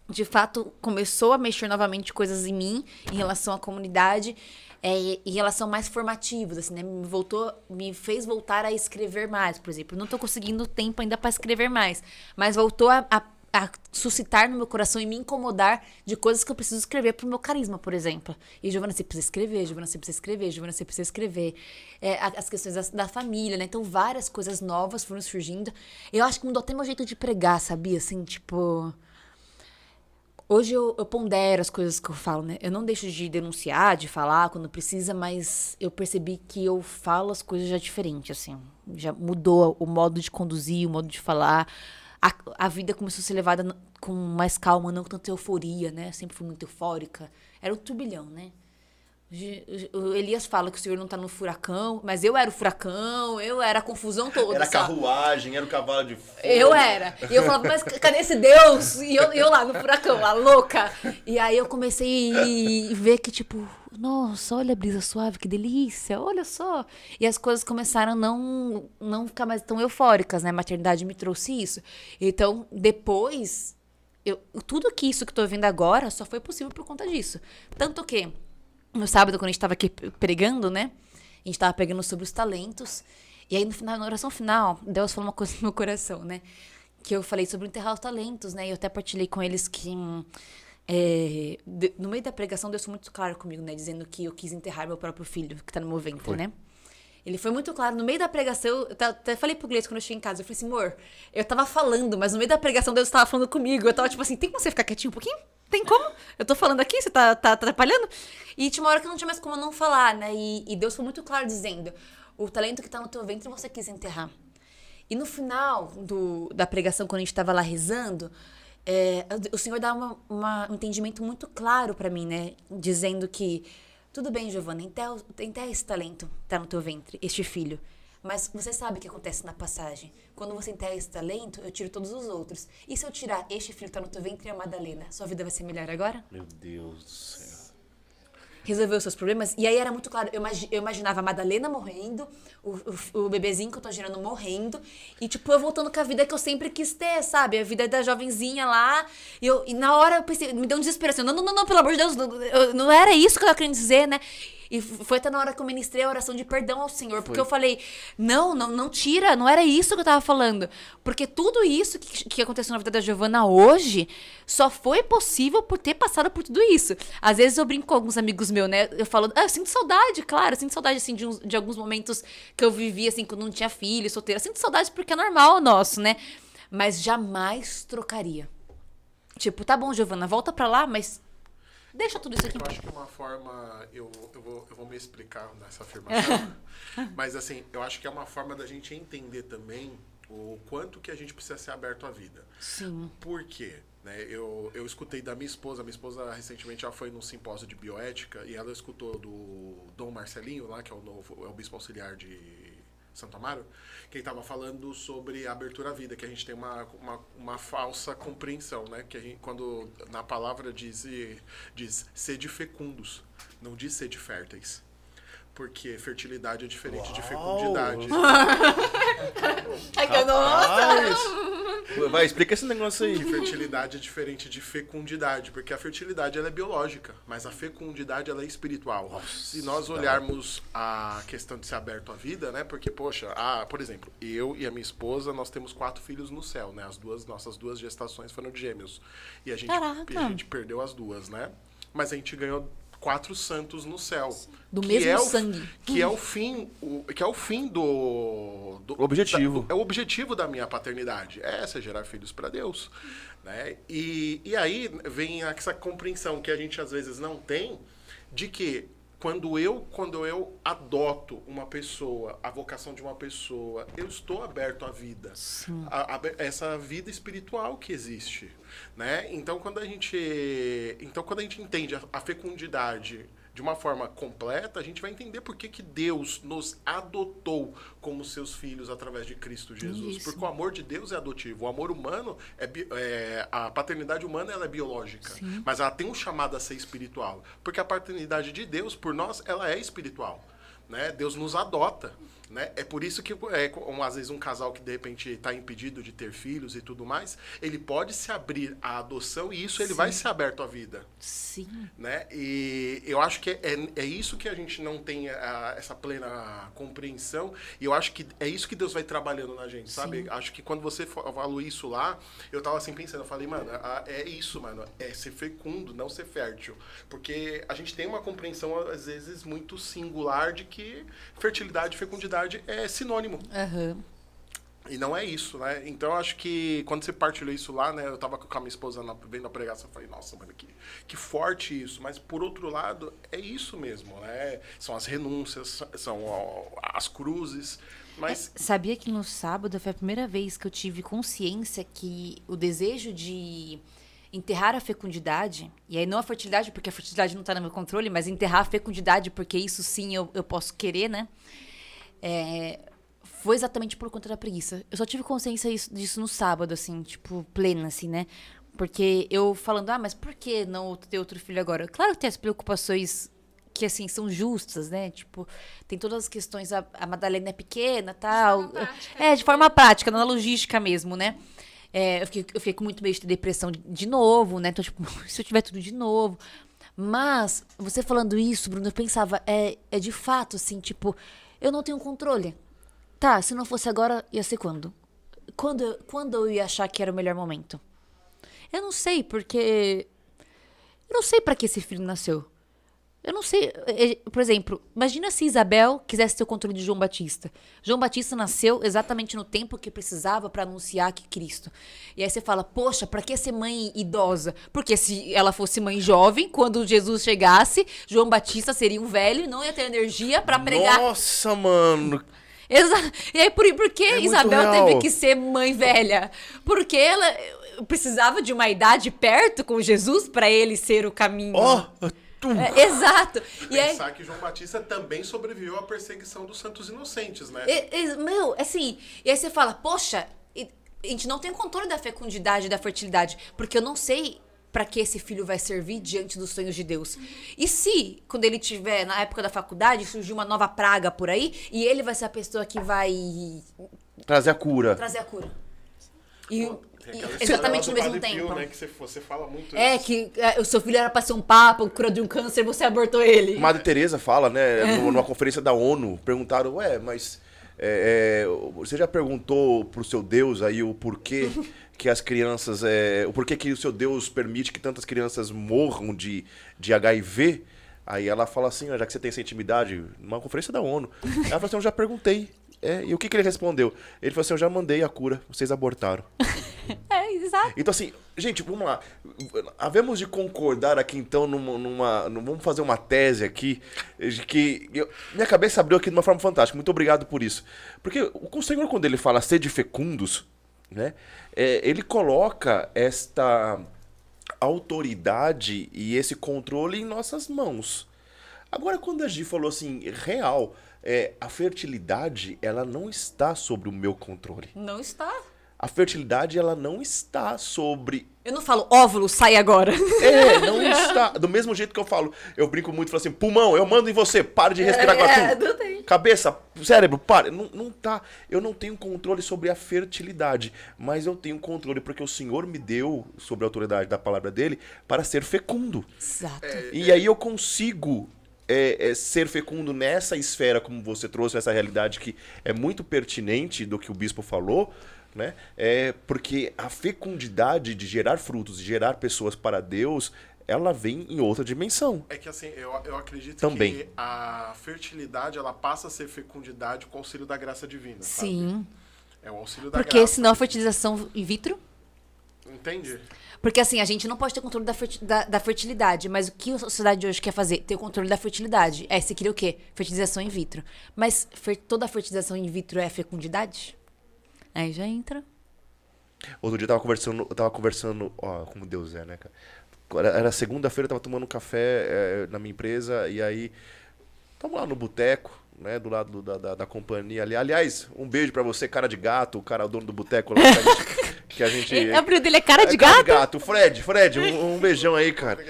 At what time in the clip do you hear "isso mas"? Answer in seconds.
331.82-332.20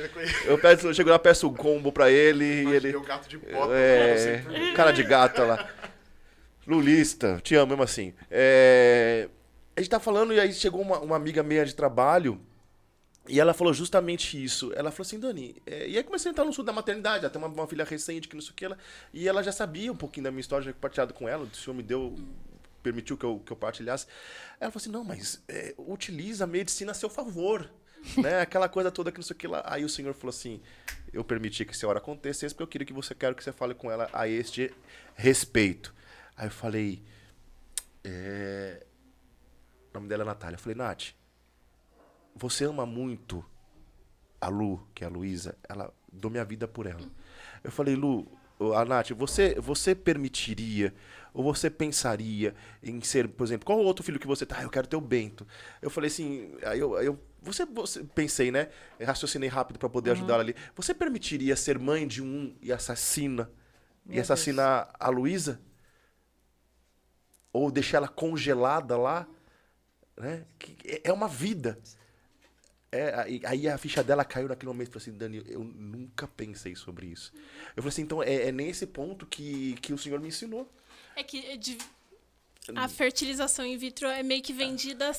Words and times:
Eu, 0.46 0.58
peço, 0.58 0.88
eu 0.88 0.94
chego 0.94 1.10
lá, 1.10 1.20
peço 1.20 1.48
um 1.48 1.54
combo 1.54 1.92
pra 1.92 2.10
ele, 2.12 2.46
e 2.46 2.76
ele... 2.76 2.96
o 2.96 3.02
gato 3.02 3.28
de 3.28 3.38
pó. 3.38 3.68
É, 3.72 4.44
cara 4.76 4.92
de 4.92 5.04
gata 5.04 5.44
lá. 5.44 5.70
Lulista, 6.68 7.40
te 7.44 7.56
amo 7.56 7.68
mesmo 7.68 7.84
assim. 7.84 8.14
É, 8.30 9.30
a 9.76 9.82
gente 9.82 9.90
tá 9.90 10.00
falando 10.00 10.34
e 10.34 10.40
aí 10.40 10.52
chegou 10.54 10.82
uma, 10.82 11.00
uma 11.00 11.16
amiga 11.16 11.44
minha 11.44 11.66
de 11.66 11.76
trabalho 11.76 12.40
e 13.28 13.40
ela 13.40 13.54
falou 13.54 13.74
justamente 13.74 14.42
isso. 14.42 14.72
Ela 14.76 14.92
falou 14.92 15.06
assim, 15.06 15.20
Dani, 15.20 15.56
é, 15.66 15.88
e 15.88 15.98
aí 15.98 16.04
comecei 16.04 16.30
a 16.30 16.32
entrar 16.32 16.46
no 16.46 16.54
sul 16.54 16.64
da 16.64 16.74
maternidade, 16.74 17.26
ela 17.26 17.30
tem 17.30 17.42
uma, 17.42 17.48
uma 17.48 17.68
filha 17.68 17.84
recente 17.84 18.28
que 18.28 18.36
não 18.36 18.42
sei 18.42 18.52
o 18.52 18.54
que, 18.54 18.66
ela, 18.66 18.78
e 19.14 19.28
ela 19.28 19.42
já 19.42 19.52
sabia 19.52 19.92
um 19.92 19.96
pouquinho 19.96 20.26
da 20.26 20.32
minha 20.32 20.42
história, 20.42 20.66
já 20.66 20.74
compartilhado 20.74 21.14
com 21.14 21.28
ela, 21.28 21.44
o 21.44 21.56
senhor 21.56 21.76
me 21.76 21.84
deu, 21.84 22.16
permitiu 22.84 23.18
que 23.18 23.24
eu, 23.24 23.42
que 23.46 23.52
eu 23.52 23.58
partilhasse. 23.58 24.06
Ela 24.60 24.72
falou 24.72 24.82
assim, 24.82 24.92
não, 24.92 25.04
mas 25.04 25.44
é, 25.48 25.74
utiliza 25.78 26.44
a 26.44 26.48
medicina 26.48 26.92
a 26.92 26.96
seu 26.96 27.10
favor. 27.10 27.70
né? 28.18 28.42
Aquela 28.42 28.70
coisa 28.70 28.92
toda 28.92 29.12
que 29.12 29.18
não 29.18 29.24
sei 29.24 29.36
o 29.36 29.38
que 29.38 29.48
lá. 29.48 29.64
Aí 29.66 29.84
o 29.84 29.90
senhor 29.90 30.14
falou 30.14 30.30
assim: 30.30 30.62
eu 31.12 31.24
permiti 31.24 31.66
que 31.66 31.72
essa 31.72 31.88
hora 31.88 31.98
acontecesse, 31.98 32.54
porque 32.54 32.64
eu 32.64 32.68
queria 32.68 32.86
que 32.86 32.94
você 32.94 33.16
quero 33.16 33.34
que 33.34 33.44
você 33.44 33.52
fale 33.52 33.74
com 33.74 33.90
ela 33.90 34.08
a 34.14 34.28
este 34.28 34.72
respeito. 35.16 35.94
Aí 36.38 36.48
eu 36.48 36.52
falei, 36.52 37.02
é... 38.04 38.86
o 39.92 39.94
nome 39.96 40.08
dela 40.08 40.24
é 40.24 40.26
Natália. 40.26 40.56
Eu 40.56 40.60
falei, 40.60 40.76
Nath, 40.76 41.14
você 42.36 42.66
ama 42.66 42.86
muito 42.86 43.44
a 44.40 44.48
Lu, 44.50 44.86
que 44.94 45.04
é 45.04 45.08
a 45.08 45.10
Luísa, 45.10 45.58
ela 45.68 45.94
dou 46.12 46.30
minha 46.30 46.46
vida 46.46 46.68
por 46.68 46.86
ela. 46.86 47.10
Eu 47.64 47.72
falei, 47.72 47.96
Lu, 47.96 48.28
a 48.76 48.86
Nath, 48.86 49.12
você, 49.12 49.56
você 49.60 49.96
permitiria 49.96 50.94
ou 51.34 51.44
você 51.44 51.70
pensaria 51.70 52.56
em 52.82 53.02
ser, 53.02 53.28
por 53.28 53.44
exemplo, 53.44 53.66
qual 53.66 53.80
outro 53.80 54.04
filho 54.04 54.20
que 54.20 54.28
você 54.28 54.46
tá? 54.46 54.58
Ah, 54.60 54.64
eu 54.64 54.70
quero 54.70 54.88
ter 54.88 54.96
o 54.96 55.02
Bento. 55.02 55.46
Eu 55.82 55.90
falei 55.90 56.08
assim, 56.10 56.54
aí 56.64 56.80
eu, 56.80 56.96
aí 56.96 57.06
eu 57.06 57.20
você, 57.42 57.66
você 57.66 58.04
pensei, 58.04 58.50
né? 58.52 58.70
Raciocinei 59.00 59.50
rápido 59.50 59.78
para 59.78 59.88
poder 59.90 60.12
ajudar 60.12 60.34
ela 60.36 60.44
ali. 60.44 60.56
Você 60.76 60.94
permitiria 60.96 61.56
ser 61.56 61.78
mãe 61.78 62.08
de 62.08 62.22
um 62.24 62.56
e 62.62 62.72
assassina 62.74 63.52
e 64.06 64.14
Meu 64.14 64.22
assassinar 64.22 64.92
a 65.00 65.10
Luísa? 65.10 65.60
Ou 67.54 67.72
deixar 67.72 67.98
ela 67.98 68.08
congelada 68.08 68.98
lá? 68.98 69.28
Né? 70.18 70.46
É- 70.86 71.02
é 71.10 71.14
uma 71.14 71.28
vida. 71.28 71.80
É, 72.96 73.20
aí, 73.20 73.42
aí 73.46 73.68
a 73.68 73.78
ficha 73.78 74.04
dela 74.04 74.24
caiu 74.26 74.48
naquele 74.48 74.68
momento. 74.72 74.92
Falei 74.92 75.08
assim, 75.10 75.18
Dani, 75.18 75.44
eu 75.48 75.64
nunca 75.64 76.28
pensei 76.28 76.76
sobre 76.76 77.08
isso. 77.08 77.32
Eu 77.76 77.84
falei 77.84 77.90
assim, 77.90 78.02
então 78.04 78.22
é, 78.24 78.48
é 78.48 78.52
nesse 78.52 78.86
ponto 78.88 79.26
que, 79.26 79.74
que 79.82 79.94
o 79.94 79.98
senhor 79.98 80.20
me 80.20 80.28
ensinou. 80.30 80.72
É 81.16 81.24
que 81.24 81.58
de- 81.58 81.78
a 82.76 82.88
fertilização 82.88 83.66
in 83.66 83.78
vitro 83.78 84.08
é 84.08 84.24
meio 84.24 84.42
que 84.42 84.52
vendida 84.54 85.12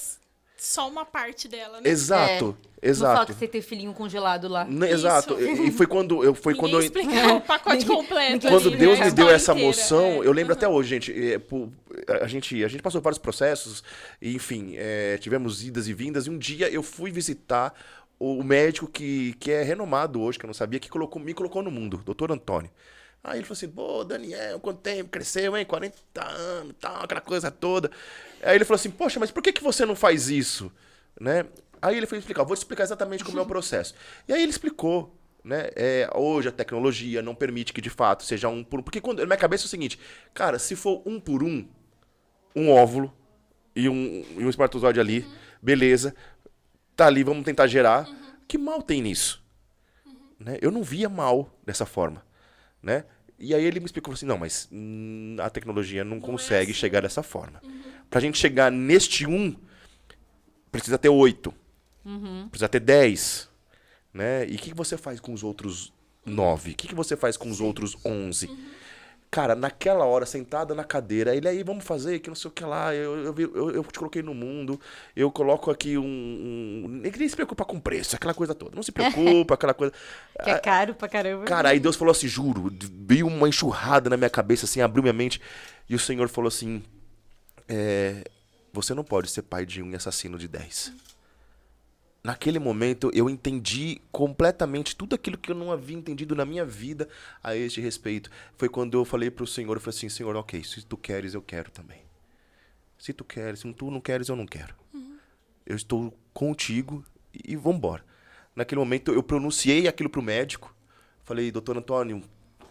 só 0.56 0.88
uma 0.88 1.04
parte 1.04 1.48
dela, 1.48 1.80
né? 1.80 1.88
Exato, 1.90 2.44
Não 2.46 2.52
fala 2.52 2.80
exato. 2.82 3.32
que 3.32 3.38
você 3.38 3.48
tem 3.48 3.60
filhinho 3.62 3.92
congelado 3.92 4.48
lá. 4.48 4.66
Exato. 4.88 5.38
E, 5.40 5.68
e 5.68 5.70
foi 5.70 5.86
quando 5.86 6.24
eu 6.24 6.34
foi 6.34 6.54
Ninguém 6.54 6.70
quando 6.70 6.80
eu, 6.80 6.84
explica 6.84 7.34
o 7.34 7.40
pacote 7.42 7.84
completo. 7.84 8.48
quando 8.48 8.68
ali, 8.68 8.76
Deus 8.76 8.98
né? 8.98 9.04
me 9.06 9.10
deu 9.12 9.28
essa 9.28 9.52
inteira, 9.52 9.66
moção, 9.68 10.22
é. 10.22 10.26
eu 10.26 10.32
lembro 10.32 10.52
Uhum. 10.52 10.58
até 10.58 10.68
hoje, 10.68 10.88
gente. 10.88 11.32
é, 11.32 11.38
pô, 11.38 11.68
a 12.20 12.26
gente 12.26 12.64
a 12.64 12.68
gente 12.68 12.82
passou 12.82 13.00
vários 13.00 13.18
processos, 13.18 13.82
e, 14.20 14.34
enfim, 14.34 14.74
é, 14.76 15.18
tivemos 15.18 15.64
idas 15.64 15.88
e 15.88 15.92
vindas. 15.94 16.26
E 16.26 16.30
um 16.30 16.38
dia 16.38 16.68
eu 16.70 16.82
fui 16.82 17.10
visitar 17.10 17.74
o 18.18 18.42
médico 18.42 18.86
que, 18.88 19.34
que 19.38 19.50
é 19.50 19.62
renomado 19.62 20.22
hoje, 20.22 20.38
que 20.38 20.44
eu 20.46 20.48
não 20.48 20.54
sabia, 20.54 20.80
que 20.80 20.88
colocou, 20.88 21.20
me 21.20 21.34
colocou 21.34 21.62
no 21.62 21.70
mundo, 21.70 21.98
doutor 22.04 22.32
Antônio. 22.32 22.70
Aí 23.22 23.38
ele 23.38 23.44
falou 23.44 23.54
assim, 23.56 23.68
pô, 23.68 24.04
Daniel, 24.04 24.60
quanto 24.60 24.78
tempo, 24.80 25.10
cresceu, 25.10 25.56
hein? 25.56 25.64
40 25.66 25.96
anos, 26.24 26.74
tal, 26.80 27.02
aquela 27.02 27.20
coisa 27.20 27.50
toda. 27.50 27.90
Aí 28.42 28.56
ele 28.56 28.64
falou 28.64 28.76
assim, 28.76 28.90
poxa, 28.90 29.18
mas 29.18 29.30
por 29.30 29.42
que, 29.42 29.52
que 29.52 29.62
você 29.62 29.84
não 29.84 29.96
faz 29.96 30.28
isso? 30.28 30.70
Né? 31.20 31.46
Aí 31.80 31.96
ele 31.96 32.06
foi 32.06 32.18
explicar, 32.18 32.44
vou 32.44 32.56
te 32.56 32.60
explicar 32.60 32.84
exatamente 32.84 33.24
como 33.24 33.38
é 33.38 33.42
o 33.42 33.46
processo. 33.46 33.94
E 34.28 34.32
aí 34.32 34.42
ele 34.42 34.50
explicou, 34.50 35.16
né? 35.44 35.70
É, 35.76 36.10
hoje 36.14 36.48
a 36.48 36.52
tecnologia 36.52 37.22
não 37.22 37.34
permite 37.34 37.72
que 37.72 37.80
de 37.80 37.90
fato 37.90 38.24
seja 38.24 38.48
um 38.48 38.64
por 38.64 38.80
um. 38.80 38.82
Porque 38.82 39.00
quando, 39.00 39.20
na 39.20 39.26
minha 39.26 39.36
cabeça 39.36 39.64
é 39.64 39.66
o 39.66 39.68
seguinte, 39.68 39.98
cara, 40.34 40.58
se 40.58 40.74
for 40.74 41.02
um 41.06 41.20
por 41.20 41.42
um, 41.42 41.66
um 42.54 42.70
óvulo 42.70 43.14
e 43.74 43.88
um, 43.88 44.24
e 44.36 44.44
um 44.44 44.48
espermatozoide 44.48 44.98
ali, 44.98 45.24
beleza, 45.62 46.14
tá 46.96 47.06
ali, 47.06 47.22
vamos 47.22 47.44
tentar 47.44 47.66
gerar. 47.66 48.08
Que 48.48 48.58
mal 48.58 48.82
tem 48.82 49.02
nisso? 49.02 49.44
Né? 50.38 50.58
Eu 50.60 50.70
não 50.70 50.82
via 50.82 51.08
mal 51.08 51.50
dessa 51.64 51.86
forma, 51.86 52.24
né? 52.82 53.04
E 53.38 53.54
aí 53.54 53.64
ele 53.64 53.80
me 53.80 53.86
explicou 53.86 54.14
assim, 54.14 54.26
não, 54.26 54.38
mas 54.38 54.68
hum, 54.72 55.36
a 55.40 55.50
tecnologia 55.50 56.04
não, 56.04 56.16
é 56.16 56.20
consegue 56.20 56.70
assim. 56.72 56.80
chegar 56.80 57.02
dessa 57.02 57.22
forma. 57.22 57.60
Pra 58.08 58.20
gente 58.20 58.38
chegar 58.38 58.70
neste 58.70 59.26
um, 59.26 59.54
precisa 60.72 60.96
ter 60.96 61.08
oito, 61.08 61.52
precisa 62.50 62.68
ter 62.68 62.80
dez, 62.80 63.48
né? 64.12 64.46
E 64.48 64.54
o 64.54 64.58
que, 64.58 64.70
que 64.70 64.74
você 64.74 64.96
faz 64.96 65.20
com 65.20 65.32
os 65.32 65.42
outros 65.42 65.92
nove? 66.24 66.72
O 66.72 66.74
que, 66.74 66.88
que 66.88 66.94
você 66.94 67.16
faz 67.16 67.36
com 67.36 67.50
os 67.50 67.60
outros 67.60 67.96
onze? 68.04 68.48
Cara, 69.30 69.54
naquela 69.54 70.04
hora, 70.04 70.24
sentada 70.24 70.74
na 70.74 70.84
cadeira, 70.84 71.34
ele 71.34 71.48
aí, 71.48 71.62
vamos 71.62 71.84
fazer, 71.84 72.20
que 72.20 72.28
não 72.28 72.34
sei 72.36 72.48
o 72.48 72.52
que 72.52 72.64
lá, 72.64 72.94
eu, 72.94 73.34
eu, 73.34 73.34
eu, 73.38 73.70
eu 73.70 73.84
te 73.84 73.98
coloquei 73.98 74.22
no 74.22 74.32
mundo, 74.32 74.80
eu 75.14 75.30
coloco 75.30 75.70
aqui 75.70 75.98
um. 75.98 76.04
um 76.04 77.00
ele 77.04 77.18
nem 77.18 77.28
se 77.28 77.34
preocupa 77.34 77.64
com 77.64 77.78
preço, 77.80 78.14
aquela 78.16 78.32
coisa 78.32 78.54
toda. 78.54 78.74
Não 78.74 78.82
se 78.82 78.92
preocupa, 78.92 79.54
aquela 79.54 79.74
coisa. 79.74 79.92
Que 80.42 80.50
é 80.50 80.58
caro 80.58 80.94
pra 80.94 81.08
caramba. 81.08 81.44
Cara, 81.44 81.70
aí 81.70 81.80
Deus 81.80 81.96
falou 81.96 82.12
assim, 82.12 82.28
juro, 82.28 82.72
veio 83.06 83.26
uma 83.26 83.48
enxurrada 83.48 84.08
na 84.08 84.16
minha 84.16 84.30
cabeça, 84.30 84.64
assim, 84.64 84.80
abriu 84.80 85.02
minha 85.02 85.12
mente, 85.12 85.40
e 85.88 85.94
o 85.94 85.98
Senhor 85.98 86.28
falou 86.28 86.48
assim: 86.48 86.82
é, 87.68 88.24
Você 88.72 88.94
não 88.94 89.04
pode 89.04 89.30
ser 89.30 89.42
pai 89.42 89.66
de 89.66 89.82
um 89.82 89.90
e 89.90 89.96
assassino 89.96 90.38
de 90.38 90.48
dez. 90.48 90.92
Naquele 92.26 92.58
momento 92.58 93.08
eu 93.14 93.30
entendi 93.30 94.00
completamente 94.10 94.96
tudo 94.96 95.14
aquilo 95.14 95.38
que 95.38 95.52
eu 95.52 95.54
não 95.54 95.70
havia 95.70 95.96
entendido 95.96 96.34
na 96.34 96.44
minha 96.44 96.64
vida 96.64 97.08
a 97.40 97.54
este 97.54 97.80
respeito. 97.80 98.28
Foi 98.56 98.68
quando 98.68 98.98
eu 98.98 99.04
falei 99.04 99.30
pro 99.30 99.46
Senhor, 99.46 99.76
eu 99.76 99.80
falei 99.80 99.96
assim, 99.96 100.08
Senhor, 100.08 100.34
ok, 100.34 100.64
se 100.64 100.84
tu 100.84 100.96
queres, 100.96 101.34
eu 101.34 101.40
quero 101.40 101.70
também. 101.70 102.02
Se 102.98 103.12
tu 103.12 103.22
queres, 103.22 103.60
se 103.60 103.72
tu 103.74 103.92
não 103.92 104.00
queres, 104.00 104.28
eu 104.28 104.34
não 104.34 104.44
quero. 104.44 104.74
Eu 105.64 105.76
estou 105.76 106.12
contigo 106.34 107.04
e, 107.32 107.52
e 107.52 107.56
vambora. 107.56 108.04
Naquele 108.56 108.80
momento 108.80 109.12
eu 109.12 109.22
pronunciei 109.22 109.86
aquilo 109.86 110.10
pro 110.10 110.20
médico. 110.20 110.74
Falei, 111.22 111.52
doutor 111.52 111.78
Antônio, 111.78 112.20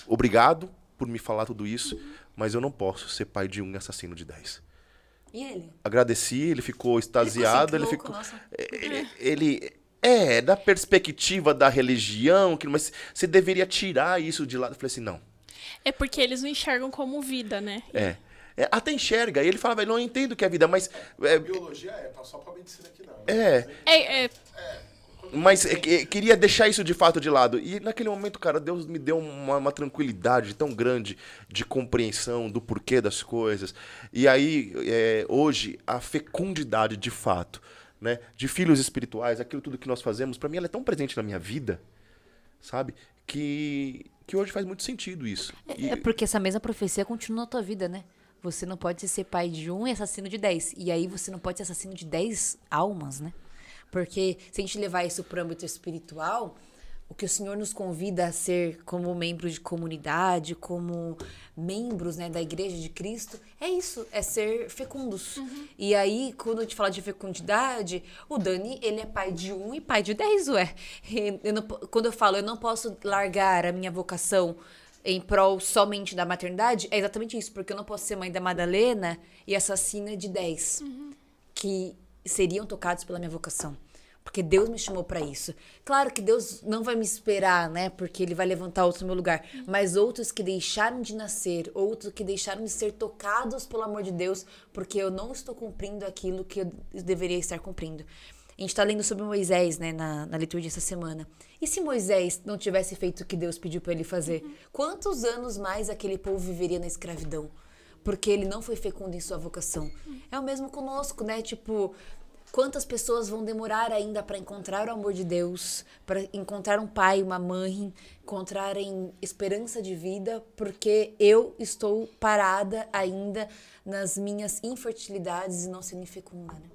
obrigado 0.05 0.69
por 0.97 1.07
me 1.07 1.17
falar 1.17 1.45
tudo 1.45 1.65
isso, 1.65 1.97
mas 2.35 2.53
eu 2.53 2.59
não 2.59 2.69
posso 2.73 3.07
ser 3.07 3.23
pai 3.23 3.47
de 3.47 3.61
um 3.61 3.73
assassino 3.73 4.15
de 4.15 4.25
dez 4.25 4.64
E 5.35 5.43
ele? 5.43 5.69
agradeci, 5.83 6.39
ele 6.41 6.61
ficou 6.61 6.97
extasiado, 6.97 7.75
ele 7.75 7.83
louco, 7.83 7.97
ficou. 7.97 8.15
nossa. 8.15 8.39
Ele, 8.57 9.07
ele- 9.19 9.73
é, 10.01 10.39
da 10.41 10.55
perspectiva 10.55 11.53
da 11.53 11.67
religião, 11.67 12.55
que- 12.55 12.67
mas 12.67 12.93
você 13.13 13.27
deveria 13.27 13.65
tirar 13.65 14.21
isso 14.21 14.45
de 14.47 14.57
lado. 14.57 14.71
Eu 14.71 14.75
falei 14.75 14.87
assim, 14.87 15.01
não. 15.01 15.19
É 15.83 15.91
porque 15.91 16.21
eles 16.21 16.41
não 16.41 16.49
enxergam 16.49 16.89
como 16.89 17.21
vida, 17.21 17.59
né? 17.59 17.83
É. 17.93 18.15
É, 18.57 18.69
até 18.71 18.91
enxerga. 18.91 19.43
E 19.43 19.47
ele 19.47 19.57
falava, 19.57 19.81
eu 19.83 19.87
não 19.87 19.99
entendo 19.99 20.31
o 20.31 20.35
que 20.35 20.45
é 20.45 20.49
vida, 20.49 20.67
mas. 20.67 20.89
É, 21.21 21.37
Biologia 21.37 21.91
é, 21.91 22.03
tá 22.15 22.23
só 22.23 22.37
pra 22.37 22.53
medicina 22.53 22.87
aqui 22.87 23.05
não. 23.05 23.13
é, 23.27 23.67
É, 23.85 24.23
é, 24.25 24.29
mas 25.33 25.65
é, 25.65 25.75
que- 25.75 26.05
queria 26.05 26.35
deixar 26.37 26.67
isso 26.67 26.83
de 26.83 26.93
fato 26.93 27.19
de 27.19 27.29
lado. 27.29 27.59
E 27.59 27.79
naquele 27.79 28.09
momento, 28.09 28.39
cara, 28.39 28.59
Deus 28.59 28.85
me 28.85 28.97
deu 28.99 29.17
uma, 29.17 29.57
uma 29.57 29.71
tranquilidade 29.71 30.53
tão 30.55 30.73
grande 30.73 31.17
de 31.49 31.63
compreensão 31.65 32.49
do 32.49 32.61
porquê 32.61 33.01
das 33.01 33.21
coisas. 33.23 33.73
E 34.13 34.27
aí, 34.27 34.73
é, 34.87 35.25
hoje, 35.29 35.79
a 35.85 35.99
fecundidade 35.99 36.97
de 36.97 37.09
fato, 37.09 37.61
né, 37.99 38.19
de 38.35 38.47
filhos 38.47 38.79
espirituais, 38.79 39.39
aquilo 39.39 39.61
tudo 39.61 39.77
que 39.77 39.87
nós 39.87 40.01
fazemos, 40.01 40.37
pra 40.37 40.49
mim 40.49 40.57
ela 40.57 40.65
é 40.65 40.69
tão 40.69 40.83
presente 40.83 41.15
na 41.17 41.23
minha 41.23 41.39
vida, 41.39 41.81
sabe? 42.61 42.93
Que, 43.25 44.05
que 44.27 44.35
hoje 44.37 44.51
faz 44.51 44.65
muito 44.65 44.83
sentido 44.83 45.27
isso. 45.27 45.53
E- 45.77 45.89
É 45.89 45.95
porque 45.95 46.23
essa 46.23 46.39
mesma 46.39 46.59
profecia 46.59 47.03
continua 47.05 47.43
na 47.43 47.47
tua 47.47 47.61
vida, 47.61 47.87
né? 47.87 48.03
Você 48.43 48.65
não 48.65 48.77
pode 48.77 49.07
ser 49.07 49.23
pai 49.23 49.49
de 49.49 49.71
um 49.71 49.87
e 49.87 49.91
assassino 49.91 50.29
de 50.29 50.37
dez. 50.37 50.71
E 50.77 50.91
aí 50.91 51.07
você 51.07 51.31
não 51.31 51.39
pode 51.39 51.57
ser 51.57 51.63
assassino 51.63 51.95
de 51.95 52.05
dez 52.05 52.57
almas, 52.69 53.19
né? 53.19 53.33
Porque 53.91 54.37
se 54.51 54.61
a 54.61 54.65
gente 54.65 54.77
levar 54.77 55.05
isso 55.05 55.23
para 55.23 55.39
o 55.39 55.43
âmbito 55.43 55.65
espiritual, 55.65 56.55
o 57.07 57.13
que 57.13 57.25
o 57.25 57.29
Senhor 57.29 57.55
nos 57.55 57.71
convida 57.71 58.25
a 58.25 58.31
ser 58.31 58.83
como 58.83 59.13
membros 59.13 59.53
de 59.53 59.59
comunidade, 59.59 60.55
como 60.55 61.17
membros 61.55 62.17
né, 62.17 62.29
da 62.29 62.41
Igreja 62.41 62.77
de 62.77 62.89
Cristo, 62.89 63.39
é 63.61 63.69
isso, 63.69 64.07
é 64.11 64.21
ser 64.21 64.69
fecundos. 64.69 65.39
E 65.77 65.93
aí, 65.93 66.33
quando 66.35 66.59
a 66.59 66.61
gente 66.63 66.75
fala 66.75 66.89
de 66.89 67.01
fecundidade, 67.01 68.03
o 68.27 68.37
Dani, 68.37 68.79
ele 68.81 69.01
é 69.01 69.05
pai 69.05 69.31
de 69.31 69.53
um 69.53 69.73
e 69.73 69.79
pai 69.79 70.01
de 70.01 70.13
dez, 70.15 70.47
ué. 70.47 70.73
Eu 71.43 71.53
não 71.53 71.61
quando 71.61 72.07
eu 72.07 72.11
falo, 72.11 72.37
eu 72.37 72.43
não 72.43 72.57
posso 72.57 72.97
largar 73.03 73.65
a 73.65 73.71
minha 73.71 73.91
vocação 73.91 74.55
em 75.03 75.21
prol 75.21 75.59
somente 75.59 76.15
da 76.15 76.25
maternidade, 76.25 76.87
é 76.89 76.97
exatamente 76.97 77.37
isso, 77.37 77.51
porque 77.51 77.71
eu 77.71 77.77
não 77.77 77.83
posso 77.83 78.05
ser 78.05 78.15
mãe 78.15 78.31
da 78.31 78.41
Madalena 78.41 79.19
e 79.45 79.55
assassina 79.55 80.17
de 80.17 80.27
10 80.27 80.83
que 81.53 81.95
seriam 82.25 82.65
tocados 82.65 83.03
pela 83.03 83.19
minha 83.19 83.29
vocação. 83.29 83.77
Porque 84.23 84.41
Deus 84.41 84.67
me 84.67 84.79
chamou 84.79 85.03
para 85.03 85.19
isso. 85.19 85.53
Claro 85.85 86.11
que 86.11 86.19
Deus 86.19 86.63
não 86.63 86.83
vai 86.83 86.95
me 86.95 87.05
esperar, 87.05 87.69
né? 87.69 87.91
Porque 87.91 88.23
ele 88.23 88.33
vai 88.33 88.47
levantar 88.47 88.83
outros 88.83 89.03
no 89.03 89.07
meu 89.07 89.15
lugar, 89.15 89.45
mas 89.67 89.95
outros 89.95 90.31
que 90.31 90.41
deixaram 90.41 90.99
de 90.99 91.13
nascer, 91.13 91.71
outros 91.75 92.11
que 92.11 92.23
deixaram 92.23 92.63
de 92.63 92.71
ser 92.71 92.93
tocados 92.93 93.67
pelo 93.67 93.83
amor 93.83 94.01
de 94.01 94.11
Deus, 94.11 94.43
porque 94.73 94.97
eu 94.97 95.11
não 95.11 95.31
estou 95.31 95.53
cumprindo 95.53 96.03
aquilo 96.05 96.43
que 96.43 96.61
eu 96.61 96.71
deveria 96.91 97.37
estar 97.37 97.59
cumprindo. 97.59 98.03
A 98.57 98.61
gente 98.61 98.69
está 98.69 98.83
lendo 98.83 99.03
sobre 99.03 99.25
Moisés, 99.25 99.77
né, 99.77 99.91
na, 99.91 100.25
na 100.25 100.37
liturgia 100.37 100.69
essa 100.69 100.79
semana. 100.79 101.27
E 101.61 101.67
se 101.67 101.81
Moisés 101.81 102.41
não 102.45 102.57
tivesse 102.57 102.95
feito 102.95 103.21
o 103.21 103.25
que 103.25 103.35
Deus 103.35 103.57
pediu 103.59 103.81
para 103.81 103.91
ele 103.91 104.05
fazer? 104.05 104.43
Quantos 104.71 105.25
anos 105.25 105.57
mais 105.57 105.89
aquele 105.89 106.17
povo 106.17 106.39
viveria 106.39 106.79
na 106.79 106.87
escravidão? 106.87 107.51
Porque 108.01 108.29
ele 108.29 108.45
não 108.45 108.61
foi 108.61 108.77
fecundo 108.77 109.13
em 109.13 109.19
sua 109.19 109.37
vocação. 109.37 109.91
É 110.31 110.39
o 110.39 110.43
mesmo 110.43 110.69
conosco, 110.69 111.23
né? 111.23 111.41
Tipo, 111.41 111.93
quantas 112.55 112.85
pessoas 112.85 113.27
vão 113.27 113.43
demorar 113.43 113.91
ainda 113.91 114.23
para 114.23 114.37
encontrar 114.37 114.87
o 114.87 114.91
amor 114.91 115.11
de 115.11 115.25
Deus, 115.25 115.83
para 116.05 116.21
encontrar 116.31 116.79
um 116.79 116.87
pai, 116.87 117.21
uma 117.21 117.37
mãe, 117.37 117.93
encontrarem 118.23 119.13
esperança 119.21 119.81
de 119.81 119.93
vida, 119.93 120.41
porque 120.55 121.13
eu 121.19 121.53
estou 121.59 122.07
parada 122.17 122.87
ainda 122.93 123.49
nas 123.85 124.17
minhas 124.17 124.63
infertilidades 124.63 125.65
e 125.65 125.69
não 125.69 125.81
sendo 125.81 126.05
fecunda, 126.05 126.53
né? 126.53 126.69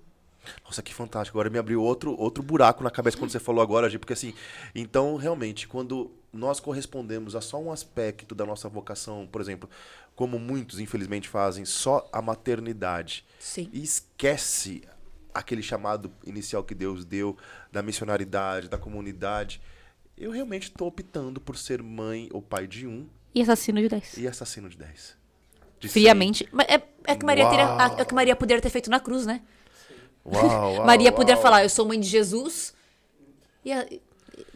Nossa, 0.63 0.83
que 0.83 0.93
fantástico. 0.93 1.39
Agora 1.39 1.49
me 1.49 1.59
abriu 1.59 1.83
outro, 1.83 2.15
outro 2.21 2.43
buraco 2.43 2.85
na 2.85 2.91
cabeça 2.91 3.17
quando 3.17 3.31
você 3.31 3.41
falou 3.41 3.63
agora, 3.63 3.89
Gi, 3.89 3.99
porque 3.99 4.13
assim, 4.13 4.35
então 4.75 5.17
realmente, 5.17 5.67
quando 5.67 6.11
nós 6.31 6.61
correspondemos 6.61 7.35
a 7.35 7.41
só 7.41 7.59
um 7.59 7.73
aspecto 7.73 8.35
da 8.35 8.45
nossa 8.45 8.69
vocação, 8.69 9.27
por 9.27 9.41
exemplo, 9.41 9.67
como 10.15 10.39
muitos 10.39 10.79
infelizmente 10.79 11.27
fazem, 11.27 11.65
só 11.65 12.07
a 12.13 12.21
maternidade, 12.21 13.25
Sim. 13.39 13.71
e 13.73 13.83
esquece 13.83 14.83
aquele 15.35 15.63
chamado 15.63 16.13
inicial 16.27 16.63
que 16.65 16.75
Deus 16.75 17.05
deu 17.05 17.37
da 17.73 17.83
missionaridade, 17.83 18.69
da 18.69 18.79
comunidade, 18.79 19.61
eu 20.17 20.31
realmente 20.31 20.65
estou 20.65 20.89
optando 20.89 21.41
por 21.41 21.57
ser 21.57 21.83
mãe 21.83 22.29
ou 22.33 22.43
pai 22.43 22.67
de 22.67 22.87
um 22.87 23.07
E 23.35 23.41
assassino 23.43 23.81
de 23.81 23.89
10. 23.89 24.17
e 24.19 24.29
assassino 24.29 24.69
de 24.69 24.77
dez. 24.77 25.17
De 25.79 25.89
Friamente. 25.89 26.47
Mas 26.53 26.67
É, 26.69 26.83
é 27.07 27.17
que 27.17 27.25
Maria 27.25 27.49
teria, 27.49 27.65
é 27.99 28.05
que 28.05 28.15
Maria 28.15 28.37
poderia 28.37 28.61
ter 28.61 28.69
feito 28.71 28.91
na 28.91 29.01
cruz, 29.01 29.25
né? 29.25 29.41
Uau, 30.25 30.75
uau, 30.77 30.85
Maria 30.85 31.11
poderia 31.11 31.37
uau. 31.37 31.43
falar, 31.43 31.63
eu 31.63 31.69
sou 31.71 31.87
mãe 31.87 31.99
de 31.99 32.07
Jesus. 32.07 32.75
E 33.65 33.73
a- 33.73 33.87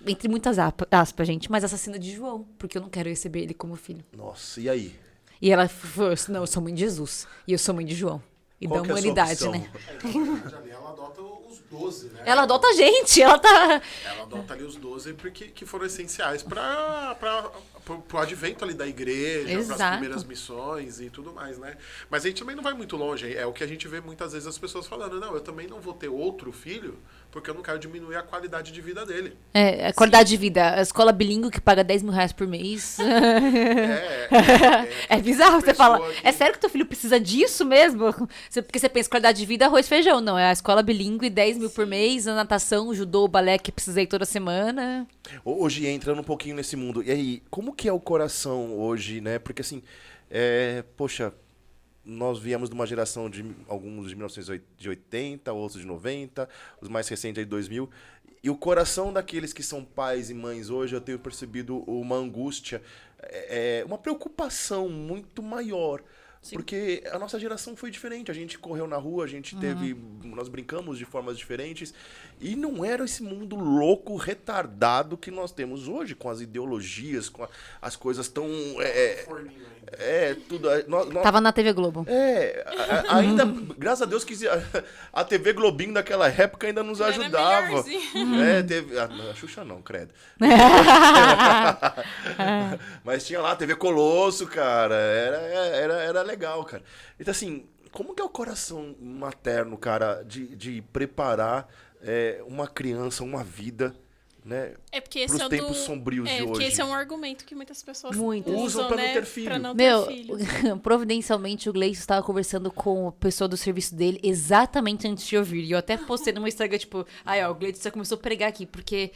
entre 0.07 0.29
muitas 0.29 0.57
aspas, 0.59 1.27
gente, 1.27 1.51
mas 1.51 1.65
assassina 1.65 1.99
de 1.99 2.13
João, 2.15 2.47
porque 2.59 2.77
eu 2.77 2.83
não 2.83 2.91
quero 2.91 3.09
receber 3.09 3.41
ele 3.41 3.55
como 3.55 3.75
filho. 3.77 4.05
Nossa, 4.15 4.61
e 4.61 4.69
aí? 4.69 4.95
E 5.41 5.51
ela 5.51 5.67
falou, 5.69 6.15
não, 6.29 6.41
eu 6.43 6.47
sou 6.47 6.63
mãe 6.63 6.75
de 6.75 6.81
Jesus. 6.81 7.27
E 7.47 7.53
eu 7.53 7.59
sou 7.59 7.75
mãe 7.75 7.85
de 7.87 7.95
João. 7.95 8.23
E 8.61 8.69
Qual 8.69 8.83
da 8.83 8.89
é 8.89 8.93
a 8.93 8.97
sua 8.97 9.01
humanidade, 9.01 9.49
né? 9.49 9.71
Na 10.03 10.11
verdade, 10.11 10.55
ali 10.57 10.71
ela 10.71 10.91
adota 10.91 11.21
os 11.23 11.59
12, 11.71 12.09
né? 12.09 12.23
Ela 12.25 12.43
adota 12.43 12.67
a 12.69 12.73
gente, 12.73 13.23
ela 13.23 13.39
tá. 13.39 13.83
Ela 14.05 14.23
adota 14.23 14.55
ali 14.55 14.65
os 14.65 14.77
12 14.77 15.15
porque 15.15 15.49
que 15.49 15.67
foram 15.67 15.87
essenciais 15.87 16.43
para 16.43 17.51
pro, 17.85 17.99
pro 17.99 18.19
advento 18.19 18.65
ali 18.65 18.75
da 18.75 18.87
igreja, 18.87 19.65
para 19.75 19.85
as 19.87 19.91
primeiras 19.93 20.25
missões 20.25 21.01
e 21.01 21.11
tudo 21.11 21.33
mais, 21.33 21.59
né? 21.59 21.77
Mas 22.11 22.25
a 22.25 22.29
gente 22.29 22.39
também 22.41 22.57
não 22.57 22.63
vai 22.63 22.73
muito 22.75 22.97
longe. 22.97 23.35
É 23.35 23.45
o 23.47 23.53
que 23.53 23.63
a 23.63 23.67
gente 23.67 23.87
vê 23.89 24.01
muitas 24.01 24.33
vezes 24.33 24.47
as 24.49 24.59
pessoas 24.59 24.87
falando, 24.87 25.21
não, 25.21 25.35
eu 25.35 25.41
também 25.41 25.67
não 25.67 25.81
vou 25.81 25.95
ter 25.95 26.09
outro 26.09 26.53
filho 26.53 26.99
porque 27.31 27.51
eu 27.51 27.55
não 27.55 27.63
quero 27.63 27.81
diminuir 27.81 28.15
a 28.15 28.23
qualidade 28.23 28.71
de 28.71 28.81
vida 28.81 29.05
dele. 29.05 29.37
É, 29.53 29.89
a 29.89 29.93
qualidade 29.93 30.29
de 30.29 30.37
vida. 30.37 30.75
A 30.79 30.83
escola 30.83 31.11
bilíngue 31.11 31.51
que 31.51 31.61
paga 31.61 31.83
10 31.83 32.03
mil 32.05 32.13
reais 32.13 32.33
por 32.33 32.47
mês. 32.47 32.97
É, 33.05 34.29
é, 34.31 34.89
É 35.17 35.21
bizarro, 35.21 35.61
você 35.61 35.75
fala, 35.75 35.99
que- 36.01 36.27
é 36.27 36.33
sério 36.33 36.55
que 36.55 36.61
teu 36.61 36.71
filho 36.71 36.87
precisa 36.87 37.19
disso 37.21 37.65
mesmo? 37.65 38.13
Porque 38.53 38.79
você 38.79 38.89
pensa, 38.89 39.09
qualidade 39.11 39.39
de 39.39 39.47
vida, 39.47 39.67
arroz 39.67 39.87
e 39.87 39.89
feijão. 39.89 40.21
Não, 40.21 40.39
é 40.39 40.47
a 40.49 40.53
escola 40.53 40.83
bilíngue, 40.83 41.29
10 41.29 41.59
mil 41.59 41.71
por 41.71 41.87
mês, 41.87 42.27
a 42.27 42.35
natação, 42.35 42.89
o 42.89 42.95
judô, 42.95 43.25
o 43.25 43.29
balé 43.29 43.59
que 43.59 43.73
precisei 43.73 44.07
toda 44.07 44.25
semana. 44.25 45.07
Hoje 45.45 45.87
entrando 45.87 46.21
um 46.21 46.25
pouquinho 46.25 46.57
nesse 46.57 46.77
mundo. 46.77 47.03
E 47.03 47.11
aí, 47.11 47.43
como 47.51 47.74
que 47.75 47.89
é 47.89 47.93
o 47.93 48.01
coração 48.01 48.79
hoje, 48.79 49.21
né? 49.21 49.39
Porque 49.39 49.63
assim, 49.63 49.83
é, 50.31 50.85
poxa, 50.97 51.33
nós 52.05 52.39
viemos 52.39 52.69
de 52.69 52.75
uma 52.75 52.87
geração 52.87 53.29
de 53.29 53.45
alguns 53.69 54.09
de 54.09 54.15
1980, 54.15 55.53
outros 55.53 55.81
de 55.81 55.87
90, 55.87 56.49
os 56.81 56.89
mais 56.89 57.09
recentes 57.09 57.39
aí 57.39 57.45
de 57.45 57.51
2000. 57.51 57.91
E 58.43 58.51
o 58.51 58.57
coração 58.57 59.13
daqueles 59.13 59.53
que 59.53 59.63
são 59.63 59.83
pais 59.85 60.29
e 60.29 60.35
mães 60.35 60.69
hoje, 60.69 60.95
eu 60.95 61.01
tenho 61.01 61.19
percebido 61.19 61.79
uma 61.91 62.17
angústia, 62.17 62.83
é, 63.23 63.81
é, 63.81 63.85
uma 63.85 63.97
preocupação 63.97 64.89
muito 64.89 65.43
maior 65.43 66.03
Porque 66.53 67.03
a 67.11 67.19
nossa 67.19 67.39
geração 67.39 67.75
foi 67.75 67.91
diferente. 67.91 68.31
A 68.31 68.35
gente 68.35 68.59
correu 68.59 68.87
na 68.87 68.99
rua, 68.99 69.25
a 69.25 69.27
gente 69.27 69.57
teve. 69.57 69.97
Nós 70.23 70.49
brincamos 70.49 70.99
de 70.99 71.07
formas 71.07 71.39
diferentes. 71.39 71.95
E 72.47 72.55
não 72.55 72.85
era 72.85 73.07
esse 73.07 73.23
mundo 73.23 73.57
louco, 73.57 74.17
retardado 74.17 75.17
que 75.17 75.31
nós 75.31 75.51
temos 75.51 75.89
hoje, 75.89 76.15
com 76.15 76.29
as 76.29 76.43
ideologias, 76.43 77.31
com 77.31 77.43
a- 77.43 77.49
as 77.81 77.97
coisas 77.97 78.29
tão. 78.29 78.45
É, 78.81 79.25
aí. 79.27 79.57
é 79.93 80.37
tudo. 80.47 80.69
é, 80.69 80.85
nós- 80.87 81.09
nós- 81.09 81.23
Tava 81.23 81.41
na 81.41 81.53
TV 81.53 81.73
Globo. 81.73 82.05
é, 82.07 82.63
a- 83.09 83.17
ainda, 83.17 83.47
graças 83.79 84.03
a 84.03 84.05
Deus 84.05 84.25
que 84.25 84.47
a, 84.47 84.63
a 85.11 85.25
TV 85.25 85.55
Globinho 85.55 85.95
daquela 85.95 86.29
época 86.29 86.67
ainda 86.67 86.83
nos 86.83 87.01
ajudava. 87.01 87.83
É, 88.47 88.63
teve, 88.63 88.99
a, 88.99 89.05
a 89.07 89.35
Xuxa 89.35 89.65
não, 89.65 89.81
credo. 89.81 90.13
Mas 93.05 93.25
tinha 93.27 93.41
lá 93.41 93.53
a 93.53 93.57
TV 93.57 93.75
Colosso, 93.77 94.47
cara. 94.47 94.95
Era, 94.95 95.37
era, 95.39 95.95
era 95.95 96.23
legal, 96.23 96.63
cara. 96.65 96.83
Então, 97.19 97.33
assim, 97.33 97.65
como 97.93 98.15
que 98.15 98.21
é 98.21 98.25
o 98.25 98.29
coração 98.29 98.95
materno, 99.01 99.77
cara, 99.79 100.23
de, 100.25 100.55
de 100.57 100.83
preparar 100.93 101.69
é, 102.05 102.43
uma 102.47 102.69
criança, 102.69 103.25
uma 103.25 103.43
vida, 103.43 103.95
né? 104.45 104.75
É 104.93 105.01
porque 105.01 105.21
esse 105.21 105.39
Pros 105.39 105.41
é 105.41 105.49
tempos 105.49 105.79
do... 105.79 105.85
sombrios 105.85 106.29
é, 106.29 106.37
de 106.37 106.43
porque 106.43 106.59
hoje. 106.59 106.67
esse 106.69 106.81
é 106.81 106.85
um 106.85 106.93
argumento 106.93 107.45
que 107.45 107.55
muitas 107.55 107.83
pessoas 107.83 108.15
Muitas. 108.15 108.53
usam, 108.53 108.65
Usam 108.67 108.89
pra 108.89 108.97
não 108.99 109.05
né, 109.05 109.13
ter 109.15 109.25
filho. 109.25 109.59
Não 109.59 109.75
Meu, 109.75 110.07
ter 110.07 110.13
filho. 110.13 110.79
providencialmente 110.85 111.71
o 111.71 111.73
Gleice 111.73 112.01
estava 112.01 112.23
conversando 112.23 112.71
com 112.71 113.09
a 113.09 113.13
pessoa 113.13 113.49
do 113.49 113.57
serviço 113.57 113.95
dele 113.95 114.21
exatamente 114.23 115.09
antes 115.09 115.27
de 115.27 115.37
ouvir. 115.37 115.65
E 115.65 115.71
eu 115.71 115.79
até 115.79 115.97
postei 115.97 116.33
no 116.33 116.41
meu 116.41 116.49
Instagram, 116.49 116.79
tipo, 116.79 117.07
aí 117.25 117.43
ó, 117.43 117.51
o 117.51 117.55
Gleice 117.55 117.83
já 117.83 117.91
começou 117.91 118.17
a 118.17 118.21
pregar 118.21 118.51
aqui, 118.51 118.67
porque 118.67 119.13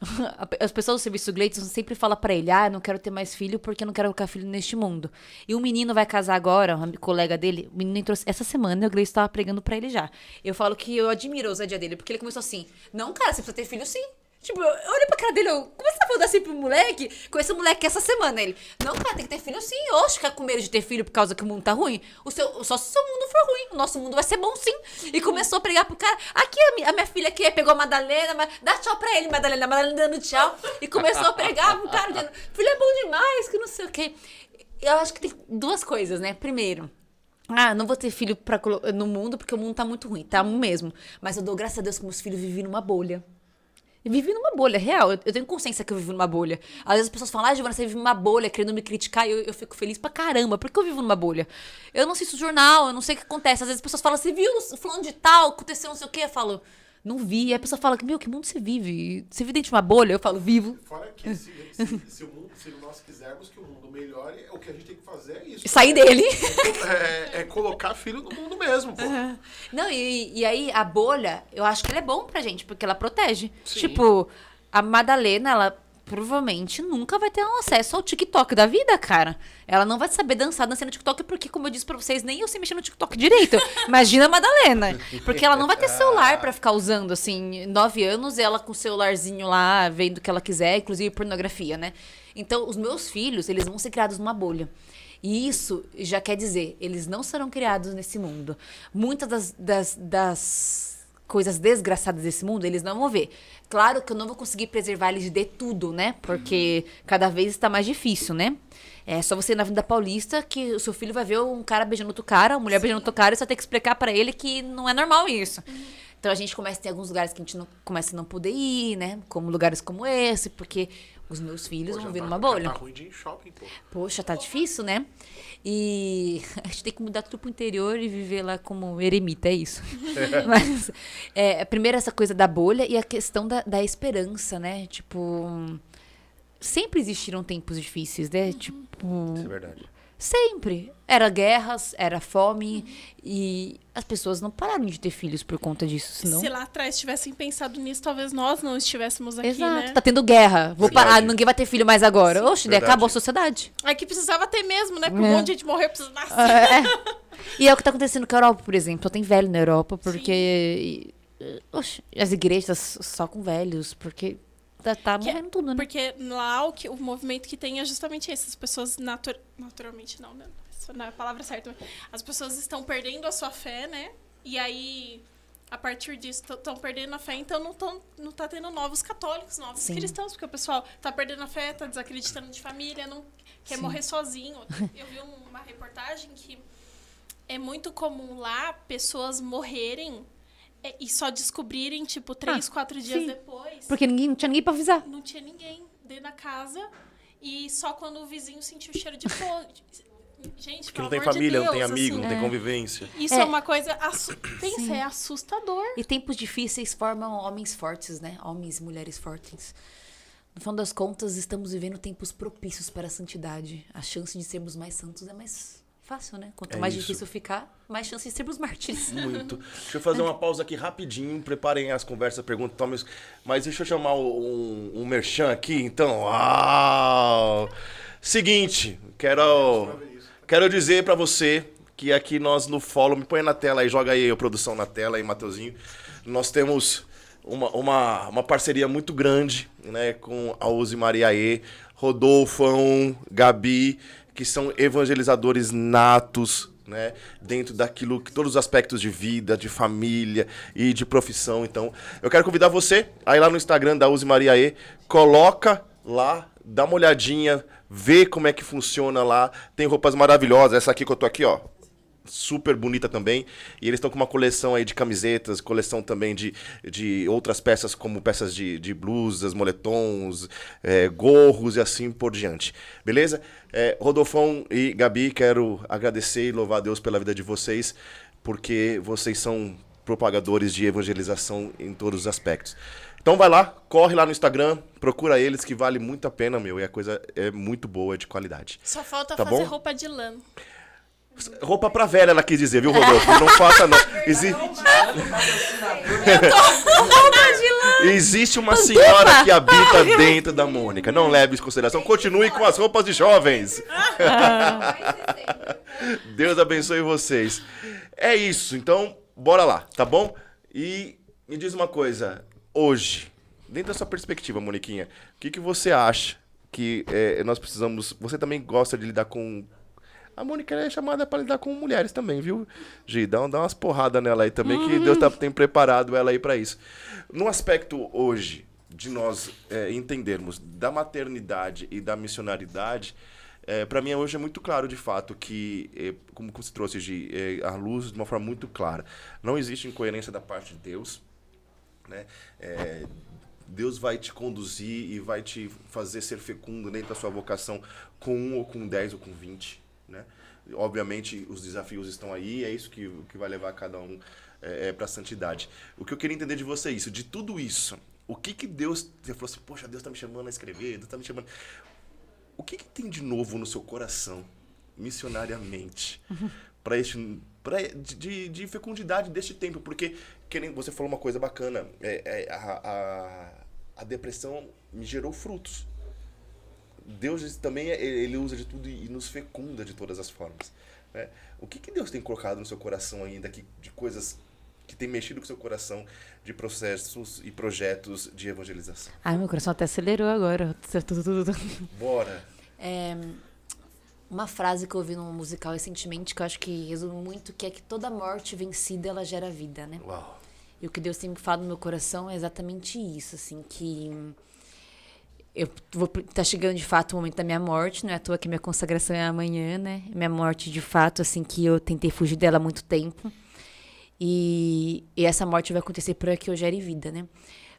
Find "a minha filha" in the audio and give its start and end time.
26.90-27.28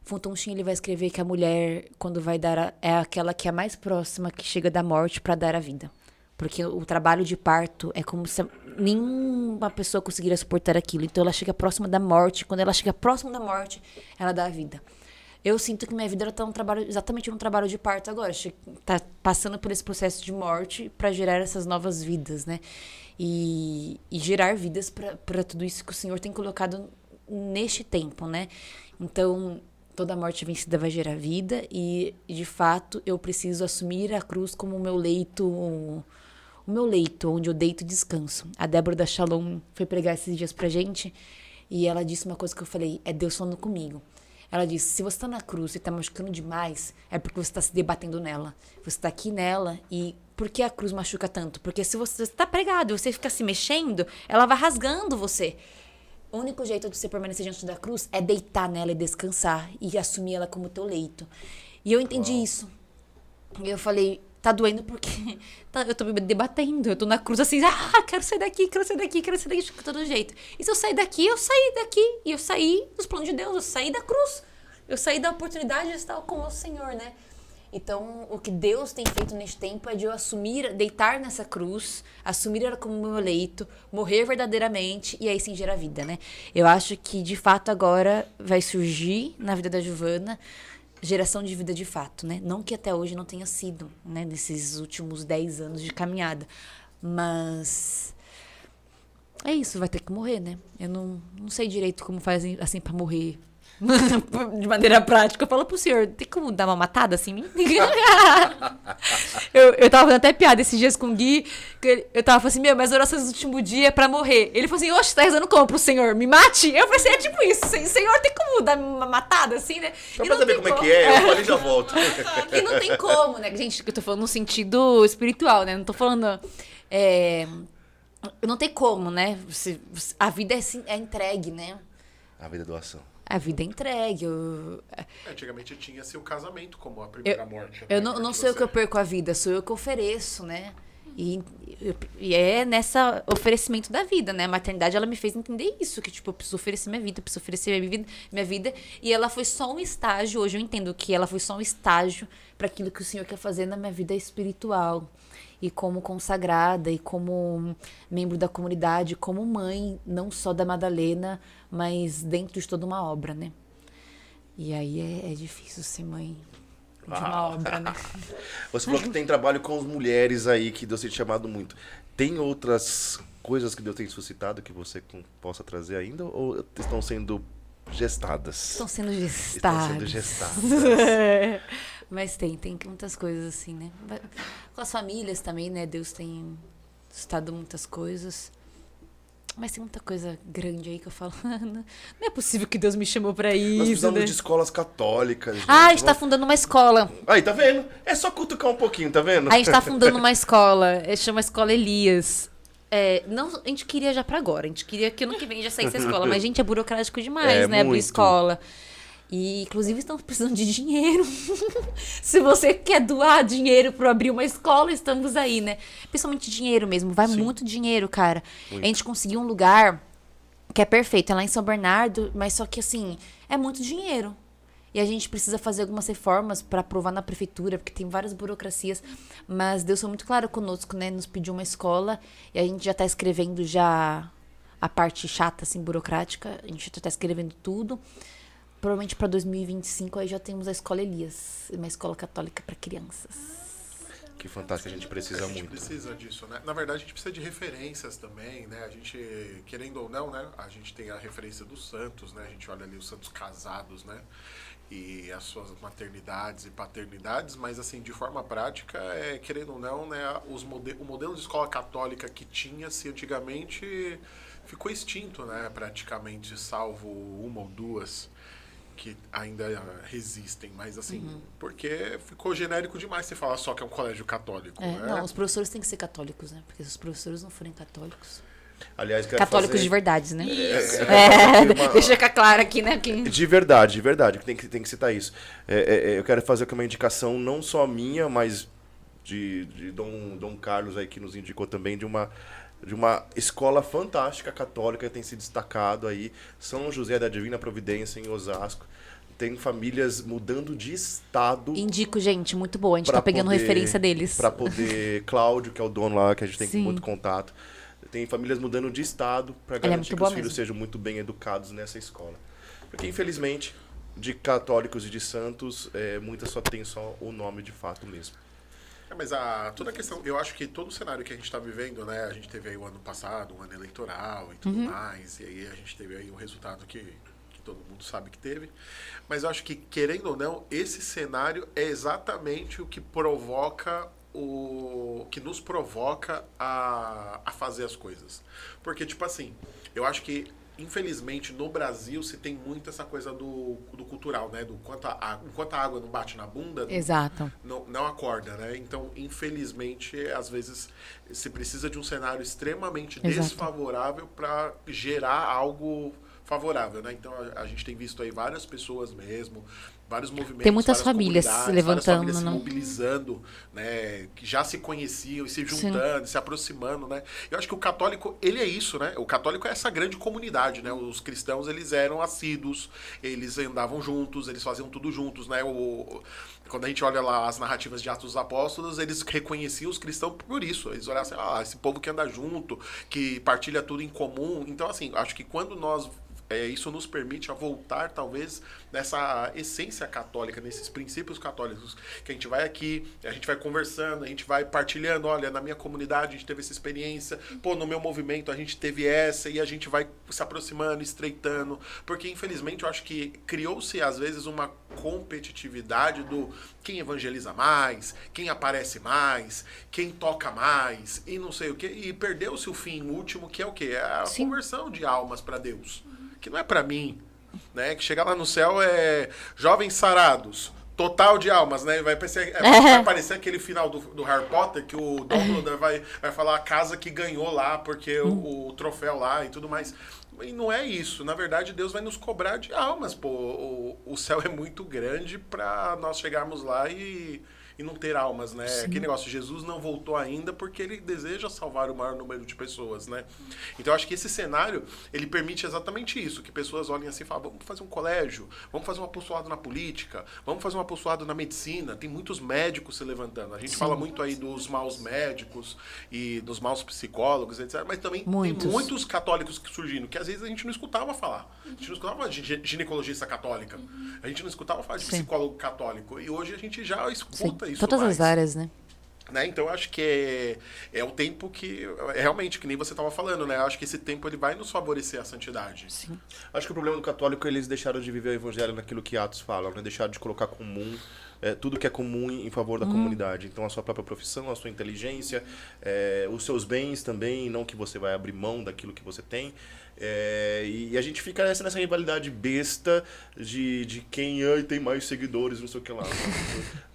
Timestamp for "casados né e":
253.30-255.30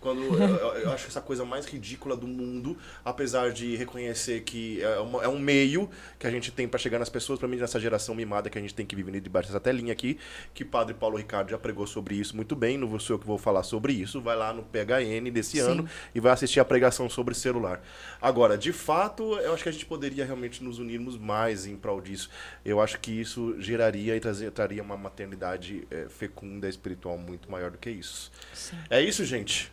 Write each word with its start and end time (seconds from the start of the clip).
Quando 0.04 0.22
eu, 0.22 0.76
eu- 0.76 0.92
acho 0.92 1.08
essa 1.08 1.22
coisa 1.22 1.46
mais 1.46 1.66
ridícula 1.66 2.16
do 2.18 2.28
mundo, 2.28 2.78
apesar 3.06 3.52
de 3.52 3.76
reconhecer 3.78 4.42
que 4.42 4.82
é, 4.84 5.00
uma- 5.00 5.24
é 5.24 5.28
um 5.30 5.40
meio 5.40 5.90
que 6.20 6.28
a 6.28 6.30
gente 6.30 6.52
tem 6.52 6.68
para 6.68 6.78
chegar 6.78 7.00
nas 7.00 7.08
pessoas, 7.10 7.40
para 7.40 7.48
mim 7.48 7.56
nessa 7.56 7.80
geração 7.80 8.14
mimada 8.14 8.50
que 8.50 8.58
a 8.58 8.62
gente 8.62 8.74
tem 8.76 8.86
que 8.86 8.96
viver 8.98 9.22
debaixo 9.22 9.48
dessa 9.48 9.62
telinha 9.62 9.94
aqui, 9.94 10.20
que 10.54 10.66
Padre 10.66 10.94
Paulo 10.94 11.16
Ricardo 11.18 11.50
já 11.50 11.58
pregou 11.58 11.88
sobre 11.88 12.16
isso 12.16 12.36
muito 12.36 12.54
bem, 12.54 12.78
não 12.78 13.00
sou 13.00 13.16
eu 13.16 13.20
que 13.20 13.26
vou 13.26 13.38
falar 13.38 13.64
sobre 13.64 13.94
isso, 13.94 14.20
vai 14.22 14.36
lá 14.36 14.52
no 14.54 14.62
PHN 14.64 15.32
desse 15.32 15.54
Sim. 15.58 15.60
ano 15.62 15.90
e 16.14 16.20
vai 16.20 16.34
assistir 16.34 16.60
a 16.60 16.66
pregação 16.66 17.10
sobre 17.10 17.34
celular. 17.34 17.82
Agora, 18.22 18.58
de 18.58 18.74
fato, 18.74 19.36
eu 19.40 19.54
acho 19.54 19.64
que 19.64 19.70
a 19.70 19.72
gente 19.72 19.86
poderia 19.86 20.26
realmente 20.26 20.62
nos 20.62 20.80
unirmos 20.80 21.18
mais 21.18 21.66
em 21.66 21.78
prol 21.78 22.02
disso. 22.02 22.30
Eu 22.66 22.82
acho 22.82 23.00
que 23.00 23.12
isso 23.12 23.56
geraria 23.60 24.16
e 24.16 24.20
trazer- 24.20 24.52
traria 24.52 24.84
uma 24.84 24.98
maternidade 24.98 25.88
eh, 25.90 26.08
fecunda 26.10 26.68
espiritual 26.68 27.18
muito 27.18 27.50
maior 27.50 27.72
do 27.72 27.78
que 27.78 27.90
isso. 27.90 28.32
Sim. 28.54 28.76
É 28.90 29.02
isso, 29.02 29.24
gente? 29.24 29.72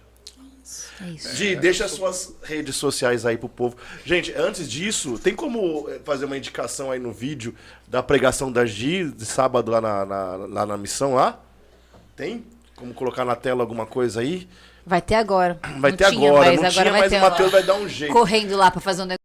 É 1.01 1.10
isso. 1.10 1.34
Gi, 1.36 1.56
deixa 1.56 1.84
as 1.84 1.90
suas 1.92 2.34
redes 2.42 2.76
sociais 2.76 3.24
aí 3.26 3.36
pro 3.36 3.48
povo. 3.48 3.76
Gente, 4.05 4.32
antes 4.34 4.68
disso, 4.70 5.18
tem 5.18 5.34
como 5.34 5.88
eh, 5.88 6.01
fazer 6.05 6.24
uma 6.26 6.36
indicação 6.36 6.90
aí 6.90 6.98
no 6.98 7.12
vídeo 7.12 7.55
da 7.88 8.02
pregação 8.02 8.51
da 8.52 8.64
Gi, 8.66 9.05
de 9.10 9.24
sábado 9.26 9.70
lá 9.70 9.80
na, 9.80 10.05
na- 10.06 10.36
lá 10.36 10.66
na 10.66 10.76
missão 10.76 11.14
lá? 11.14 11.38
Tem? 12.16 12.44
Como 12.76 12.94
colocar 12.94 13.24
na 13.24 13.34
tela 13.36 13.62
alguma 13.62 13.86
coisa 13.86 14.20
aí? 14.20 14.48
Vai 14.86 15.01
ter 15.02 15.14
agora. 15.14 15.59
Vai 15.78 15.90
Não 15.90 15.97
ter 15.98 16.10
tinha, 16.10 16.28
agora, 16.30 16.47
mas 16.51 16.60
não 16.60 16.68
agora 16.68 16.72
tinha, 16.72 16.90
vai 16.92 17.01
mas 17.01 17.10
ter 17.10 17.18
o 17.18 17.20
Matheus 17.20 17.52
vai 17.52 17.62
dar 17.62 17.74
um 17.74 17.88
jeito. 17.88 18.12
Correndo 18.12 18.56
lá 18.56 18.70
pra 18.70 18.80
fazer 18.80 19.02
um 19.02 19.05
negócio. 19.05 19.20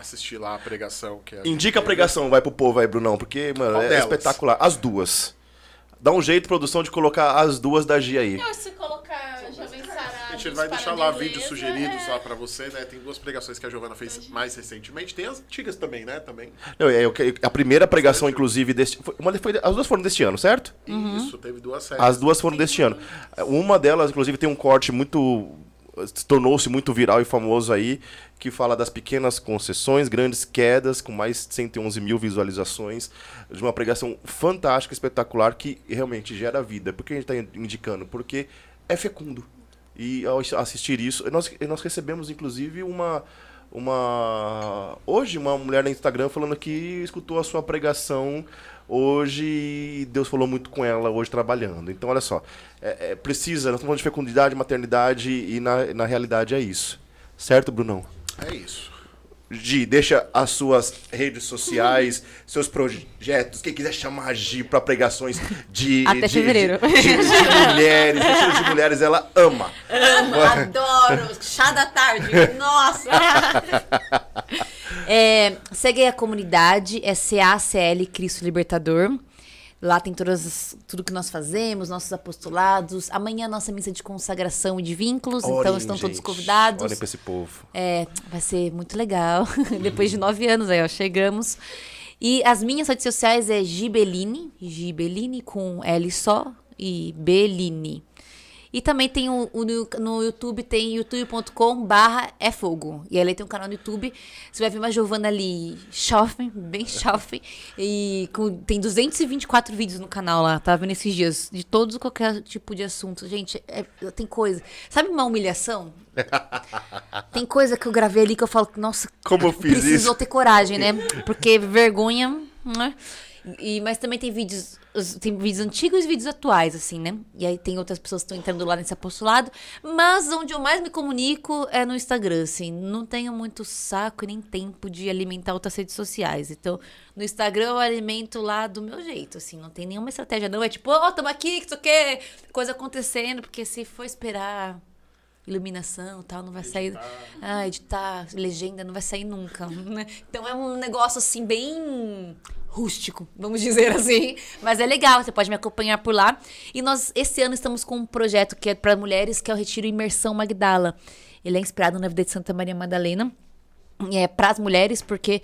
Assistir 0.00 0.38
lá 0.38 0.54
a 0.54 0.58
pregação 0.58 1.20
que 1.24 1.36
é 1.36 1.42
Indica 1.44 1.78
a 1.78 1.82
pregação, 1.82 2.28
vai 2.30 2.40
pro 2.40 2.50
povo 2.50 2.78
aí, 2.80 2.86
Brunão, 2.86 3.16
porque, 3.16 3.52
mano, 3.56 3.72
Qual 3.72 3.82
é 3.82 3.88
delas? 3.88 4.04
espetacular. 4.04 4.56
As 4.58 4.76
duas. 4.76 5.34
Dá 6.00 6.10
um 6.10 6.22
jeito, 6.22 6.48
produção, 6.48 6.82
de 6.82 6.90
colocar 6.90 7.32
as 7.38 7.58
duas 7.60 7.84
da 7.84 8.00
Gi 8.00 8.16
aí. 8.16 8.40
Eu, 8.40 8.54
se 8.54 8.70
colocar 8.70 9.42
Jovem 9.54 9.84
Sarado. 9.84 10.10
A 10.32 10.36
gente 10.36 10.54
vai 10.56 10.68
deixar 10.68 10.94
lá 10.94 11.10
vídeos 11.10 11.44
sugeridos 11.44 12.08
lá 12.08 12.18
pra 12.18 12.34
você, 12.34 12.68
né? 12.68 12.86
Tem 12.86 12.98
duas 12.98 13.18
pregações 13.18 13.58
que 13.58 13.66
a 13.66 13.68
Giovana 13.68 13.94
fez 13.94 14.26
mais 14.30 14.54
recentemente. 14.54 15.14
Tem 15.14 15.26
as 15.26 15.40
antigas 15.40 15.76
também, 15.76 16.06
né? 16.06 16.18
Também. 16.18 16.50
Não, 16.78 16.88
é, 16.88 17.04
eu 17.04 17.12
que- 17.12 17.34
a 17.42 17.50
primeira 17.50 17.86
pregação, 17.86 18.30
inclusive, 18.30 18.72
deste, 18.72 18.96
foi- 19.02 19.14
uma, 19.18 19.30
foi, 19.38 19.60
as 19.62 19.74
duas 19.74 19.86
foram 19.86 20.02
deste 20.02 20.22
ano, 20.22 20.38
certo? 20.38 20.74
Isso, 20.86 21.36
teve 21.36 21.60
duas 21.60 21.82
séries. 21.84 22.02
As 22.02 22.16
duas 22.16 22.40
foram 22.40 22.56
deste 22.56 22.80
ano. 22.80 22.96
Uma 23.46 23.78
delas, 23.78 24.10
inclusive, 24.10 24.38
tem 24.38 24.48
um 24.48 24.54
corte 24.56 24.90
muito. 24.90 25.50
Tornou-se 26.26 26.68
muito 26.68 26.92
viral 26.92 27.20
e 27.20 27.24
famoso 27.24 27.72
aí, 27.72 28.00
que 28.38 28.50
fala 28.50 28.76
das 28.76 28.88
pequenas 28.88 29.38
concessões, 29.38 30.08
grandes 30.08 30.44
quedas, 30.44 31.00
com 31.00 31.12
mais 31.12 31.46
de 31.46 31.54
111 31.54 32.00
mil 32.00 32.18
visualizações, 32.18 33.10
de 33.50 33.62
uma 33.62 33.72
pregação 33.72 34.16
fantástica, 34.24 34.94
espetacular, 34.94 35.54
que 35.54 35.78
realmente 35.88 36.36
gera 36.36 36.62
vida. 36.62 36.92
Por 36.92 37.04
que 37.04 37.12
a 37.12 37.16
gente 37.16 37.30
está 37.30 37.58
indicando? 37.58 38.06
Porque 38.06 38.48
é 38.88 38.96
fecundo. 38.96 39.44
E 39.96 40.24
ao 40.24 40.38
assistir 40.38 41.00
isso, 41.00 41.30
nós, 41.30 41.52
nós 41.68 41.82
recebemos, 41.82 42.30
inclusive, 42.30 42.82
uma. 42.82 43.24
Uma. 43.72 44.98
Hoje, 45.06 45.38
uma 45.38 45.56
mulher 45.56 45.84
no 45.84 45.90
Instagram 45.90 46.28
falando 46.28 46.56
que 46.56 46.70
escutou 47.04 47.38
a 47.38 47.44
sua 47.44 47.62
pregação 47.62 48.44
hoje 48.90 50.06
Deus 50.10 50.28
falou 50.28 50.46
muito 50.46 50.68
com 50.68 50.84
ela 50.84 51.08
hoje 51.08 51.30
trabalhando. 51.30 51.90
Então, 51.90 52.10
olha 52.10 52.20
só, 52.20 52.42
é, 52.82 53.12
é, 53.12 53.14
precisa, 53.14 53.70
nós 53.70 53.80
estamos 53.80 53.82
falando 53.84 53.98
de 53.98 54.02
fecundidade, 54.02 54.54
maternidade 54.54 55.30
e 55.30 55.60
na, 55.60 55.86
na 55.94 56.06
realidade 56.06 56.54
é 56.54 56.60
isso. 56.60 57.00
Certo, 57.36 57.70
Brunão? 57.70 58.04
É 58.46 58.54
isso. 58.54 58.90
Gi, 59.52 59.84
deixa 59.84 60.28
as 60.32 60.50
suas 60.50 60.94
redes 61.10 61.42
sociais, 61.42 62.22
seus 62.46 62.68
projetos, 62.68 63.60
quem 63.60 63.74
quiser 63.74 63.92
chamar 63.92 64.28
a 64.28 64.34
Gi 64.34 64.62
para 64.62 64.80
pregações 64.80 65.40
de, 65.68 66.04
Até 66.08 66.28
de, 66.28 66.34
fevereiro. 66.34 66.78
de, 66.78 67.02
de, 67.02 67.16
de 67.16 67.66
mulheres, 67.68 68.22
de 68.62 68.70
mulheres, 68.70 69.02
ela 69.02 69.28
ama. 69.34 69.72
Amo, 69.90 70.40
adoro. 70.40 71.30
Chá 71.40 71.72
da 71.72 71.86
tarde. 71.86 72.30
Nossa. 72.56 73.10
é, 75.12 75.56
segue 75.72 76.04
a 76.06 76.12
comunidade, 76.12 77.00
é 77.04 77.12
CACL 77.14 78.06
Cristo 78.12 78.44
Libertador. 78.44 79.18
Lá 79.82 79.98
tem 79.98 80.12
todas 80.12 80.46
as- 80.46 80.76
tudo 80.86 81.02
que 81.02 81.12
nós 81.12 81.30
fazemos, 81.30 81.88
nossos 81.88 82.12
apostolados. 82.12 83.10
Amanhã 83.10 83.48
nossa 83.48 83.72
missa 83.72 83.90
de 83.90 84.02
consagração 84.02 84.78
e 84.78 84.82
de 84.82 84.94
vínculos, 84.94 85.42
então 85.42 85.56
Orem, 85.56 85.76
estão 85.78 85.96
todos 85.96 86.18
gente. 86.18 86.24
convidados. 86.24 86.84
Olhem 86.84 86.96
para 86.96 87.04
esse 87.06 87.16
povo. 87.16 87.66
É, 87.72 88.06
vai 88.30 88.40
ser 88.42 88.70
muito 88.72 88.96
legal. 88.96 89.48
Depois 89.82 90.10
de 90.10 90.18
nove 90.18 90.46
anos 90.46 90.68
aí, 90.68 90.82
ó, 90.82 90.86
chegamos. 90.88 91.56
E 92.20 92.42
as 92.44 92.62
minhas 92.62 92.86
redes 92.88 93.02
sociais 93.02 93.48
é 93.48 93.64
Gibelline, 93.64 94.52
Gibelline 94.60 95.40
com 95.40 95.80
L 95.82 96.10
só 96.10 96.52
e 96.78 97.14
Beline. 97.16 98.04
E 98.72 98.80
também 98.80 99.08
tem 99.08 99.28
no, 99.28 100.22
YouTube, 100.22 100.62
tem 100.62 100.94
youtube.com 100.96 101.84
barra 101.84 102.30
é 102.38 102.52
fogo. 102.52 103.04
E 103.10 103.18
aí 103.18 103.34
tem 103.34 103.44
um 103.44 103.48
canal 103.48 103.66
no 103.66 103.74
YouTube, 103.74 104.12
você 104.52 104.62
vai 104.62 104.70
ver 104.70 104.78
uma 104.78 104.90
Giovana 104.92 105.28
ali, 105.28 105.76
chofem, 105.90 106.50
bem 106.54 106.86
chofem. 106.86 107.42
E 107.76 108.28
com, 108.32 108.54
tem 108.58 108.78
224 108.80 109.74
vídeos 109.74 109.98
no 109.98 110.06
canal 110.06 110.42
lá, 110.42 110.58
tava 110.60 110.78
vendo 110.78 110.92
esses 110.92 111.14
dias, 111.14 111.48
de 111.52 111.64
todos 111.64 111.96
qualquer 111.96 112.42
tipo 112.42 112.74
de 112.74 112.82
assunto. 112.84 113.26
Gente, 113.26 113.62
é- 113.66 113.84
tem 114.14 114.26
coisa. 114.26 114.62
Sabe 114.88 115.08
uma 115.08 115.24
humilhação? 115.24 115.92
tem 117.32 117.44
coisa 117.46 117.76
que 117.76 117.86
eu 117.86 117.92
gravei 117.92 118.22
ali 118.22 118.36
que 118.36 118.42
eu 118.42 118.48
falo, 118.48 118.68
nossa, 118.76 119.08
Como 119.24 119.46
eu 119.46 119.52
fiz 119.52 119.72
precisou 119.72 120.12
isso? 120.12 120.14
ter 120.14 120.26
coragem, 120.26 120.78
né? 120.78 120.92
Porque 121.26 121.58
vergonha, 121.58 122.40
né? 122.64 122.94
E, 123.58 123.80
mas 123.80 123.98
também 123.98 124.18
tem 124.18 124.30
vídeos, 124.30 124.78
os- 124.94 125.14
tem 125.14 125.36
vídeos 125.36 125.60
antigos 125.64 126.04
e 126.04 126.08
vídeos 126.08 126.26
atuais, 126.26 126.74
assim, 126.74 126.98
né? 126.98 127.16
E 127.34 127.46
aí 127.46 127.56
tem 127.58 127.78
outras 127.78 127.98
pessoas 127.98 128.22
que 128.22 128.26
estão 128.26 128.38
entrando 128.38 128.64
lá 128.64 128.76
nesse 128.76 128.92
apostolado. 128.92 129.50
Mas 129.82 130.28
onde 130.32 130.52
eu 130.52 130.58
mais 130.58 130.80
me 130.82 130.90
comunico 130.90 131.66
é 131.70 131.84
no 131.84 131.94
Instagram, 131.94 132.42
assim. 132.42 132.72
Não 132.72 133.06
tenho 133.06 133.32
muito 133.32 133.64
saco 133.64 134.24
e 134.24 134.26
nem 134.26 134.40
tempo 134.40 134.90
de 134.90 135.08
alimentar 135.08 135.54
outras 135.54 135.74
redes 135.74 135.94
sociais. 135.94 136.50
Então, 136.50 136.78
no 137.14 137.22
Instagram 137.22 137.66
eu 137.70 137.78
alimento 137.78 138.40
lá 138.40 138.66
do 138.66 138.82
meu 138.82 139.00
jeito, 139.02 139.38
assim. 139.38 139.56
Não 139.58 139.70
tem 139.70 139.86
nenhuma 139.86 140.08
estratégia, 140.08 140.48
não. 140.48 140.62
É 140.62 140.68
tipo, 140.68 140.90
ó, 140.90 141.12
tamo 141.12 141.28
aqui, 141.28 141.60
que 141.60 141.66
isso 141.66 141.74
aqui, 141.74 142.20
coisa 142.52 142.72
acontecendo. 142.72 143.42
Porque 143.42 143.64
se 143.64 143.84
for 143.84 144.04
esperar 144.04 144.80
iluminação 145.46 146.22
tal, 146.22 146.42
não 146.42 146.52
vai 146.52 146.64
sair. 146.64 146.98
Ah, 147.40 147.66
editar, 147.66 148.26
legenda, 148.34 148.84
não 148.84 148.92
vai 148.92 149.02
sair 149.02 149.24
nunca. 149.24 149.66
né? 149.68 150.06
Então 150.28 150.46
é 150.46 150.54
um 150.54 150.76
negócio 150.76 151.18
assim, 151.18 151.44
bem 151.44 152.36
rústico, 152.68 153.26
vamos 153.36 153.60
dizer 153.60 153.92
assim. 153.92 154.36
Mas 154.62 154.80
é 154.80 154.86
legal, 154.86 155.22
você 155.22 155.32
pode 155.32 155.48
me 155.48 155.56
acompanhar 155.56 155.98
por 155.98 156.14
lá. 156.14 156.38
E 156.72 156.80
nós, 156.82 157.12
esse 157.14 157.42
ano, 157.42 157.54
estamos 157.54 157.84
com 157.84 157.96
um 157.96 158.06
projeto 158.06 158.56
que 158.56 158.70
é 158.70 158.74
para 158.74 158.96
mulheres, 158.96 159.40
que 159.40 159.50
é 159.50 159.54
o 159.54 159.56
Retiro 159.56 159.86
Imersão 159.86 160.32
Magdala. 160.32 160.96
Ele 161.44 161.58
é 161.58 161.60
inspirado 161.60 161.98
na 161.98 162.08
vida 162.08 162.24
de 162.24 162.30
Santa 162.30 162.52
Maria 162.52 162.74
Madalena. 162.74 163.32
É 164.12 164.26
para 164.26 164.50
as 164.50 164.58
mulheres, 164.58 165.02
porque 165.02 165.42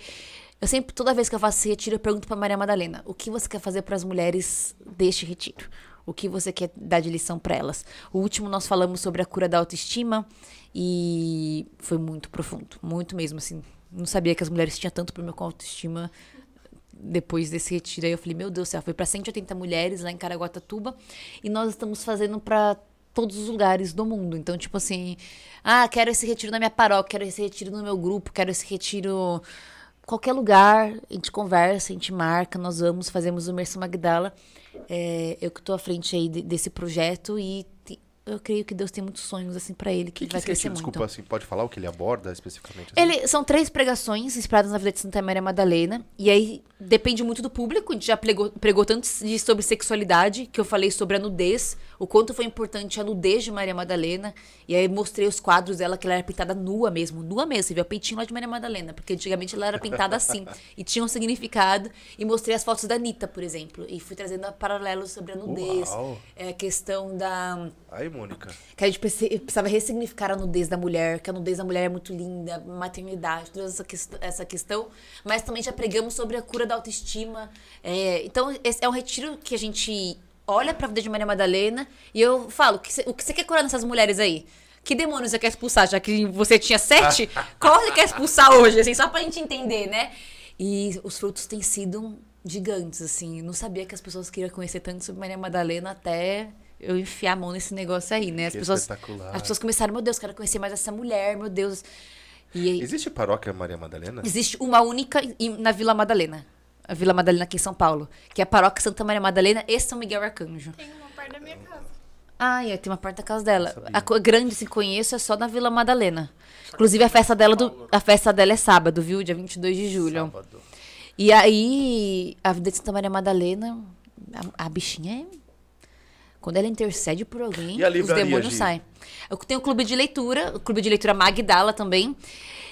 eu 0.59 0.67
sempre, 0.67 0.93
toda 0.93 1.13
vez 1.13 1.29
que 1.29 1.35
eu 1.35 1.39
faço 1.39 1.59
esse 1.59 1.69
retiro, 1.69 1.95
eu 1.95 1.99
pergunto 1.99 2.27
para 2.27 2.35
Maria 2.35 2.57
Madalena: 2.57 3.03
o 3.05 3.13
que 3.13 3.29
você 3.29 3.47
quer 3.47 3.59
fazer 3.59 3.83
para 3.83 3.95
as 3.95 4.03
mulheres 4.03 4.75
deste 4.85 5.25
retiro? 5.25 5.69
O 6.07 6.13
que 6.13 6.29
você 6.29 6.53
quer 6.53 6.71
dar 6.73 7.01
de 7.01 7.09
lição 7.09 7.37
para 7.37 7.53
elas? 7.53 7.83
O 8.13 8.19
último 8.19 8.47
nós 8.47 8.65
falamos 8.65 9.01
sobre 9.01 9.21
a 9.21 9.25
cura 9.25 9.49
da 9.49 9.59
autoestima 9.59 10.25
e 10.73 11.67
foi 11.77 11.97
muito 11.97 12.29
profundo, 12.29 12.77
muito 12.81 13.13
mesmo 13.13 13.39
assim. 13.39 13.61
Não 13.91 14.05
sabia 14.05 14.33
que 14.33 14.41
as 14.41 14.49
mulheres 14.49 14.79
tinham 14.79 14.89
tanto 14.89 15.11
problema 15.11 15.35
com 15.35 15.43
autoestima 15.43 16.09
depois 16.93 17.49
desse 17.49 17.73
retiro. 17.73 18.07
Aí 18.07 18.13
eu 18.13 18.17
falei, 18.17 18.35
meu 18.35 18.49
Deus 18.49 18.69
do 18.69 18.71
céu, 18.71 18.81
foi 18.81 18.93
para 18.93 19.05
180 19.05 19.53
mulheres 19.53 20.01
lá 20.01 20.09
em 20.09 20.17
Caraguatatuba 20.17 20.95
e 21.43 21.49
nós 21.49 21.71
estamos 21.71 22.05
fazendo 22.05 22.39
para 22.39 22.77
todos 23.13 23.35
os 23.37 23.49
lugares 23.49 23.91
do 23.91 24.05
mundo. 24.05 24.37
Então, 24.37 24.57
tipo 24.57 24.77
assim, 24.77 25.17
ah, 25.61 25.87
quero 25.89 26.09
esse 26.09 26.25
retiro 26.25 26.53
na 26.53 26.57
minha 26.57 26.69
paróquia, 26.69 27.19
quero 27.19 27.23
esse 27.25 27.41
retiro 27.41 27.69
no 27.69 27.83
meu 27.83 27.97
grupo, 27.97 28.31
quero 28.31 28.49
esse 28.49 28.65
retiro 28.65 29.41
qualquer 30.07 30.31
lugar, 30.31 30.93
a 31.09 31.13
gente 31.13 31.29
conversa, 31.29 31.91
a 31.91 31.93
gente 31.93 32.13
marca, 32.13 32.57
nós 32.57 32.79
vamos, 32.79 33.09
fazemos 33.09 33.47
o 33.47 33.51
Imersão 33.51 33.81
Magdala. 33.81 34.33
É, 34.89 35.37
eu 35.41 35.51
que 35.51 35.59
estou 35.59 35.75
à 35.75 35.79
frente 35.79 36.15
aí 36.15 36.27
de- 36.29 36.41
desse 36.41 36.69
projeto 36.69 37.37
e 37.39 37.65
te- 37.85 37.99
eu 38.25 38.39
creio 38.41 38.65
que 38.65 38.73
Deus 38.73 38.91
tem 38.91 39.01
muitos 39.01 39.23
sonhos 39.23 39.55
assim 39.55 39.73
para 39.73 39.91
ele 39.91 40.11
que, 40.11 40.27
que, 40.27 40.33
vai 40.33 40.41
crescer 40.41 40.67
muito. 40.67 40.77
desculpa, 40.83 41.05
assim, 41.05 41.21
pode 41.23 41.45
falar 41.45 41.63
o 41.63 41.69
que 41.69 41.79
ele 41.79 41.87
aborda 41.87 42.29
especificamente? 42.31 42.91
assim? 42.97 43.01
Ele, 43.13 43.25
são 43.27 43.41
três 43.43 43.69
pregações 43.69 44.35
inspiradas 44.35 44.71
na 44.71 44.77
vida 44.77 44.91
de 44.91 44.99
Santa 44.99 45.21
Maria 45.21 45.41
Madalena. 45.41 46.05
E 46.19 46.29
aí 46.29 46.61
depende 46.79 47.23
muito 47.23 47.41
do 47.41 47.49
público. 47.49 47.93
A 47.93 47.95
gente 47.95 48.05
já 48.07 48.17
pregou, 48.17 48.49
pregou 48.51 48.83
tanto 48.83 49.07
de- 49.21 49.39
sobre 49.39 49.63
sexualidade, 49.63 50.45
que 50.45 50.59
eu 50.59 50.65
falei 50.65 50.91
sobre 50.91 51.15
a 51.15 51.19
nudez, 51.19 51.77
o 51.99 52.05
quanto 52.07 52.33
foi 52.33 52.45
importante 52.45 52.99
a 52.99 53.03
nudez 53.03 53.43
de 53.43 53.51
Maria 53.51 53.73
Madalena. 53.73 54.33
E 54.67 54.75
aí 54.75 54.87
mostrei 54.87 55.27
os 55.27 55.39
quadros 55.39 55.77
dela, 55.77 55.97
que 55.97 56.05
ela 56.07 56.15
era 56.15 56.23
pintada 56.23 56.53
nua 56.53 56.91
mesmo. 56.91 57.23
Nua 57.23 57.45
mesmo. 57.45 57.63
Você 57.63 57.73
viu 57.73 57.83
o 57.83 57.85
peitinho 57.85 58.17
lá 58.19 58.25
de 58.25 58.33
Maria 58.33 58.47
Madalena. 58.47 58.93
Porque 58.93 59.13
antigamente 59.13 59.55
ela 59.55 59.65
era 59.67 59.79
pintada 59.79 60.15
assim. 60.15 60.45
e 60.77 60.83
tinha 60.83 61.03
um 61.03 61.07
significado. 61.07 61.89
E 62.17 62.25
mostrei 62.25 62.55
as 62.55 62.63
fotos 62.63 62.83
da 62.85 62.95
Anitta, 62.95 63.27
por 63.27 63.41
exemplo. 63.43 63.85
E 63.89 63.99
fui 63.99 64.15
trazendo 64.15 64.51
paralelos 64.53 65.11
sobre 65.11 65.31
a 65.33 65.35
nudez. 65.35 65.89
Uau. 65.89 66.17
É, 66.35 66.49
a 66.49 66.53
questão 66.53 67.15
da 67.17 67.69
Aí, 67.91 68.09
Mônica. 68.09 68.53
que 68.75 68.83
a 68.83 68.87
gente 68.87 68.99
preci- 68.99 69.39
precisava 69.39 69.67
ressignificar 69.67 70.31
a 70.31 70.35
nudez 70.35 70.67
da 70.67 70.77
mulher, 70.77 71.19
que 71.19 71.29
a 71.29 71.33
nudez 71.33 71.57
da 71.57 71.63
mulher 71.63 71.85
é 71.85 71.89
muito 71.89 72.13
linda, 72.13 72.59
maternidade, 72.59 73.51
toda 73.51 73.65
essa, 73.65 73.83
quest- 73.83 74.17
essa 74.21 74.45
questão. 74.45 74.87
Mas 75.23 75.41
também 75.41 75.63
já 75.63 75.71
pregamos 75.71 76.13
sobre 76.13 76.37
a 76.37 76.41
cura 76.41 76.65
da 76.65 76.75
autoestima. 76.75 77.49
É, 77.83 78.23
então, 78.25 78.55
esse 78.63 78.83
é 78.83 78.87
um 78.89 78.91
retiro 78.91 79.37
que 79.37 79.55
a 79.55 79.57
gente 79.57 80.17
olha 80.47 80.73
pra 80.73 80.87
vida 80.87 81.01
de 81.01 81.09
Maria 81.09 81.25
Madalena 81.25 81.87
e 82.13 82.21
eu 82.21 82.49
falo, 82.49 82.77
o 82.77 82.79
que 82.79 82.91
cê- 82.93 83.03
o 83.05 83.13
que 83.13 83.23
você 83.23 83.33
quer 83.33 83.43
curar 83.43 83.61
nessas 83.63 83.83
mulheres 83.83 84.17
aí? 84.19 84.45
Que 84.83 84.95
demônio 84.95 85.27
você 85.29 85.37
quer 85.37 85.47
expulsar? 85.49 85.87
Já 85.89 85.99
que 85.99 86.25
você 86.27 86.57
tinha 86.57 86.79
sete, 86.79 87.29
qual 87.59 87.81
você 87.81 87.91
quer 87.91 88.05
expulsar 88.05 88.51
hoje? 88.53 88.79
Assim, 88.79 88.93
só 88.93 89.07
pra 89.09 89.19
gente 89.21 89.39
entender, 89.39 89.87
né? 89.87 90.11
E 90.59 90.99
os 91.03 91.19
frutos 91.19 91.45
têm 91.45 91.61
sido 91.61 92.17
gigantes, 92.45 93.01
assim. 93.01 93.41
Não 93.41 93.51
sabia 93.53 93.85
que 93.85 93.93
as 93.93 93.99
pessoas 94.01 94.29
queriam 94.29 94.49
conhecer 94.49 94.79
tanto 94.79 95.03
sobre 95.03 95.19
Maria 95.19 95.37
Madalena 95.37 95.91
até 95.91 96.49
eu 96.79 96.97
enfiar 96.97 97.33
a 97.33 97.35
mão 97.35 97.51
nesse 97.51 97.73
negócio 97.73 98.15
aí, 98.15 98.31
né? 98.31 98.45
As 98.47 98.53
Que 98.53 98.59
pessoas, 98.59 98.81
espetacular. 98.81 99.35
as 99.35 99.41
pessoas 99.41 99.59
começaram, 99.59 99.91
meu 99.93 100.01
Deus, 100.01 100.17
quero 100.17 100.33
conhecer 100.33 100.57
mais 100.59 100.71
essa 100.71 100.91
mulher, 100.91 101.35
meu 101.35 101.49
Deus. 101.49 101.83
E 102.55 102.69
aí, 102.69 102.81
Existe 102.81 103.09
paróquia 103.09 103.51
Maria 103.51 103.75
Madalena? 103.77 104.21
existe 104.23 104.55
uma 104.61 104.79
única 104.81 105.19
na 105.59 105.71
Vila 105.73 105.93
Madalena. 105.93 106.45
A 106.87 106.93
Vila 106.93 107.13
Madalena 107.13 107.43
aqui 107.43 107.57
em 107.57 107.59
São 107.59 107.73
Paulo. 107.73 108.07
Que 108.33 108.41
é 108.41 108.43
a 108.43 108.45
paróquia 108.45 108.81
Santa 108.81 109.03
Maria 109.03 109.21
Madalena 109.21 109.63
e 109.67 109.79
São 109.79 109.97
Miguel 109.97 110.23
Arcanjo. 110.23 110.71
Tem 110.71 110.87
uma 110.93 111.09
perto 111.09 111.33
da 111.33 111.39
minha 111.39 111.57
casa. 111.57 111.97
Ah, 112.39 112.65
é, 112.65 112.77
tem 112.77 112.91
uma 112.91 112.97
parte 112.97 113.17
da 113.17 113.23
casa 113.23 113.43
dela. 113.43 113.75
A 113.91 114.19
grande, 114.19 114.53
se 114.53 114.67
conheço, 114.67 115.15
é 115.15 115.17
só 115.17 115.35
na 115.35 115.47
Vila 115.47 115.71
Madalena. 115.71 116.31
Inclusive, 116.73 117.03
a 117.03 117.09
festa 117.09 117.35
dela, 117.35 117.55
do, 117.55 117.87
a 117.91 117.99
festa 117.99 118.31
dela 118.31 118.53
é 118.53 118.55
sábado, 118.55 119.01
viu? 119.01 119.23
Dia 119.23 119.33
22 119.33 119.75
de 119.75 119.89
julho. 119.89 120.25
Sábado. 120.25 120.61
E 121.17 121.31
aí, 121.31 122.37
a 122.43 122.53
vida 122.53 122.69
de 122.69 122.77
Santa 122.77 122.91
Maria 122.91 123.09
Madalena, 123.09 123.79
a, 124.57 124.65
a 124.65 124.69
bichinha 124.69 125.23
é. 125.23 125.37
Quando 126.39 126.57
ela 126.57 126.67
intercede 126.67 127.25
por 127.25 127.41
alguém, 127.41 127.79
os 127.83 128.07
demônios 128.07 128.53
saem. 128.53 128.81
Eu 129.29 129.35
tenho 129.37 129.59
o 129.59 129.63
clube 129.63 129.83
de 129.83 129.95
leitura, 129.95 130.55
o 130.55 130.59
clube 130.59 130.79
de 130.79 130.87
leitura 130.87 131.13
Magdala 131.13 131.73
também. 131.73 132.15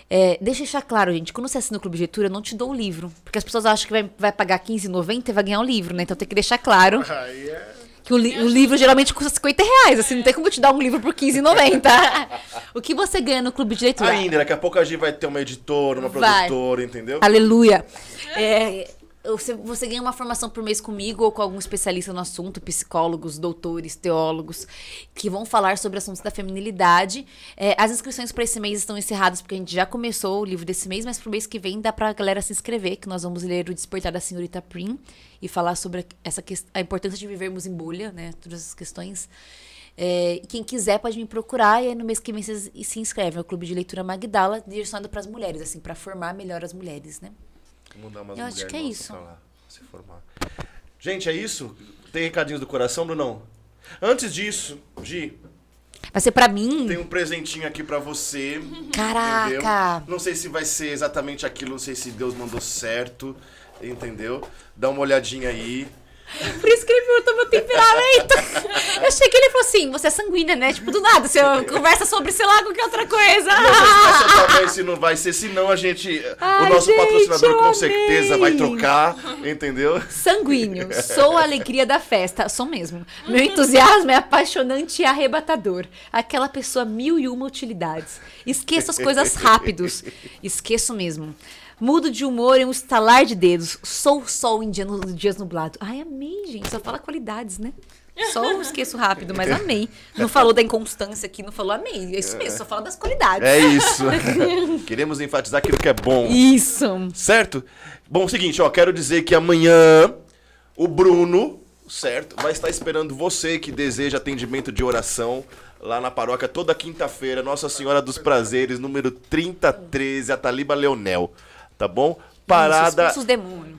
É, 0.09 0.37
deixa 0.39 0.59
eu 0.61 0.65
deixar 0.65 0.81
claro, 0.83 1.11
gente, 1.11 1.33
quando 1.33 1.47
você 1.47 1.57
assina 1.57 1.77
o 1.77 1.81
clube 1.81 1.97
de 1.97 2.03
leitura, 2.03 2.27
eu 2.27 2.31
não 2.31 2.41
te 2.41 2.55
dou 2.55 2.69
o 2.69 2.73
livro. 2.73 3.11
Porque 3.23 3.37
as 3.37 3.43
pessoas 3.43 3.65
acham 3.65 3.87
que 3.87 3.91
vai, 3.91 4.09
vai 4.19 4.31
pagar 4.31 4.61
R$15,90 4.65 5.29
e 5.29 5.31
vai 5.31 5.43
ganhar 5.43 5.59
um 5.59 5.63
livro, 5.63 5.95
né? 5.95 6.03
Então 6.03 6.15
tem 6.15 6.27
que 6.27 6.35
deixar 6.35 6.57
claro 6.59 7.03
Aí 7.09 7.49
é. 7.49 7.67
que 8.03 8.13
o, 8.13 8.17
li- 8.17 8.37
o 8.37 8.47
livro 8.47 8.77
geralmente 8.77 9.13
custa 9.13 9.31
50 9.31 9.63
reais. 9.63 9.99
Assim, 9.99 10.15
não 10.15 10.23
tem 10.23 10.31
como 10.33 10.45
eu 10.47 10.51
te 10.51 10.61
dar 10.61 10.71
um 10.73 10.79
livro 10.79 10.99
por 10.99 11.09
R$15,90. 11.13 12.27
o 12.75 12.81
que 12.81 12.93
você 12.93 13.19
ganha 13.19 13.41
no 13.41 13.51
clube 13.51 13.75
de 13.75 13.83
leitura? 13.83 14.11
Ainda, 14.11 14.37
daqui 14.37 14.53
a 14.53 14.57
pouco 14.57 14.77
a 14.77 14.83
gente 14.83 14.99
vai 14.99 15.11
ter 15.11 15.25
uma 15.25 15.41
editora, 15.41 15.99
uma 15.99 16.09
Vai. 16.09 16.47
produtora, 16.47 16.83
entendeu? 16.83 17.19
Aleluia. 17.21 17.83
É, 18.35 18.87
você, 19.25 19.53
você 19.53 19.87
ganha 19.87 20.01
uma 20.01 20.13
formação 20.13 20.49
por 20.49 20.63
mês 20.63 20.79
comigo 20.79 21.23
ou 21.23 21.31
com 21.31 21.41
algum 21.41 21.57
especialista 21.57 22.13
no 22.13 22.19
assunto, 22.19 22.61
psicólogos, 22.61 23.37
doutores, 23.37 23.95
teólogos, 23.95 24.67
que 25.13 25.29
vão 25.29 25.45
falar 25.45 25.77
sobre 25.77 25.97
assuntos 25.97 26.21
da 26.21 26.31
feminilidade. 26.31 27.25
É, 27.57 27.75
as 27.81 27.91
inscrições 27.91 28.31
para 28.31 28.43
esse 28.43 28.59
mês 28.59 28.79
estão 28.79 28.97
encerradas 28.97 29.41
porque 29.41 29.55
a 29.55 29.57
gente 29.57 29.73
já 29.73 29.85
começou 29.85 30.41
o 30.41 30.45
livro 30.45 30.65
desse 30.65 30.87
mês, 30.87 31.05
mas 31.05 31.19
pro 31.19 31.29
mês 31.29 31.47
que 31.47 31.59
vem 31.59 31.81
dá 31.81 31.91
pra 31.91 32.13
galera 32.13 32.41
se 32.41 32.53
inscrever, 32.53 32.97
que 32.97 33.07
nós 33.07 33.23
vamos 33.23 33.43
ler 33.43 33.69
o 33.69 33.73
Despertar 33.73 34.11
da 34.11 34.19
Senhorita 34.19 34.61
Prim 34.61 34.99
e 35.41 35.47
falar 35.47 35.75
sobre 35.75 36.05
essa 36.23 36.43
a 36.73 36.79
importância 36.79 37.17
de 37.17 37.27
vivermos 37.27 37.65
em 37.65 37.73
bolha, 37.73 38.11
né? 38.11 38.33
Todas 38.41 38.61
essas 38.61 38.73
questões. 38.73 39.29
É, 39.97 40.41
quem 40.49 40.63
quiser 40.63 40.99
pode 40.99 41.17
me 41.17 41.25
procurar 41.25 41.81
e 41.81 41.87
aí 41.87 41.95
no 41.95 42.03
mês 42.03 42.19
que 42.19 42.33
vem 42.33 42.43
vocês 42.43 42.69
se 42.83 42.99
inscrevem. 42.99 43.37
É 43.37 43.41
o 43.41 43.43
Clube 43.43 43.65
de 43.65 43.73
Leitura 43.73 44.03
Magdala, 44.03 44.61
direcionado 44.67 45.09
para 45.09 45.19
as 45.19 45.27
mulheres, 45.27 45.61
assim, 45.61 45.79
para 45.79 45.95
formar 45.95 46.33
melhor 46.33 46.63
as 46.63 46.73
mulheres, 46.73 47.21
né? 47.21 47.31
Vamos 47.95 48.13
dar 48.13 48.21
umas 48.21 48.37
Eu 48.37 48.45
acho 48.45 48.65
que 48.67 48.75
é 48.75 48.81
isso. 48.81 49.13
pra 49.13 49.21
lá 49.21 49.37
se 49.67 49.79
formar. 49.81 50.21
Gente, 50.99 51.29
é 51.29 51.33
isso? 51.33 51.75
Tem 52.11 52.23
recadinhos 52.23 52.59
do 52.59 52.67
coração, 52.67 53.05
Brunão? 53.05 53.41
Antes 54.01 54.33
disso, 54.33 54.79
Gi, 55.03 55.37
Vai 56.11 56.21
ser 56.21 56.31
pra 56.31 56.47
mim? 56.47 56.87
tem 56.87 56.97
um 56.97 57.05
presentinho 57.05 57.67
aqui 57.67 57.83
pra 57.83 57.99
você. 57.99 58.61
Caraca! 58.93 59.47
Entendeu? 59.47 60.03
Não 60.07 60.19
sei 60.19 60.35
se 60.35 60.47
vai 60.47 60.63
ser 60.65 60.87
exatamente 60.89 61.45
aquilo, 61.45 61.71
não 61.71 61.79
sei 61.79 61.93
se 61.95 62.11
Deus 62.11 62.33
mandou 62.33 62.61
certo, 62.61 63.35
entendeu? 63.81 64.41
Dá 64.75 64.89
uma 64.89 65.01
olhadinha 65.01 65.49
aí. 65.49 65.87
Por 66.59 66.69
isso 66.69 66.85
que 66.85 66.91
ele 66.91 67.05
perguntou 67.05 67.35
meu 67.35 67.45
temperamento. 67.45 68.33
Eu 69.01 69.07
achei 69.07 69.29
que 69.29 69.37
ele 69.37 69.49
falou 69.51 69.67
assim: 69.67 69.91
você 69.91 70.07
é 70.07 70.09
sanguínea, 70.09 70.55
né? 70.55 70.73
Tipo, 70.73 70.91
do 70.91 70.99
nada, 70.99 71.27
você 71.27 71.39
conversa 71.63 72.05
sobre, 72.05 72.31
sei 72.31 72.45
lá, 72.45 72.61
qualquer 72.63 72.83
outra 72.83 73.05
coisa. 73.05 73.49
Vai 73.49 74.13
ser 74.17 74.35
talvez, 74.35 74.71
se 74.71 74.83
não 74.83 74.95
vai 74.95 75.15
ser, 75.15 75.33
senão 75.33 75.69
a 75.69 75.75
gente. 75.75 76.23
Ai, 76.39 76.65
o 76.65 76.73
nosso 76.73 76.87
gente, 76.87 76.97
patrocinador 76.97 77.57
com 77.57 77.73
certeza 77.73 78.37
vai 78.37 78.53
trocar, 78.53 79.15
entendeu? 79.45 80.01
Sanguíneo, 80.09 80.89
sou 81.03 81.37
a 81.37 81.43
alegria 81.43 81.85
da 81.85 81.99
festa, 81.99 82.49
sou 82.49 82.65
mesmo. 82.65 83.05
Meu 83.27 83.43
entusiasmo 83.43 84.11
é 84.11 84.15
apaixonante 84.15 85.01
e 85.01 85.05
arrebatador. 85.05 85.85
Aquela 86.11 86.49
pessoa 86.49 86.85
mil 86.85 87.17
e 87.19 87.27
uma 87.27 87.45
utilidades. 87.45 88.19
Esqueço 88.45 88.91
as 88.91 88.97
coisas 88.97 89.35
rápidos. 89.35 90.03
Esqueço 90.43 90.93
mesmo. 90.93 91.35
Mudo 91.79 92.09
de 92.09 92.23
humor 92.23 92.57
em 92.57 92.65
um 92.65 92.71
estalar 92.71 93.25
de 93.25 93.35
dedos. 93.35 93.77
Sou 93.83 94.27
sol 94.27 94.63
em 94.63 94.69
dia- 94.71 94.85
dias 95.13 95.37
nublados. 95.37 95.77
Ai, 95.81 96.01
amei, 96.01 96.45
gente. 96.47 96.69
Só 96.69 96.79
fala 96.79 96.99
qualidades, 96.99 97.57
né? 97.59 97.73
Só 98.31 98.45
eu 98.49 98.61
esqueço 98.61 98.95
rápido, 98.95 99.33
mas 99.35 99.51
amei. 99.51 99.89
Não 100.17 100.29
falou 100.29 100.53
da 100.53 100.61
inconstância 100.61 101.25
aqui, 101.25 101.43
não 101.43 101.51
falou 101.51 101.73
amei. 101.73 102.15
É 102.15 102.19
isso 102.19 102.37
mesmo, 102.37 102.57
só 102.57 102.65
fala 102.65 102.81
das 102.83 102.95
qualidades. 102.95 103.45
É 103.47 103.59
isso. 103.59 104.03
Queremos 104.87 105.19
enfatizar 105.19 105.57
aquilo 105.59 105.77
que 105.77 105.89
é 105.89 105.93
bom. 105.93 106.27
Isso. 106.27 106.85
Certo? 107.13 107.63
Bom, 108.09 108.23
é 108.23 108.27
seguinte, 108.29 108.61
ó, 108.61 108.69
quero 108.69 108.93
dizer 108.93 109.23
que 109.23 109.35
amanhã 109.35 110.13
o 110.77 110.87
Bruno, 110.87 111.59
certo, 111.89 112.35
vai 112.41 112.53
estar 112.53 112.69
esperando 112.69 113.13
você 113.13 113.59
que 113.59 113.71
deseja 113.71 114.17
atendimento 114.17 114.71
de 114.71 114.83
oração 114.83 115.43
lá 115.81 115.99
na 115.99 116.09
paróquia 116.09 116.47
toda 116.47 116.73
quinta-feira, 116.73 117.43
Nossa 117.43 117.67
Senhora 117.67 118.01
dos 118.01 118.17
Prazeres, 118.17 118.79
número 118.79 119.11
3013, 119.11 120.31
a 120.31 120.37
Taliba 120.37 120.73
Leonel, 120.73 121.31
tá 121.77 121.87
bom? 121.87 122.17
Parada 122.47 123.07
Isso, 123.09 123.25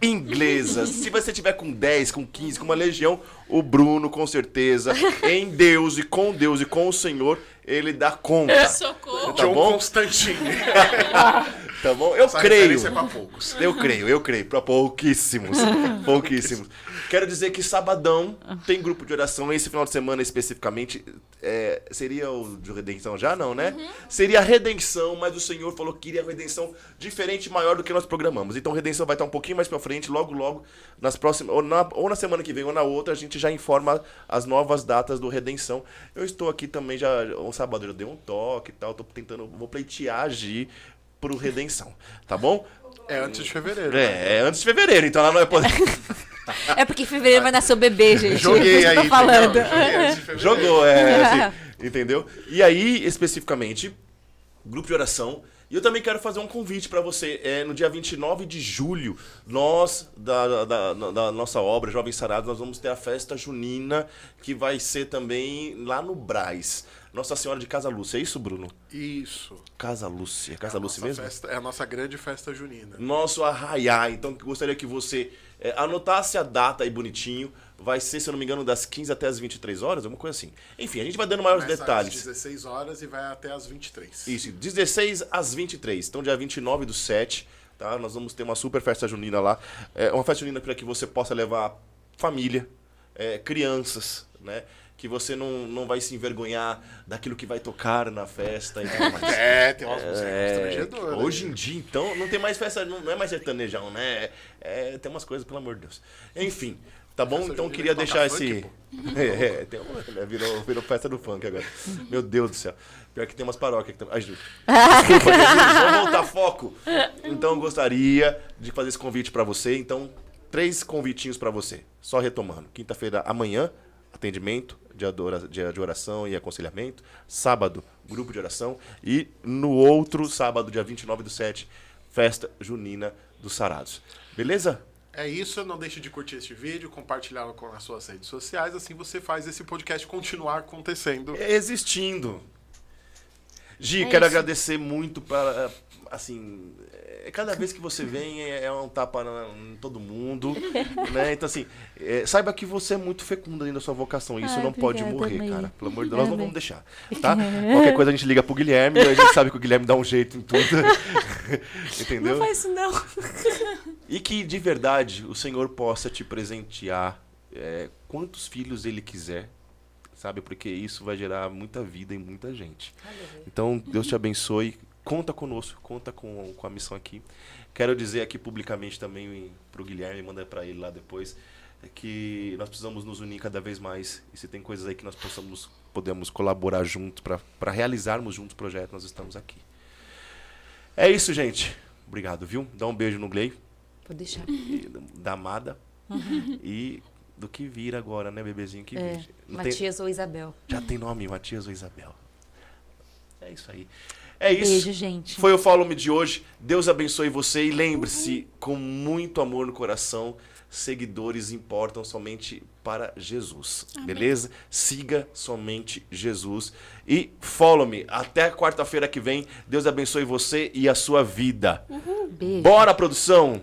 inglesa. 0.02 0.86
Se 0.86 1.08
você 1.08 1.32
tiver 1.32 1.52
com 1.52 1.70
10, 1.70 2.10
com 2.10 2.26
15, 2.26 2.58
com 2.58 2.64
uma 2.64 2.74
legião, 2.74 3.20
o 3.48 3.62
Bruno, 3.62 4.10
com 4.10 4.26
certeza, 4.26 4.92
em 5.22 5.48
Deus 5.50 5.98
e 5.98 6.02
com 6.02 6.32
Deus 6.32 6.60
e 6.60 6.64
com 6.64 6.88
o 6.88 6.92
Senhor, 6.92 7.38
ele 7.64 7.92
dá 7.92 8.10
conta. 8.10 8.68
Socorro. 8.68 9.32
Tá 9.32 9.44
John 9.44 9.54
bom? 9.54 9.72
Constantine. 9.72 10.36
Tá 11.82 11.92
bom? 11.94 12.16
Eu 12.16 12.24
Essa 12.24 12.40
creio. 12.40 12.86
é 12.86 12.90
pra 12.90 13.04
poucos. 13.04 13.56
Eu 13.60 13.74
creio, 13.74 14.08
eu 14.08 14.20
creio. 14.20 14.44
Pra 14.46 14.60
pouquíssimos. 14.60 15.58
pouquíssimos. 16.04 16.68
Quero 17.10 17.26
dizer 17.26 17.50
que 17.50 17.62
sabadão 17.62 18.36
tem 18.66 18.80
grupo 18.80 19.04
de 19.04 19.12
oração. 19.12 19.52
Esse 19.52 19.68
final 19.68 19.84
de 19.84 19.90
semana 19.90 20.22
especificamente. 20.22 21.04
é, 21.42 21.82
seria 21.90 22.30
o 22.30 22.56
de 22.56 22.72
redenção 22.72 23.16
já? 23.16 23.36
Não, 23.36 23.54
né? 23.54 23.76
Seria 24.08 24.38
a 24.38 24.42
redenção, 24.42 25.16
mas 25.16 25.36
o 25.36 25.40
Senhor 25.40 25.74
falou 25.76 25.92
que 25.92 26.00
queria 26.00 26.24
redenção 26.24 26.74
diferente 26.98 27.50
maior 27.50 27.76
do 27.76 27.84
que 27.84 27.92
nós 27.92 28.06
programamos. 28.06 28.56
Então 28.56 28.72
redenção 28.72 29.06
vai 29.06 29.14
estar 29.14 29.24
um 29.24 29.30
pouquinho 29.30 29.56
mais 29.56 29.68
pra 29.68 29.78
frente, 29.78 30.10
logo, 30.10 30.32
logo, 30.32 30.64
nas 31.00 31.16
próximas. 31.16 31.54
Ou 31.54 31.62
na, 31.62 31.88
ou 31.92 32.08
na 32.08 32.16
semana 32.16 32.42
que 32.42 32.52
vem 32.52 32.64
ou 32.64 32.72
na 32.72 32.82
outra, 32.82 33.12
a 33.12 33.16
gente 33.16 33.38
já 33.38 33.50
informa 33.50 34.02
as 34.28 34.44
novas 34.44 34.82
datas 34.82 35.20
do 35.20 35.28
redenção. 35.28 35.84
Eu 36.14 36.24
estou 36.24 36.48
aqui 36.48 36.66
também 36.66 36.96
já. 36.96 37.24
Um 37.38 37.52
sábado 37.52 37.84
eu 37.84 37.88
já 37.88 37.94
dei 37.94 38.06
um 38.06 38.16
toque 38.16 38.70
e 38.70 38.74
tal. 38.74 38.94
Tô 38.94 39.04
tentando. 39.04 39.46
Vou 39.46 39.68
pleitear 39.68 40.22
agir 40.22 40.68
pro 41.20 41.36
redenção. 41.36 41.94
Tá 42.26 42.36
bom? 42.36 42.66
É 43.08 43.18
antes 43.18 43.44
de 43.44 43.50
fevereiro. 43.50 43.92
né? 43.92 44.02
É, 44.04 44.36
é 44.36 44.40
antes 44.40 44.60
de 44.60 44.66
fevereiro, 44.66 45.06
então 45.06 45.22
ela 45.22 45.32
não 45.32 45.40
é. 45.40 45.46
poder- 45.46 45.70
É 46.76 46.84
porque 46.84 47.02
em 47.02 47.06
fevereiro 47.06 47.42
vai 47.42 47.50
nascer 47.50 47.72
o 47.72 47.76
bebê, 47.76 48.16
gente. 48.18 48.36
Joguei 48.36 48.84
é 48.84 48.88
aí. 48.88 48.92
isso 48.92 48.92
que 48.92 48.98
eu 48.98 49.02
tô 49.02 49.08
falando. 49.08 49.54
Joguei 49.58 49.96
antes 49.96 50.14
de 50.16 50.20
fevereiro. 50.22 50.38
Jogou, 50.40 50.86
é, 50.86 51.24
assim, 51.48 51.56
entendeu? 51.86 52.26
E 52.48 52.62
aí, 52.62 53.04
especificamente, 53.04 53.94
grupo 54.64 54.86
de 54.86 54.94
oração. 54.94 55.42
E 55.68 55.74
eu 55.74 55.80
também 55.82 56.00
quero 56.00 56.20
fazer 56.20 56.38
um 56.38 56.46
convite 56.46 56.88
pra 56.88 57.00
você. 57.00 57.40
É, 57.42 57.64
no 57.64 57.74
dia 57.74 57.88
29 57.88 58.46
de 58.46 58.60
julho, 58.60 59.18
nós, 59.44 60.08
da, 60.16 60.64
da, 60.64 60.92
da- 60.94 61.10
da 61.10 61.32
nossa 61.32 61.60
obra, 61.60 61.90
Jovens 61.90 62.14
Sarados, 62.14 62.46
nós 62.48 62.60
vamos 62.60 62.78
ter 62.78 62.88
a 62.88 62.94
festa 62.96 63.36
junina, 63.36 64.06
que 64.42 64.54
vai 64.54 64.78
ser 64.78 65.06
também 65.06 65.74
lá 65.84 66.00
no 66.00 66.14
Braz. 66.14 66.86
Nossa 67.16 67.34
Senhora 67.34 67.58
de 67.58 67.66
Casa 67.66 67.88
Lúcia. 67.88 68.18
É 68.18 68.20
isso, 68.20 68.38
Bruno? 68.38 68.68
Isso. 68.92 69.56
Casa 69.78 70.06
Lúcia. 70.06 70.52
É 70.52 70.56
Casa 70.56 70.78
Lúcia 70.78 71.00
Nossa 71.00 71.06
mesmo? 71.08 71.24
festa- 71.24 71.48
é 71.48 71.56
a 71.56 71.60
nossa 71.60 71.84
grande 71.86 72.18
festa 72.18 72.52
junina. 72.54 72.96
nosso 72.98 73.42
arraiá. 73.42 74.10
Então, 74.10 74.34
gostaria 74.34 74.74
que 74.74 74.84
você 74.84 75.32
é, 75.58 75.72
anotasse 75.78 76.36
a 76.36 76.42
data 76.42 76.84
aí 76.84 76.90
bonitinho. 76.90 77.50
Vai 77.78 78.00
ser, 78.00 78.20
se 78.20 78.28
eu 78.28 78.32
não 78.32 78.38
me 78.38 78.44
engano, 78.44 78.62
das 78.64 78.84
15 78.86 79.10
até 79.10 79.26
as 79.26 79.38
23 79.38 79.82
horas, 79.82 80.04
alguma 80.04 80.20
coisa 80.20 80.36
assim. 80.36 80.52
Enfim, 80.78 81.00
a 81.00 81.04
gente 81.04 81.16
vai 81.16 81.26
dando 81.26 81.42
maiores 81.42 81.64
Começa 81.64 81.82
detalhes. 81.82 82.16
às 82.18 82.24
16 82.24 82.64
horas 82.66 83.00
e 83.02 83.06
vai 83.06 83.24
até 83.32 83.50
às 83.50 83.66
23. 83.66 84.26
Isso, 84.26 84.52
16 84.52 85.24
às 85.30 85.54
23. 85.54 86.08
Então, 86.08 86.22
dia 86.22 86.36
29 86.36 86.84
do 86.86 86.92
7, 86.94 87.48
tá? 87.78 87.98
Nós 87.98 88.14
vamos 88.14 88.32
ter 88.34 88.42
uma 88.42 88.54
super 88.54 88.80
festa 88.82 89.08
junina 89.08 89.40
lá. 89.40 89.58
É 89.94 90.12
uma 90.12 90.22
festa 90.24 90.40
junina 90.40 90.60
para 90.60 90.74
que 90.74 90.84
você 90.84 91.06
possa 91.06 91.34
levar 91.34 91.76
família, 92.18 92.68
é, 93.14 93.38
crianças, 93.38 94.26
né? 94.40 94.64
Que 94.96 95.06
você 95.06 95.36
não, 95.36 95.66
não 95.66 95.86
vai 95.86 96.00
se 96.00 96.14
envergonhar 96.14 96.82
daquilo 97.06 97.36
que 97.36 97.44
vai 97.44 97.60
tocar 97.60 98.10
na 98.10 98.26
festa 98.26 98.82
e 98.82 98.88
tudo 98.88 99.12
mais. 99.12 99.22
É, 99.34 99.72
tem 99.74 99.86
umas 99.86 100.02
músicas 100.02 100.22
É, 100.24 100.88
hoje 101.16 101.46
em 101.46 101.52
dia, 101.52 101.78
então, 101.78 102.14
não 102.16 102.28
tem 102.28 102.38
mais 102.38 102.56
festa, 102.56 102.84
não, 102.84 103.00
não 103.00 103.12
é 103.12 103.16
mais 103.16 103.28
sertanejão, 103.30 103.90
né? 103.90 104.30
É, 104.60 104.96
tem 104.98 105.10
umas 105.10 105.24
coisas, 105.24 105.44
pelo 105.46 105.58
amor 105.58 105.74
de 105.74 105.82
Deus. 105.82 106.00
Enfim, 106.34 106.78
tá 107.14 107.26
bom? 107.26 107.38
Festa 107.38 107.52
Então 107.52 107.68
queria 107.68 107.94
deixar 107.94 108.28
funk, 108.30 108.42
esse. 108.42 108.60
pô. 108.62 108.68
É, 109.14 109.44
é, 109.62 109.64
tem 109.66 109.78
uma, 109.80 110.00
né? 110.00 110.24
virou, 110.26 110.62
virou 110.62 110.82
festa 110.82 111.08
do 111.08 111.18
funk 111.18 111.46
agora. 111.46 111.64
Meu 112.08 112.22
Deus 112.22 112.50
do 112.50 112.56
céu. 112.56 112.74
Pior 113.14 113.26
que 113.26 113.34
tem 113.36 113.44
umas 113.44 113.56
paróquias 113.56 113.92
que 113.96 113.98
também. 114.04 114.18
Desculpa, 114.18 115.32
Jesus, 115.32 115.78
vamos 115.78 116.00
voltar 116.02 116.24
foco. 116.24 116.74
Então 117.22 117.50
eu 117.50 117.60
gostaria 117.60 118.40
de 118.58 118.70
fazer 118.72 118.88
esse 118.88 118.98
convite 118.98 119.30
pra 119.30 119.44
você. 119.44 119.76
Então, 119.76 120.10
três 120.50 120.82
convitinhos 120.82 121.36
pra 121.36 121.50
você. 121.50 121.84
Só 122.00 122.18
retomando. 122.18 122.68
Quinta-feira, 122.72 123.22
amanhã, 123.26 123.70
atendimento 124.12 124.78
de, 124.96 125.04
adora, 125.04 125.40
de, 125.40 125.72
de 125.72 125.80
oração 125.80 126.26
e 126.26 126.34
aconselhamento. 126.34 127.02
Sábado, 127.28 127.84
grupo 128.08 128.32
de 128.32 128.38
oração. 128.38 128.78
E 129.04 129.28
no 129.44 129.70
outro 129.70 130.28
sábado, 130.28 130.70
dia 130.70 130.82
29 130.82 131.22
do 131.22 131.30
7, 131.30 131.68
festa 132.12 132.50
junina 132.60 133.12
dos 133.40 133.54
Sarados. 133.54 134.02
Beleza? 134.36 134.80
É 135.12 135.26
isso, 135.26 135.64
não 135.64 135.78
deixe 135.78 135.98
de 135.98 136.10
curtir 136.10 136.36
este 136.36 136.52
vídeo, 136.52 136.90
compartilhá-lo 136.90 137.54
com 137.54 137.66
as 137.72 137.82
suas 137.82 138.06
redes 138.06 138.28
sociais, 138.28 138.74
assim 138.74 138.92
você 138.92 139.18
faz 139.18 139.46
esse 139.46 139.64
podcast 139.64 140.06
continuar 140.06 140.58
acontecendo. 140.58 141.34
existindo. 141.36 142.42
Gi, 143.80 144.02
É 144.02 144.08
quero 144.10 144.26
isso. 144.26 144.36
agradecer 144.36 144.78
muito 144.78 145.20
para 145.22 145.70
assim, 146.10 146.74
é, 147.24 147.30
cada 147.30 147.54
vez 147.54 147.72
que 147.72 147.80
você 147.80 148.04
vem 148.04 148.42
é, 148.42 148.64
é 148.64 148.72
um 148.72 148.88
tapa 148.88 149.22
na- 149.24 149.48
em 149.72 149.76
todo 149.76 149.98
mundo, 150.00 150.54
né? 151.12 151.32
Então 151.32 151.46
assim, 151.46 151.66
é, 152.00 152.26
saiba 152.26 152.52
que 152.52 152.66
você 152.66 152.94
é 152.94 152.96
muito 152.96 153.24
fecunda 153.24 153.64
dentro 153.64 153.80
da 153.80 153.84
sua 153.84 153.94
vocação, 153.94 154.38
isso 154.38 154.56
Ai, 154.56 154.62
não 154.62 154.72
pode 154.72 155.02
morrer, 155.04 155.48
cara. 155.48 155.72
Pelo 155.78 155.90
amor 155.90 156.04
de 156.04 156.10
Deus, 156.10 156.20
nós 156.22 156.28
não 156.30 156.36
vamos 156.36 156.52
deixar, 156.52 156.84
tá? 157.20 157.36
Qualquer 157.72 157.94
coisa 157.94 158.10
a 158.10 158.14
gente 158.14 158.26
liga 158.26 158.42
pro 158.42 158.54
Guilherme, 158.54 159.00
a 159.00 159.14
gente 159.14 159.32
sabe 159.32 159.50
que 159.50 159.56
o 159.56 159.60
Guilherme 159.60 159.86
dá 159.86 159.94
um 159.94 160.04
jeito 160.04 160.36
em 160.36 160.40
tudo. 160.40 160.58
Entendeu? 162.00 162.36
Não 162.38 162.44
faz 162.44 162.58
isso, 162.58 162.68
não. 162.72 162.92
E 164.08 164.20
que 164.20 164.44
de 164.44 164.58
verdade 164.58 165.24
o 165.28 165.34
Senhor 165.34 165.68
possa 165.70 166.08
te 166.10 166.22
presentear 166.24 167.20
é, 167.52 167.88
quantos 168.06 168.46
filhos 168.46 168.84
Ele 168.84 169.00
quiser, 169.00 169.48
sabe? 170.14 170.40
Porque 170.40 170.68
isso 170.68 171.04
vai 171.04 171.16
gerar 171.16 171.48
muita 171.50 171.82
vida 171.82 172.14
em 172.14 172.18
muita 172.18 172.52
gente. 172.54 172.94
Então, 173.46 173.82
Deus 173.86 174.06
te 174.06 174.14
abençoe. 174.14 174.76
Conta 175.06 175.32
conosco, 175.32 175.80
conta 175.82 176.10
com, 176.10 176.52
com 176.54 176.66
a 176.66 176.70
missão 176.70 176.96
aqui. 176.96 177.22
Quero 177.72 177.94
dizer 177.94 178.22
aqui 178.22 178.36
publicamente 178.36 178.98
também 178.98 179.52
para 179.70 179.80
o 179.80 179.84
Guilherme, 179.84 180.20
manda 180.20 180.44
para 180.44 180.66
ele 180.66 180.80
lá 180.80 180.90
depois, 180.90 181.36
é 181.80 181.86
que 181.86 182.56
nós 182.58 182.68
precisamos 182.68 183.04
nos 183.04 183.20
unir 183.20 183.38
cada 183.40 183.60
vez 183.60 183.78
mais. 183.78 184.20
E 184.34 184.36
se 184.36 184.48
tem 184.48 184.60
coisas 184.60 184.84
aí 184.84 184.96
que 184.96 185.04
nós 185.04 185.14
possamos, 185.14 185.70
podemos 185.94 186.28
colaborar 186.28 186.82
juntos 186.82 187.22
para 187.22 187.70
realizarmos 187.70 188.34
juntos 188.34 188.54
o 188.54 188.56
projeto, 188.56 188.90
nós 188.94 189.04
estamos 189.04 189.36
aqui. 189.36 189.58
É 190.96 191.08
isso, 191.08 191.32
gente. 191.32 191.76
Obrigado, 192.08 192.44
viu? 192.44 192.66
Dá 192.74 192.88
um 192.88 192.94
beijo 192.94 193.16
no 193.20 193.28
Glei 193.28 193.52
Vou 194.08 194.16
deixar. 194.16 194.42
e 194.48 194.90
da 195.18 195.34
amada 195.34 195.78
e 196.64 197.00
do 197.36 197.46
que 197.48 197.68
vira 197.68 197.96
agora, 197.98 198.32
né, 198.32 198.42
bebezinho 198.42 198.84
que 198.84 198.98
É. 198.98 199.24
Não 199.46 199.58
tem- 199.62 199.66
Matias 199.70 200.00
ou 200.00 200.08
Isabel. 200.08 200.52
já 200.66 200.80
tem 200.80 200.98
nome, 200.98 201.28
Matias 201.28 201.66
ou 201.66 201.72
Isabel. 201.72 202.12
É 203.40 203.52
isso 203.52 203.70
aí. 203.70 203.86
É 204.38 204.52
isso. 204.52 204.70
Beijo, 204.70 204.92
gente. 204.92 205.36
Foi 205.36 205.52
o 205.52 205.58
Follow 205.58 205.86
Me 205.86 205.94
de 205.94 206.10
hoje. 206.10 206.44
Deus 206.60 206.88
abençoe 206.88 207.28
você 207.28 207.64
e 207.64 207.70
lembre-se, 207.70 208.46
com 208.60 208.76
muito 208.76 209.40
amor 209.40 209.66
no 209.66 209.72
coração, 209.72 210.36
seguidores 210.68 211.52
importam 211.52 212.04
somente 212.04 212.62
para 212.84 213.12
Jesus. 213.16 213.86
Beleza? 214.04 214.50
Siga 214.70 215.28
somente 215.32 216.06
Jesus. 216.10 216.72
E 217.06 217.30
follow 217.40 217.86
me. 217.86 218.04
Até 218.08 218.50
quarta-feira 218.50 219.08
que 219.08 219.20
vem. 219.20 219.46
Deus 219.66 219.86
abençoe 219.86 220.24
você 220.24 220.70
e 220.74 220.88
a 220.88 220.94
sua 220.94 221.24
vida. 221.24 221.84
Beijo. 222.38 222.62
Bora, 222.62 222.94
produção! 222.94 223.60